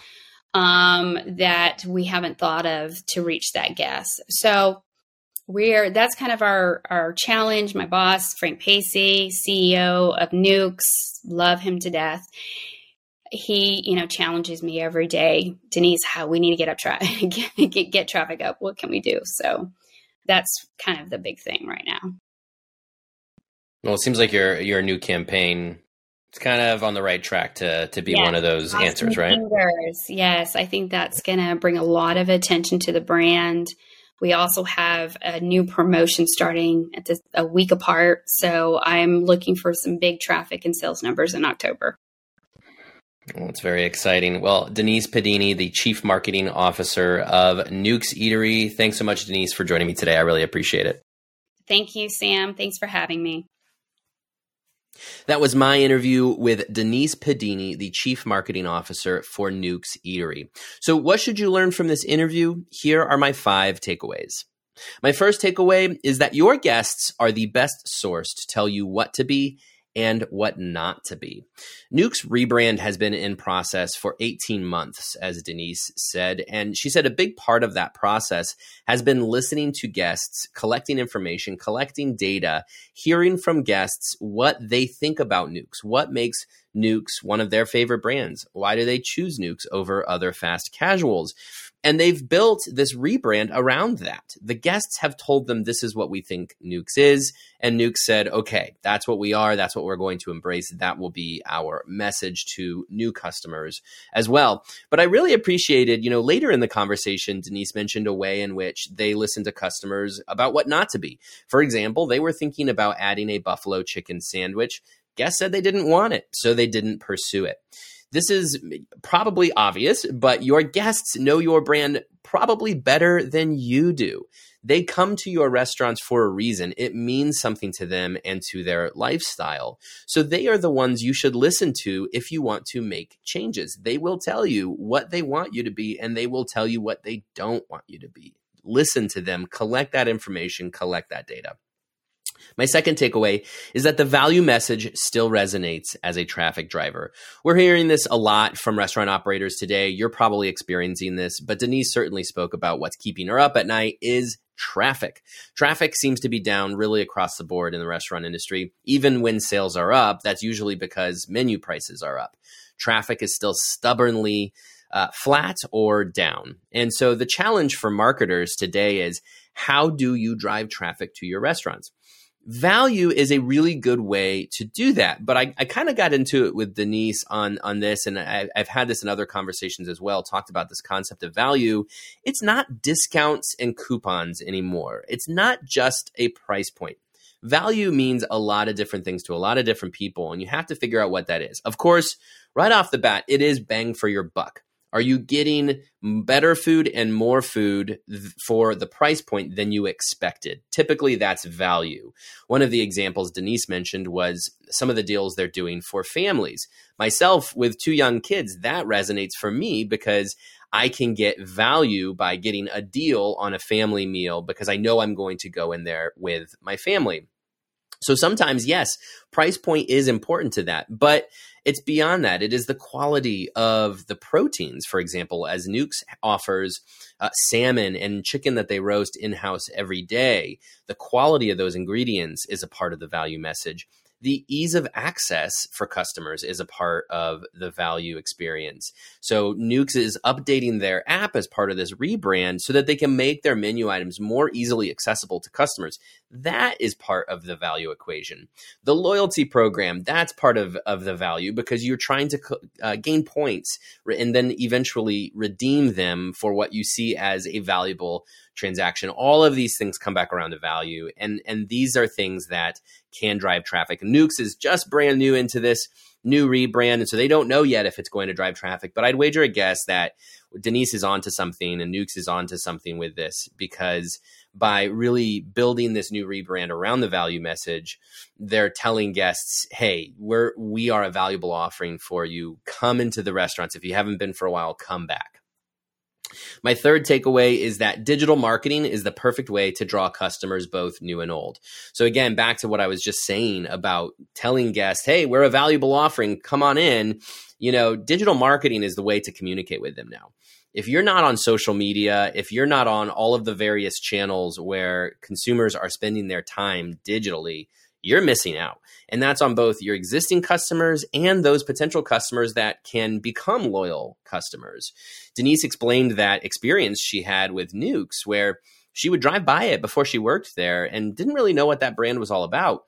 um, 0.56 1.18
that 1.36 1.84
we 1.86 2.04
haven't 2.04 2.38
thought 2.38 2.64
of 2.64 3.04
to 3.08 3.22
reach 3.22 3.52
that 3.52 3.76
guest. 3.76 4.22
So 4.30 4.82
we're 5.46 5.90
that's 5.90 6.14
kind 6.14 6.32
of 6.32 6.40
our 6.40 6.80
our 6.88 7.12
challenge. 7.12 7.74
My 7.74 7.84
boss, 7.84 8.34
Frank 8.34 8.62
Paci, 8.62 9.28
CEO 9.28 10.16
of 10.16 10.32
Newk's, 10.32 11.20
love 11.26 11.60
him 11.60 11.78
to 11.80 11.90
death. 11.90 12.22
He, 13.30 13.82
you 13.84 13.96
know, 13.96 14.06
challenges 14.06 14.62
me 14.62 14.80
every 14.80 15.08
day. 15.08 15.56
Denise, 15.70 16.04
how 16.04 16.26
we 16.26 16.40
need 16.40 16.52
to 16.52 16.56
get 16.56 16.68
up 16.70 16.78
traffic, 16.78 17.28
get, 17.56 17.70
get, 17.70 17.90
get 17.92 18.08
traffic 18.08 18.40
up. 18.40 18.56
What 18.60 18.78
can 18.78 18.88
we 18.88 19.00
do? 19.00 19.20
So 19.24 19.70
that's 20.26 20.66
kind 20.78 21.00
of 21.02 21.10
the 21.10 21.18
big 21.18 21.38
thing 21.40 21.66
right 21.68 21.84
now. 21.86 22.14
Well, 23.84 23.94
it 23.94 24.00
seems 24.00 24.18
like 24.18 24.32
your 24.32 24.58
your 24.58 24.80
new 24.80 24.98
campaign 24.98 25.80
it's 26.36 26.44
kind 26.44 26.60
of 26.60 26.84
on 26.84 26.92
the 26.92 27.02
right 27.02 27.22
track 27.22 27.54
to 27.56 27.86
to 27.88 28.02
be 28.02 28.12
yes, 28.12 28.22
one 28.22 28.34
of 28.34 28.42
those 28.42 28.74
answers, 28.74 29.16
right? 29.16 29.38
Fingers. 29.38 30.04
Yes, 30.10 30.54
I 30.54 30.66
think 30.66 30.90
that's 30.90 31.22
going 31.22 31.38
to 31.38 31.56
bring 31.56 31.78
a 31.78 31.82
lot 31.82 32.18
of 32.18 32.28
attention 32.28 32.78
to 32.80 32.92
the 32.92 33.00
brand. 33.00 33.68
We 34.20 34.34
also 34.34 34.62
have 34.64 35.16
a 35.22 35.40
new 35.40 35.64
promotion 35.64 36.26
starting 36.26 36.90
at 36.94 37.06
this, 37.06 37.20
a 37.32 37.46
week 37.46 37.72
apart, 37.72 38.24
so 38.26 38.78
I'm 38.82 39.24
looking 39.24 39.56
for 39.56 39.72
some 39.72 39.98
big 39.98 40.20
traffic 40.20 40.66
and 40.66 40.76
sales 40.76 41.02
numbers 41.02 41.32
in 41.32 41.46
October. 41.46 41.96
Well, 43.34 43.48
it's 43.48 43.62
very 43.62 43.84
exciting. 43.84 44.42
Well, 44.42 44.68
Denise 44.68 45.06
Pedini, 45.06 45.56
the 45.56 45.70
Chief 45.70 46.04
Marketing 46.04 46.50
Officer 46.50 47.20
of 47.20 47.70
Newk's 47.70 48.12
Eatery. 48.14 48.70
Thanks 48.72 48.98
so 48.98 49.04
much, 49.04 49.24
Denise, 49.24 49.54
for 49.54 49.64
joining 49.64 49.86
me 49.86 49.94
today. 49.94 50.16
I 50.16 50.20
really 50.20 50.42
appreciate 50.42 50.86
it. 50.86 51.02
Thank 51.66 51.94
you, 51.94 52.10
Sam. 52.10 52.54
Thanks 52.54 52.76
for 52.78 52.86
having 52.86 53.22
me. 53.22 53.46
That 55.26 55.40
was 55.40 55.54
my 55.54 55.78
interview 55.78 56.28
with 56.28 56.72
Denise 56.72 57.14
Pedini, 57.14 57.76
the 57.76 57.90
Chief 57.90 58.26
Marketing 58.26 58.66
Officer 58.66 59.22
for 59.22 59.50
Newk's 59.50 59.96
Eatery. 60.06 60.48
So, 60.80 60.96
what 60.96 61.20
should 61.20 61.38
you 61.38 61.50
learn 61.50 61.70
from 61.70 61.88
this 61.88 62.04
interview? 62.04 62.62
Here 62.70 63.02
are 63.02 63.18
my 63.18 63.32
five 63.32 63.80
takeaways. 63.80 64.44
My 65.02 65.12
first 65.12 65.40
takeaway 65.40 65.96
is 66.04 66.18
that 66.18 66.34
your 66.34 66.56
guests 66.56 67.12
are 67.18 67.32
the 67.32 67.46
best 67.46 67.88
source 67.88 68.34
to 68.34 68.46
tell 68.46 68.68
you 68.68 68.86
what 68.86 69.14
to 69.14 69.24
be 69.24 69.58
and 69.96 70.26
what 70.28 70.58
not 70.58 71.02
to 71.04 71.16
be. 71.16 71.42
Newk's 71.90 72.24
rebrand 72.26 72.78
has 72.78 72.98
been 72.98 73.14
in 73.14 73.34
process 73.34 73.96
for 73.96 74.14
18 74.20 74.64
months, 74.64 75.16
as 75.16 75.42
Denise 75.42 75.90
said. 75.96 76.44
And 76.48 76.76
she 76.76 76.90
said 76.90 77.06
a 77.06 77.10
big 77.10 77.36
part 77.36 77.64
of 77.64 77.72
that 77.74 77.94
process 77.94 78.54
has 78.86 79.00
been 79.00 79.22
listening 79.22 79.72
to 79.76 79.88
guests, 79.88 80.46
collecting 80.54 80.98
information, 80.98 81.56
collecting 81.56 82.14
data, 82.14 82.64
hearing 82.92 83.38
from 83.38 83.62
guests 83.62 84.14
what 84.20 84.58
they 84.60 84.86
think 84.86 85.18
about 85.18 85.50
Newk's, 85.50 85.82
what 85.82 86.12
makes 86.12 86.44
Newk's 86.74 87.22
one 87.22 87.40
of 87.40 87.48
their 87.50 87.64
favorite 87.64 88.02
brands. 88.02 88.46
Why 88.52 88.76
do 88.76 88.84
they 88.84 89.00
choose 89.02 89.38
Newk's 89.38 89.66
over 89.72 90.08
other 90.08 90.32
fast 90.32 90.72
casuals? 90.72 91.34
And 91.86 92.00
they've 92.00 92.28
built 92.28 92.62
this 92.66 92.96
rebrand 92.96 93.50
around 93.52 93.98
that. 93.98 94.34
The 94.42 94.56
guests 94.56 94.98
have 94.98 95.16
told 95.16 95.46
them 95.46 95.62
this 95.62 95.84
is 95.84 95.94
what 95.94 96.10
we 96.10 96.20
think 96.20 96.56
Newk's 96.60 96.98
is. 96.98 97.32
And 97.60 97.76
Newk's 97.76 98.04
said, 98.04 98.26
okay, 98.26 98.74
that's 98.82 99.06
what 99.06 99.20
we 99.20 99.34
are. 99.34 99.54
That's 99.54 99.76
what 99.76 99.84
we're 99.84 99.94
going 99.94 100.18
to 100.24 100.32
embrace. 100.32 100.68
That 100.74 100.98
will 100.98 101.10
be 101.10 101.42
our 101.48 101.84
message 101.86 102.46
to 102.56 102.86
new 102.90 103.12
customers 103.12 103.82
as 104.12 104.28
well. 104.28 104.64
But 104.90 104.98
I 104.98 105.04
really 105.04 105.32
appreciated, 105.32 106.02
you 106.02 106.10
know, 106.10 106.22
later 106.22 106.50
in 106.50 106.58
the 106.58 106.66
conversation, 106.66 107.40
Denise 107.40 107.72
mentioned 107.72 108.08
a 108.08 108.12
way 108.12 108.40
in 108.42 108.56
which 108.56 108.88
they 108.92 109.14
listen 109.14 109.44
to 109.44 109.52
customers 109.52 110.20
about 110.26 110.54
what 110.54 110.66
not 110.66 110.88
to 110.88 110.98
be. 110.98 111.20
For 111.46 111.62
example, 111.62 112.08
they 112.08 112.18
were 112.18 112.32
thinking 112.32 112.68
about 112.68 112.96
adding 112.98 113.30
a 113.30 113.38
buffalo 113.38 113.84
chicken 113.84 114.20
sandwich. 114.20 114.82
Guests 115.14 115.38
said 115.38 115.52
they 115.52 115.60
didn't 115.60 115.88
want 115.88 116.14
it, 116.14 116.26
so 116.32 116.52
they 116.52 116.66
didn't 116.66 116.98
pursue 116.98 117.44
it. 117.44 117.58
This 118.12 118.30
is 118.30 118.62
probably 119.02 119.52
obvious, 119.52 120.06
but 120.06 120.42
your 120.42 120.62
guests 120.62 121.16
know 121.16 121.38
your 121.38 121.60
brand 121.60 122.04
probably 122.22 122.74
better 122.74 123.22
than 123.22 123.58
you 123.58 123.92
do. 123.92 124.24
They 124.62 124.82
come 124.82 125.14
to 125.16 125.30
your 125.30 125.48
restaurants 125.48 126.02
for 126.02 126.24
a 126.24 126.28
reason. 126.28 126.74
It 126.76 126.92
means 126.92 127.38
something 127.38 127.72
to 127.78 127.86
them 127.86 128.18
and 128.24 128.42
to 128.50 128.64
their 128.64 128.90
lifestyle. 128.96 129.78
So 130.06 130.24
they 130.24 130.48
are 130.48 130.58
the 130.58 130.70
ones 130.70 131.02
you 131.02 131.14
should 131.14 131.36
listen 131.36 131.72
to 131.82 132.08
if 132.12 132.32
you 132.32 132.42
want 132.42 132.64
to 132.72 132.82
make 132.82 133.18
changes. 133.22 133.78
They 133.80 133.96
will 133.96 134.18
tell 134.18 134.44
you 134.44 134.70
what 134.70 135.10
they 135.10 135.22
want 135.22 135.54
you 135.54 135.62
to 135.62 135.70
be 135.70 136.00
and 136.00 136.16
they 136.16 136.26
will 136.26 136.44
tell 136.44 136.66
you 136.66 136.80
what 136.80 137.04
they 137.04 137.22
don't 137.36 137.62
want 137.70 137.84
you 137.86 138.00
to 138.00 138.08
be. 138.08 138.34
Listen 138.64 139.06
to 139.08 139.20
them, 139.20 139.46
collect 139.46 139.92
that 139.92 140.08
information, 140.08 140.72
collect 140.72 141.10
that 141.10 141.28
data. 141.28 141.56
My 142.56 142.64
second 142.64 142.96
takeaway 142.96 143.46
is 143.74 143.82
that 143.84 143.96
the 143.96 144.04
value 144.04 144.42
message 144.42 144.90
still 144.94 145.30
resonates 145.30 145.96
as 146.02 146.16
a 146.16 146.24
traffic 146.24 146.70
driver. 146.70 147.12
We're 147.44 147.56
hearing 147.56 147.88
this 147.88 148.06
a 148.10 148.16
lot 148.16 148.56
from 148.56 148.78
restaurant 148.78 149.10
operators 149.10 149.56
today. 149.56 149.88
You're 149.88 150.08
probably 150.08 150.48
experiencing 150.48 151.16
this, 151.16 151.40
but 151.40 151.58
Denise 151.58 151.92
certainly 151.92 152.24
spoke 152.24 152.54
about 152.54 152.80
what's 152.80 152.96
keeping 152.96 153.28
her 153.28 153.38
up 153.38 153.56
at 153.56 153.66
night 153.66 153.98
is 154.00 154.38
traffic. 154.56 155.22
Traffic 155.54 155.94
seems 155.94 156.20
to 156.20 156.28
be 156.28 156.40
down 156.40 156.76
really 156.76 157.02
across 157.02 157.36
the 157.36 157.44
board 157.44 157.74
in 157.74 157.80
the 157.80 157.86
restaurant 157.86 158.24
industry. 158.24 158.72
Even 158.84 159.20
when 159.20 159.40
sales 159.40 159.76
are 159.76 159.92
up, 159.92 160.20
that's 160.22 160.42
usually 160.42 160.74
because 160.74 161.26
menu 161.28 161.58
prices 161.58 162.02
are 162.02 162.18
up. 162.18 162.36
Traffic 162.78 163.22
is 163.22 163.34
still 163.34 163.54
stubbornly 163.54 164.52
uh, 164.92 165.08
flat 165.12 165.56
or 165.72 166.04
down. 166.04 166.56
And 166.72 166.92
so 166.92 167.14
the 167.14 167.26
challenge 167.26 167.76
for 167.76 167.90
marketers 167.90 168.54
today 168.54 169.00
is 169.00 169.20
how 169.54 169.90
do 169.90 170.14
you 170.14 170.36
drive 170.36 170.68
traffic 170.68 171.14
to 171.16 171.26
your 171.26 171.40
restaurants? 171.40 171.92
Value 172.46 173.10
is 173.10 173.32
a 173.32 173.38
really 173.38 173.74
good 173.74 174.00
way 174.00 174.48
to 174.52 174.64
do 174.64 174.92
that. 174.94 175.26
But 175.26 175.36
I, 175.36 175.54
I 175.58 175.64
kind 175.64 175.88
of 175.88 175.96
got 175.96 176.12
into 176.12 176.46
it 176.46 176.54
with 176.54 176.74
Denise 176.74 177.24
on 177.28 177.58
on 177.62 177.80
this, 177.80 178.06
and 178.06 178.18
I, 178.18 178.48
I've 178.54 178.68
had 178.68 178.88
this 178.88 179.02
in 179.02 179.08
other 179.08 179.26
conversations 179.26 179.88
as 179.88 180.00
well. 180.00 180.22
Talked 180.22 180.50
about 180.50 180.68
this 180.68 180.80
concept 180.80 181.22
of 181.22 181.34
value. 181.34 181.84
It's 182.22 182.42
not 182.42 182.80
discounts 182.80 183.54
and 183.58 183.76
coupons 183.76 184.40
anymore. 184.40 185.04
It's 185.08 185.28
not 185.28 185.64
just 185.64 186.10
a 186.16 186.28
price 186.28 186.70
point. 186.70 186.98
Value 187.42 187.92
means 187.92 188.24
a 188.30 188.38
lot 188.38 188.68
of 188.68 188.76
different 188.76 189.04
things 189.04 189.22
to 189.24 189.34
a 189.34 189.36
lot 189.36 189.58
of 189.58 189.64
different 189.64 189.94
people, 189.94 190.32
and 190.32 190.40
you 190.40 190.48
have 190.48 190.66
to 190.66 190.76
figure 190.76 191.00
out 191.00 191.10
what 191.10 191.26
that 191.26 191.42
is. 191.42 191.60
Of 191.64 191.76
course, 191.76 192.16
right 192.54 192.72
off 192.72 192.90
the 192.90 192.98
bat, 192.98 193.24
it 193.28 193.42
is 193.42 193.60
bang 193.60 193.94
for 193.94 194.08
your 194.08 194.22
buck. 194.22 194.62
Are 194.96 195.02
you 195.02 195.18
getting 195.18 195.82
better 196.02 196.54
food 196.54 196.88
and 196.88 197.14
more 197.14 197.42
food 197.42 197.98
th- 198.08 198.32
for 198.46 198.74
the 198.74 198.86
price 198.86 199.20
point 199.20 199.54
than 199.54 199.70
you 199.70 199.84
expected? 199.84 200.62
Typically, 200.74 201.16
that's 201.16 201.44
value. 201.44 202.14
One 202.46 202.62
of 202.62 202.70
the 202.70 202.80
examples 202.80 203.30
Denise 203.30 203.68
mentioned 203.68 204.08
was 204.08 204.50
some 204.70 204.88
of 204.88 204.96
the 204.96 205.02
deals 205.02 205.34
they're 205.34 205.48
doing 205.48 205.82
for 205.82 206.02
families. 206.02 206.66
Myself, 206.98 207.54
with 207.54 207.76
two 207.78 207.92
young 207.92 208.22
kids, 208.22 208.56
that 208.62 208.86
resonates 208.86 209.36
for 209.38 209.50
me 209.50 209.84
because 209.84 210.34
I 210.72 210.88
can 210.88 211.12
get 211.12 211.46
value 211.46 212.14
by 212.14 212.36
getting 212.36 212.70
a 212.72 212.80
deal 212.80 213.36
on 213.38 213.52
a 213.52 213.58
family 213.58 214.06
meal 214.06 214.40
because 214.40 214.70
I 214.70 214.78
know 214.78 215.00
I'm 215.00 215.14
going 215.14 215.36
to 215.40 215.50
go 215.50 215.72
in 215.72 215.84
there 215.84 216.12
with 216.16 216.54
my 216.62 216.78
family. 216.78 217.26
So 218.00 218.14
sometimes, 218.14 218.66
yes, 218.66 218.96
price 219.30 219.58
point 219.58 219.90
is 219.90 220.08
important 220.08 220.54
to 220.54 220.62
that, 220.62 220.86
but 220.88 221.28
it's 221.66 221.80
beyond 221.80 222.24
that. 222.24 222.42
It 222.42 222.52
is 222.52 222.66
the 222.66 222.74
quality 222.74 223.48
of 223.56 224.06
the 224.06 224.14
proteins. 224.14 224.86
For 224.86 225.00
example, 225.00 225.48
as 225.48 225.66
Newk's 225.66 226.04
offers 226.22 226.80
uh, 227.18 227.30
salmon 227.48 227.96
and 227.96 228.24
chicken 228.24 228.54
that 228.54 228.68
they 228.68 228.78
roast 228.78 229.18
in 229.20 229.32
house 229.32 229.68
every 229.74 230.00
day, 230.00 230.60
the 230.86 230.94
quality 230.94 231.50
of 231.50 231.58
those 231.58 231.74
ingredients 231.74 232.46
is 232.48 232.62
a 232.62 232.68
part 232.68 232.92
of 232.92 233.00
the 233.00 233.08
value 233.08 233.40
message 233.40 233.88
the 234.20 234.44
ease 234.48 234.74
of 234.74 234.88
access 234.94 235.66
for 235.72 235.86
customers 235.86 236.42
is 236.42 236.60
a 236.60 236.64
part 236.64 237.04
of 237.10 237.44
the 237.52 237.70
value 237.70 238.16
experience. 238.16 238.92
So 239.20 239.54
Newk's 239.56 239.96
is 239.96 240.18
updating 240.24 240.80
their 240.80 241.08
app 241.08 241.36
as 241.36 241.46
part 241.46 241.70
of 241.70 241.76
this 241.76 241.92
rebrand 241.92 242.60
so 242.60 242.72
that 242.72 242.86
they 242.86 242.96
can 242.96 243.16
make 243.16 243.42
their 243.42 243.56
menu 243.56 243.90
items 243.90 244.18
more 244.18 244.50
easily 244.52 244.90
accessible 244.90 245.40
to 245.40 245.50
customers. 245.50 245.98
That 246.30 246.80
is 246.80 246.94
part 246.94 247.28
of 247.28 247.44
the 247.44 247.56
value 247.56 247.90
equation. 247.90 248.48
The 248.84 248.94
loyalty 248.94 249.44
program, 249.44 250.02
that's 250.02 250.32
part 250.32 250.56
of, 250.56 250.76
of 250.86 251.04
the 251.04 251.14
value 251.14 251.52
because 251.52 251.84
you're 251.84 251.96
trying 251.96 252.28
to 252.28 252.38
uh, 252.82 252.96
gain 252.96 253.22
points 253.22 253.78
and 254.06 254.34
then 254.34 254.54
eventually 254.58 255.32
redeem 255.34 255.94
them 255.94 256.32
for 256.32 256.52
what 256.52 256.72
you 256.72 256.84
see 256.84 257.16
as 257.16 257.46
a 257.46 257.60
valuable 257.60 258.26
transaction. 258.56 259.10
All 259.10 259.44
of 259.44 259.54
these 259.54 259.76
things 259.76 259.98
come 259.98 260.14
back 260.14 260.32
around 260.32 260.50
to 260.50 260.58
value. 260.58 261.10
And, 261.16 261.40
and 261.46 261.68
these 261.68 261.96
are 261.96 262.06
things 262.06 262.48
that 262.48 262.80
can 263.12 263.38
drive 263.38 263.64
traffic. 263.64 264.02
Newk's 264.02 264.40
is 264.40 264.54
just 264.54 264.90
brand 264.90 265.18
new 265.18 265.34
into 265.34 265.60
this 265.60 265.88
new 266.24 266.48
rebrand. 266.48 266.94
And 266.94 267.08
so 267.08 267.16
they 267.16 267.28
don't 267.28 267.48
know 267.48 267.62
yet 267.62 267.86
if 267.86 267.98
it's 267.98 268.08
going 268.08 268.26
to 268.26 268.34
drive 268.34 268.56
traffic. 268.56 268.92
But 268.94 269.04
I'd 269.04 269.14
wager 269.14 269.42
a 269.42 269.48
guess 269.48 269.84
that 269.84 270.12
Denise 270.60 270.92
is 270.94 271.04
onto 271.04 271.30
something 271.30 271.80
and 271.80 271.92
Newk's 271.92 272.16
is 272.16 272.28
onto 272.28 272.56
something 272.56 272.98
with 272.98 273.14
this 273.14 273.48
because 273.56 274.18
by 274.54 274.84
really 274.84 275.40
building 275.40 275.92
this 275.92 276.10
new 276.10 276.26
rebrand 276.26 276.70
around 276.70 277.00
the 277.00 277.08
value 277.08 277.40
message, 277.40 278.00
they're 278.38 278.70
telling 278.70 279.12
guests, 279.12 279.66
"Hey, 279.70 280.14
we're 280.18 280.52
we 280.56 280.88
are 280.90 281.04
a 281.04 281.10
valuable 281.10 281.52
offering 281.52 281.98
for 281.98 282.24
you. 282.24 282.58
Come 282.64 283.00
into 283.00 283.22
the 283.22 283.34
restaurants. 283.34 283.76
If 283.76 283.84
you 283.84 283.94
haven't 283.94 284.18
been 284.18 284.32
for 284.32 284.46
a 284.46 284.50
while, 284.50 284.74
come 284.74 285.06
back." 285.06 285.42
My 286.62 286.74
third 286.74 287.04
takeaway 287.04 287.58
is 287.58 287.78
that 287.78 288.04
digital 288.04 288.36
marketing 288.36 288.84
is 288.84 289.02
the 289.02 289.12
perfect 289.12 289.50
way 289.50 289.70
to 289.72 289.84
draw 289.84 290.08
customers 290.08 290.66
both 290.66 291.00
new 291.00 291.20
and 291.20 291.30
old. 291.30 291.58
So 291.92 292.04
again, 292.04 292.34
back 292.34 292.58
to 292.58 292.68
what 292.68 292.80
I 292.80 292.86
was 292.86 293.02
just 293.02 293.24
saying 293.24 293.66
about 293.68 294.12
telling 294.34 294.72
guests, 294.72 295.04
"Hey, 295.04 295.26
we're 295.26 295.42
a 295.42 295.50
valuable 295.50 295.92
offering. 295.92 296.40
Come 296.40 296.62
on 296.62 296.78
in." 296.78 297.20
You 297.58 297.72
know, 297.72 297.96
digital 297.96 298.34
marketing 298.34 298.82
is 298.82 298.94
the 298.94 299.02
way 299.02 299.20
to 299.20 299.32
communicate 299.32 299.80
with 299.80 299.96
them 299.96 300.08
now. 300.10 300.32
If 300.74 300.88
you're 300.88 301.02
not 301.02 301.24
on 301.24 301.38
social 301.38 301.72
media, 301.72 302.30
if 302.34 302.52
you're 302.52 302.66
not 302.66 302.86
on 302.86 303.08
all 303.08 303.34
of 303.34 303.46
the 303.46 303.54
various 303.54 303.98
channels 303.98 304.60
where 304.60 305.16
consumers 305.22 305.74
are 305.74 305.88
spending 305.88 306.28
their 306.28 306.42
time 306.42 307.00
digitally, 307.08 307.68
you're 308.06 308.22
missing 308.22 308.56
out. 308.56 308.78
And 309.08 309.20
that's 309.20 309.42
on 309.42 309.54
both 309.54 309.82
your 309.82 309.96
existing 309.96 310.42
customers 310.42 311.04
and 311.12 311.44
those 311.44 311.64
potential 311.64 312.02
customers 312.02 312.54
that 312.54 312.84
can 312.84 313.18
become 313.18 313.72
loyal 313.72 314.16
customers. 314.24 314.92
Denise 315.34 315.64
explained 315.64 316.12
that 316.12 316.44
experience 316.44 317.00
she 317.00 317.22
had 317.22 317.50
with 317.50 317.74
Newk's, 317.74 318.24
where 318.24 318.60
she 318.92 319.10
would 319.10 319.20
drive 319.20 319.44
by 319.44 319.64
it 319.64 319.80
before 319.80 320.04
she 320.04 320.18
worked 320.18 320.54
there 320.54 320.84
and 320.84 321.16
didn't 321.16 321.34
really 321.34 321.52
know 321.52 321.66
what 321.66 321.80
that 321.80 321.96
brand 321.96 322.20
was 322.20 322.30
all 322.30 322.44
about. 322.44 322.84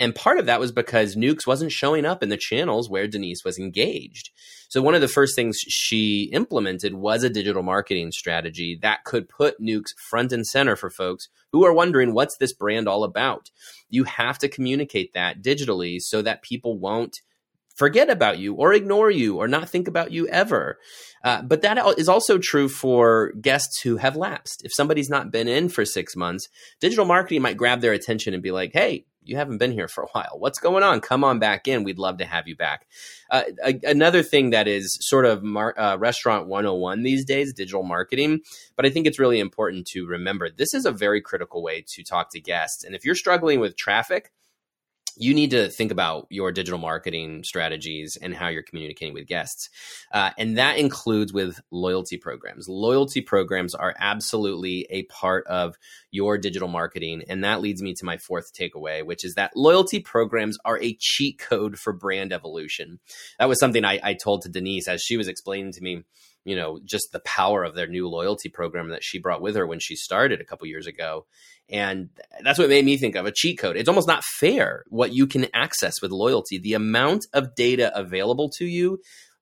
And 0.00 0.14
part 0.14 0.38
of 0.38 0.46
that 0.46 0.58
was 0.58 0.72
because 0.72 1.14
Newk's 1.14 1.46
wasn't 1.46 1.72
showing 1.72 2.06
up 2.06 2.22
in 2.22 2.30
the 2.30 2.38
channels 2.38 2.88
where 2.88 3.06
Denise 3.06 3.44
was 3.44 3.58
engaged. 3.58 4.30
So 4.70 4.80
one 4.80 4.94
of 4.94 5.02
the 5.02 5.08
first 5.08 5.36
things 5.36 5.58
she 5.58 6.30
implemented 6.32 6.94
was 6.94 7.22
a 7.22 7.28
digital 7.28 7.62
marketing 7.62 8.10
strategy 8.10 8.78
that 8.80 9.04
could 9.04 9.28
put 9.28 9.60
Newk's 9.60 9.92
front 10.08 10.32
and 10.32 10.46
center 10.46 10.74
for 10.74 10.88
folks 10.88 11.28
who 11.52 11.66
are 11.66 11.74
wondering 11.74 12.14
what's 12.14 12.38
this 12.38 12.54
brand 12.54 12.88
all 12.88 13.04
about. 13.04 13.50
You 13.90 14.04
have 14.04 14.38
to 14.38 14.48
communicate 14.48 15.12
that 15.12 15.42
digitally 15.42 16.00
so 16.00 16.22
that 16.22 16.42
people 16.42 16.78
won't 16.78 17.18
forget 17.76 18.08
about 18.08 18.38
you 18.38 18.54
or 18.54 18.72
ignore 18.72 19.10
you 19.10 19.36
or 19.36 19.48
not 19.48 19.68
think 19.68 19.86
about 19.86 20.12
you 20.12 20.26
ever. 20.28 20.78
Uh, 21.24 21.42
but 21.42 21.62
that 21.62 21.78
is 21.98 22.08
also 22.08 22.38
true 22.38 22.68
for 22.68 23.32
guests 23.40 23.80
who 23.82 23.96
have 23.98 24.16
lapsed. 24.16 24.62
If 24.64 24.72
somebody's 24.72 25.10
not 25.10 25.30
been 25.30 25.48
in 25.48 25.68
for 25.68 25.84
six 25.84 26.16
months, 26.16 26.48
digital 26.80 27.04
marketing 27.04 27.42
might 27.42 27.56
grab 27.56 27.80
their 27.80 27.92
attention 27.92 28.34
and 28.34 28.42
be 28.42 28.50
like, 28.50 28.70
hey, 28.72 29.04
you 29.22 29.36
haven't 29.36 29.58
been 29.58 29.72
here 29.72 29.88
for 29.88 30.04
a 30.04 30.08
while. 30.12 30.36
What's 30.38 30.58
going 30.58 30.82
on? 30.82 31.00
Come 31.00 31.24
on 31.24 31.38
back 31.38 31.68
in. 31.68 31.84
We'd 31.84 31.98
love 31.98 32.18
to 32.18 32.24
have 32.24 32.48
you 32.48 32.56
back. 32.56 32.86
Uh, 33.30 33.42
a, 33.64 33.78
another 33.84 34.22
thing 34.22 34.50
that 34.50 34.66
is 34.66 34.96
sort 35.00 35.26
of 35.26 35.42
mar- 35.42 35.78
uh, 35.78 35.96
restaurant 35.96 36.46
101 36.46 37.02
these 37.02 37.24
days, 37.24 37.52
digital 37.52 37.82
marketing. 37.82 38.40
But 38.76 38.86
I 38.86 38.90
think 38.90 39.06
it's 39.06 39.18
really 39.18 39.40
important 39.40 39.86
to 39.88 40.06
remember 40.06 40.48
this 40.50 40.74
is 40.74 40.86
a 40.86 40.92
very 40.92 41.20
critical 41.20 41.62
way 41.62 41.84
to 41.88 42.02
talk 42.02 42.30
to 42.32 42.40
guests. 42.40 42.84
And 42.84 42.94
if 42.94 43.04
you're 43.04 43.14
struggling 43.14 43.60
with 43.60 43.76
traffic, 43.76 44.32
you 45.20 45.34
need 45.34 45.50
to 45.50 45.68
think 45.68 45.92
about 45.92 46.26
your 46.30 46.50
digital 46.50 46.78
marketing 46.78 47.44
strategies 47.44 48.16
and 48.20 48.34
how 48.34 48.48
you're 48.48 48.62
communicating 48.62 49.12
with 49.12 49.26
guests. 49.26 49.68
Uh, 50.10 50.30
and 50.38 50.56
that 50.56 50.78
includes 50.78 51.30
with 51.30 51.60
loyalty 51.70 52.16
programs. 52.16 52.66
Loyalty 52.70 53.20
programs 53.20 53.74
are 53.74 53.94
absolutely 53.98 54.86
a 54.88 55.02
part 55.04 55.46
of 55.46 55.76
your 56.10 56.38
digital 56.38 56.68
marketing. 56.68 57.22
And 57.28 57.44
that 57.44 57.60
leads 57.60 57.82
me 57.82 57.92
to 57.94 58.04
my 58.06 58.16
fourth 58.16 58.54
takeaway, 58.54 59.04
which 59.04 59.22
is 59.22 59.34
that 59.34 59.54
loyalty 59.54 60.00
programs 60.00 60.56
are 60.64 60.78
a 60.78 60.96
cheat 60.98 61.38
code 61.38 61.78
for 61.78 61.92
brand 61.92 62.32
evolution. 62.32 62.98
That 63.38 63.50
was 63.50 63.60
something 63.60 63.84
I, 63.84 64.00
I 64.02 64.14
told 64.14 64.42
to 64.42 64.48
Denise 64.48 64.88
as 64.88 65.02
she 65.02 65.18
was 65.18 65.28
explaining 65.28 65.72
to 65.72 65.82
me 65.82 66.04
you 66.44 66.56
know 66.56 66.78
just 66.84 67.12
the 67.12 67.20
power 67.20 67.64
of 67.64 67.74
their 67.74 67.86
new 67.86 68.08
loyalty 68.08 68.48
program 68.48 68.88
that 68.88 69.04
she 69.04 69.18
brought 69.18 69.42
with 69.42 69.56
her 69.56 69.66
when 69.66 69.80
she 69.80 69.96
started 69.96 70.40
a 70.40 70.44
couple 70.44 70.66
years 70.66 70.86
ago 70.86 71.26
and 71.68 72.08
that's 72.42 72.58
what 72.58 72.68
made 72.68 72.84
me 72.84 72.96
think 72.96 73.14
of 73.14 73.26
a 73.26 73.32
cheat 73.32 73.58
code 73.58 73.76
it's 73.76 73.88
almost 73.88 74.08
not 74.08 74.24
fair 74.24 74.84
what 74.88 75.12
you 75.12 75.26
can 75.26 75.46
access 75.54 76.00
with 76.00 76.10
loyalty 76.10 76.58
the 76.58 76.74
amount 76.74 77.26
of 77.32 77.54
data 77.54 77.96
available 77.98 78.48
to 78.48 78.64
you 78.64 78.98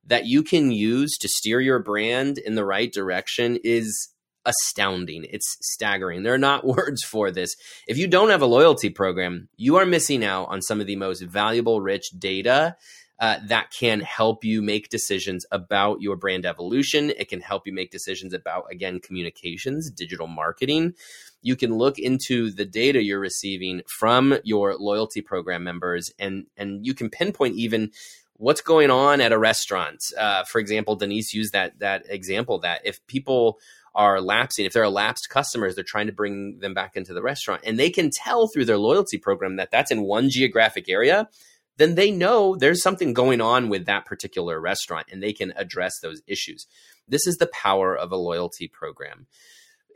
that 0.06 0.26
you 0.26 0.42
can 0.42 0.70
use 0.70 1.16
to 1.18 1.28
steer 1.28 1.60
your 1.60 1.78
brand 1.78 2.38
in 2.38 2.54
the 2.54 2.64
right 2.64 2.92
direction 2.92 3.58
is 3.62 4.08
astounding. 4.48 5.26
It's 5.28 5.56
staggering. 5.60 6.22
There 6.22 6.34
are 6.34 6.38
not 6.38 6.66
words 6.66 7.04
for 7.04 7.30
this. 7.30 7.54
If 7.86 7.98
you 7.98 8.08
don't 8.08 8.30
have 8.30 8.42
a 8.42 8.46
loyalty 8.46 8.90
program, 8.90 9.48
you 9.56 9.76
are 9.76 9.86
missing 9.86 10.24
out 10.24 10.46
on 10.46 10.62
some 10.62 10.80
of 10.80 10.86
the 10.86 10.96
most 10.96 11.22
valuable, 11.22 11.80
rich 11.80 12.10
data 12.18 12.76
uh, 13.20 13.38
that 13.46 13.70
can 13.70 14.00
help 14.00 14.44
you 14.44 14.62
make 14.62 14.88
decisions 14.88 15.44
about 15.50 16.00
your 16.00 16.16
brand 16.16 16.46
evolution. 16.46 17.10
It 17.10 17.28
can 17.28 17.40
help 17.40 17.66
you 17.66 17.72
make 17.72 17.90
decisions 17.90 18.32
about, 18.32 18.66
again, 18.70 19.00
communications, 19.00 19.90
digital 19.90 20.28
marketing. 20.28 20.94
You 21.42 21.56
can 21.56 21.76
look 21.76 21.98
into 21.98 22.50
the 22.50 22.64
data 22.64 23.02
you're 23.02 23.18
receiving 23.18 23.82
from 23.86 24.38
your 24.44 24.76
loyalty 24.76 25.20
program 25.20 25.64
members 25.64 26.12
and, 26.18 26.46
and 26.56 26.86
you 26.86 26.94
can 26.94 27.10
pinpoint 27.10 27.56
even 27.56 27.90
what's 28.34 28.60
going 28.60 28.90
on 28.90 29.20
at 29.20 29.32
a 29.32 29.38
restaurant. 29.38 30.04
Uh, 30.16 30.44
for 30.44 30.60
example, 30.60 30.94
Denise 30.94 31.34
used 31.34 31.52
that, 31.52 31.78
that 31.80 32.04
example 32.08 32.60
that 32.60 32.82
if 32.84 33.04
people 33.08 33.58
are 33.96 34.20
lapsing, 34.20 34.64
if 34.64 34.72
they're 34.72 34.88
lapsed 34.88 35.28
customers, 35.28 35.74
they're 35.74 35.82
trying 35.82 36.06
to 36.06 36.12
bring 36.12 36.60
them 36.60 36.72
back 36.72 36.94
into 36.94 37.12
the 37.14 37.22
restaurant 37.22 37.62
and 37.64 37.78
they 37.78 37.90
can 37.90 38.10
tell 38.10 38.46
through 38.46 38.64
their 38.64 38.78
loyalty 38.78 39.18
program 39.18 39.56
that 39.56 39.72
that's 39.72 39.90
in 39.90 40.02
one 40.02 40.30
geographic 40.30 40.88
area 40.88 41.28
then 41.78 41.94
they 41.94 42.10
know 42.10 42.56
there's 42.56 42.82
something 42.82 43.14
going 43.14 43.40
on 43.40 43.68
with 43.68 43.86
that 43.86 44.04
particular 44.04 44.60
restaurant 44.60 45.06
and 45.10 45.22
they 45.22 45.32
can 45.32 45.52
address 45.56 45.98
those 46.00 46.20
issues. 46.26 46.66
This 47.08 47.26
is 47.26 47.36
the 47.38 47.50
power 47.52 47.96
of 47.96 48.12
a 48.12 48.16
loyalty 48.16 48.68
program. 48.68 49.26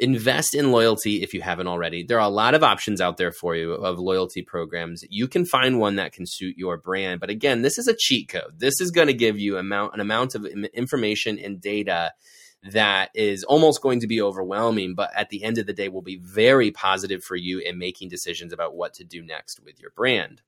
Invest 0.00 0.54
in 0.54 0.72
loyalty 0.72 1.22
if 1.22 1.34
you 1.34 1.42
haven't 1.42 1.66
already. 1.66 2.02
There 2.02 2.18
are 2.18 2.26
a 2.26 2.32
lot 2.32 2.54
of 2.54 2.62
options 2.62 3.00
out 3.00 3.18
there 3.18 3.30
for 3.30 3.54
you 3.54 3.72
of 3.72 3.98
loyalty 3.98 4.42
programs. 4.42 5.04
You 5.10 5.28
can 5.28 5.44
find 5.44 5.78
one 5.78 5.96
that 5.96 6.12
can 6.12 6.24
suit 6.26 6.56
your 6.56 6.78
brand. 6.78 7.20
But 7.20 7.30
again, 7.30 7.62
this 7.62 7.78
is 7.78 7.86
a 7.86 7.96
cheat 7.96 8.28
code. 8.28 8.58
This 8.58 8.80
is 8.80 8.90
going 8.90 9.08
to 9.08 9.12
give 9.12 9.38
you 9.38 9.58
amount, 9.58 9.94
an 9.94 10.00
amount 10.00 10.34
of 10.34 10.46
information 10.46 11.38
and 11.38 11.60
data 11.60 12.12
that 12.70 13.10
is 13.14 13.42
almost 13.44 13.82
going 13.82 14.00
to 14.00 14.06
be 14.06 14.22
overwhelming, 14.22 14.94
but 14.94 15.10
at 15.16 15.30
the 15.30 15.42
end 15.42 15.58
of 15.58 15.66
the 15.66 15.72
day 15.72 15.88
will 15.88 16.02
be 16.02 16.20
very 16.22 16.70
positive 16.70 17.22
for 17.22 17.36
you 17.36 17.58
in 17.58 17.76
making 17.76 18.08
decisions 18.08 18.52
about 18.52 18.74
what 18.74 18.94
to 18.94 19.04
do 19.04 19.22
next 19.22 19.60
with 19.64 19.80
your 19.80 19.90
brand. 19.90 20.42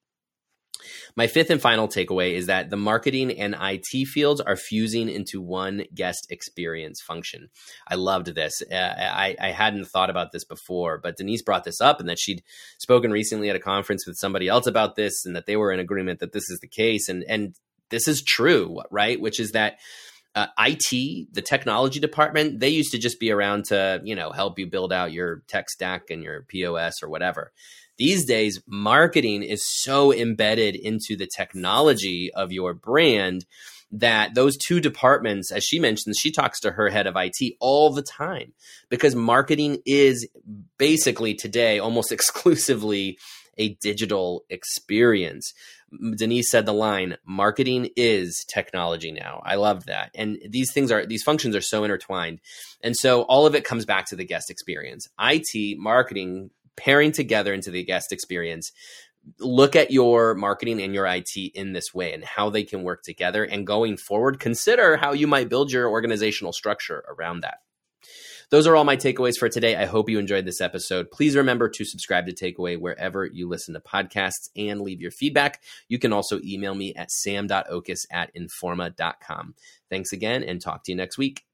My 1.17 1.27
fifth 1.27 1.51
and 1.51 1.61
final 1.61 1.89
takeaway 1.89 2.33
is 2.33 2.47
that 2.47 2.71
the 2.71 2.77
marketing 2.77 3.39
and 3.39 3.57
IT 3.61 4.07
fields 4.09 4.41
are 4.41 4.57
fusing 4.57 5.09
into 5.09 5.41
one 5.41 5.85
guest 5.95 6.27
experience 6.31 7.01
function. 7.01 7.49
I 7.89 7.95
loved 7.95 8.35
this. 8.35 8.63
Uh, 8.71 8.75
I, 8.75 9.37
I, 9.41 9.51
hadn't 9.51 9.87
thought 9.87 10.11
about 10.11 10.33
this 10.33 10.45
before, 10.45 10.99
but 10.99 11.17
Denise 11.17 11.43
brought 11.43 11.65
this 11.65 11.81
up 11.81 12.01
and 12.01 12.09
that 12.09 12.19
she'd 12.19 12.43
spoken 12.79 13.11
recently 13.11 13.51
at 13.51 13.57
a 13.57 13.61
conference 13.61 14.07
with 14.07 14.17
somebody 14.17 14.49
else 14.49 14.67
about 14.67 14.97
this 14.97 15.25
and 15.25 15.37
that 15.37 15.47
they 15.47 15.57
were 15.57 15.73
in 15.73 15.81
agreement 15.81 16.21
that 16.21 16.33
this 16.33 16.51
is 16.51 16.59
the 16.61 16.69
case. 16.69 17.09
And, 17.09 17.25
and 17.29 17.55
this 17.91 18.09
is 18.09 18.23
true, 18.23 18.81
right? 18.91 19.21
Which 19.21 19.39
is 19.39 19.53
that 19.53 19.79
uh, 20.35 20.47
IT, 20.59 21.33
the 21.33 21.43
technology 21.43 22.01
department, 22.01 22.59
they 22.59 22.69
used 22.69 22.91
to 22.91 22.99
just 22.99 23.21
be 23.21 23.31
around 23.31 23.67
to, 23.67 24.01
you 24.05 24.17
know, 24.17 24.33
help 24.33 24.59
you 24.59 24.67
build 24.67 24.93
out 24.93 25.13
your 25.13 25.43
tech 25.47 25.71
stack 25.71 26.11
and 26.11 26.23
your 26.23 26.45
POS 26.49 27.03
or 27.03 27.09
whatever. 27.09 27.53
These 27.99 28.27
days, 28.27 28.61
marketing 28.67 29.43
is 29.43 29.65
so 29.67 30.13
embedded 30.13 30.75
into 30.75 31.17
the 31.17 31.29
technology 31.37 32.31
of 32.35 32.53
your 32.53 32.75
brand 32.75 33.45
that 33.93 34.35
those 34.35 34.57
two 34.57 34.81
departments, 34.81 35.53
as 35.53 35.63
she 35.63 35.79
mentions, 35.79 36.19
she 36.19 36.33
talks 36.33 36.61
to 36.61 36.73
her 36.73 36.89
head 36.89 37.07
of 37.07 37.15
IT 37.17 37.55
all 37.61 37.93
the 37.93 38.03
time 38.03 38.53
because 38.89 39.15
marketing 39.15 39.79
is 39.87 40.29
basically 40.79 41.35
today 41.35 41.79
almost 41.79 42.11
exclusively 42.13 43.19
a 43.57 43.75
digital 43.81 44.45
experience. 44.51 45.53
Denise 46.17 46.51
said 46.51 46.67
the 46.67 46.73
line, 46.73 47.17
marketing 47.25 47.91
is 47.95 48.45
technology 48.53 49.13
now. 49.13 49.41
I 49.45 49.55
love 49.55 49.87
that. 49.87 50.11
And 50.17 50.39
these 50.49 50.73
things 50.73 50.91
are, 50.91 51.07
these 51.07 51.23
functions 51.23 51.55
are 51.55 51.61
so 51.61 51.85
intertwined. 51.85 52.41
And 52.83 52.97
so 52.97 53.23
all 53.23 53.47
of 53.47 53.55
it 53.55 53.65
comes 53.65 53.85
back 53.85 54.07
to 54.07 54.17
the 54.17 54.25
guest 54.25 54.51
experience. 54.51 55.07
IT, 55.21 55.79
marketing, 55.79 56.51
pairing 56.77 57.13
together 57.13 57.53
into 57.53 57.71
the 57.71 57.85
guest 57.85 58.13
experience 58.13 58.73
look 59.39 59.75
at 59.75 59.91
your 59.91 60.35
marketing 60.35 60.81
and 60.83 60.95
your 60.95 61.07
IT 61.07 61.37
in 61.55 61.73
this 61.73 61.95
way 61.95 62.13
and 62.13 62.25
how 62.25 62.51
they 62.51 62.63
can 62.63 62.83
work 62.83 63.03
together. 63.03 63.45
And 63.45 63.67
going 63.67 63.97
forward, 63.97 64.41
consider 64.41 64.97
how 64.97 65.13
you 65.13 65.27
might 65.27 65.49
build 65.49 65.73
your 65.73 65.89
organizational 65.89 66.53
structure 66.53 67.05
around 67.09 67.41
that. 67.41 67.59
Those 68.51 68.67
are 68.67 68.77
all 68.77 68.85
my 68.85 68.97
takeaways 68.97 69.37
for 69.37 69.49
today. 69.49 69.75
I 69.75 69.87
hope 69.87 70.11
you 70.11 70.19
enjoyed 70.19 70.45
this 70.45 70.61
episode. 70.61 71.11
Please 71.11 71.35
remember 71.35 71.69
to 71.71 71.85
subscribe 71.85 72.27
to 72.27 72.33
Take-Away 72.33 72.77
wherever 72.77 73.25
you 73.25 73.49
listen 73.49 73.75
to 73.75 73.81
podcasts 73.81 74.51
and 74.55 74.83
leave 74.83 75.01
your 75.01 75.11
feedback. 75.11 75.63
You 75.89 75.99
can 75.99 76.13
also 76.13 76.39
email 76.45 76.75
me 76.75 76.95
at 76.95 77.11
sam.oches 77.11 78.07
at 78.13 78.31
informa.com. 78.35 79.55
Thanks 79.89 80.13
again 80.13 80.45
and 80.45 80.61
talk 80.61 80.85
to 80.85 80.93
you 80.93 80.97
next 80.97 81.17
week. 81.17 81.45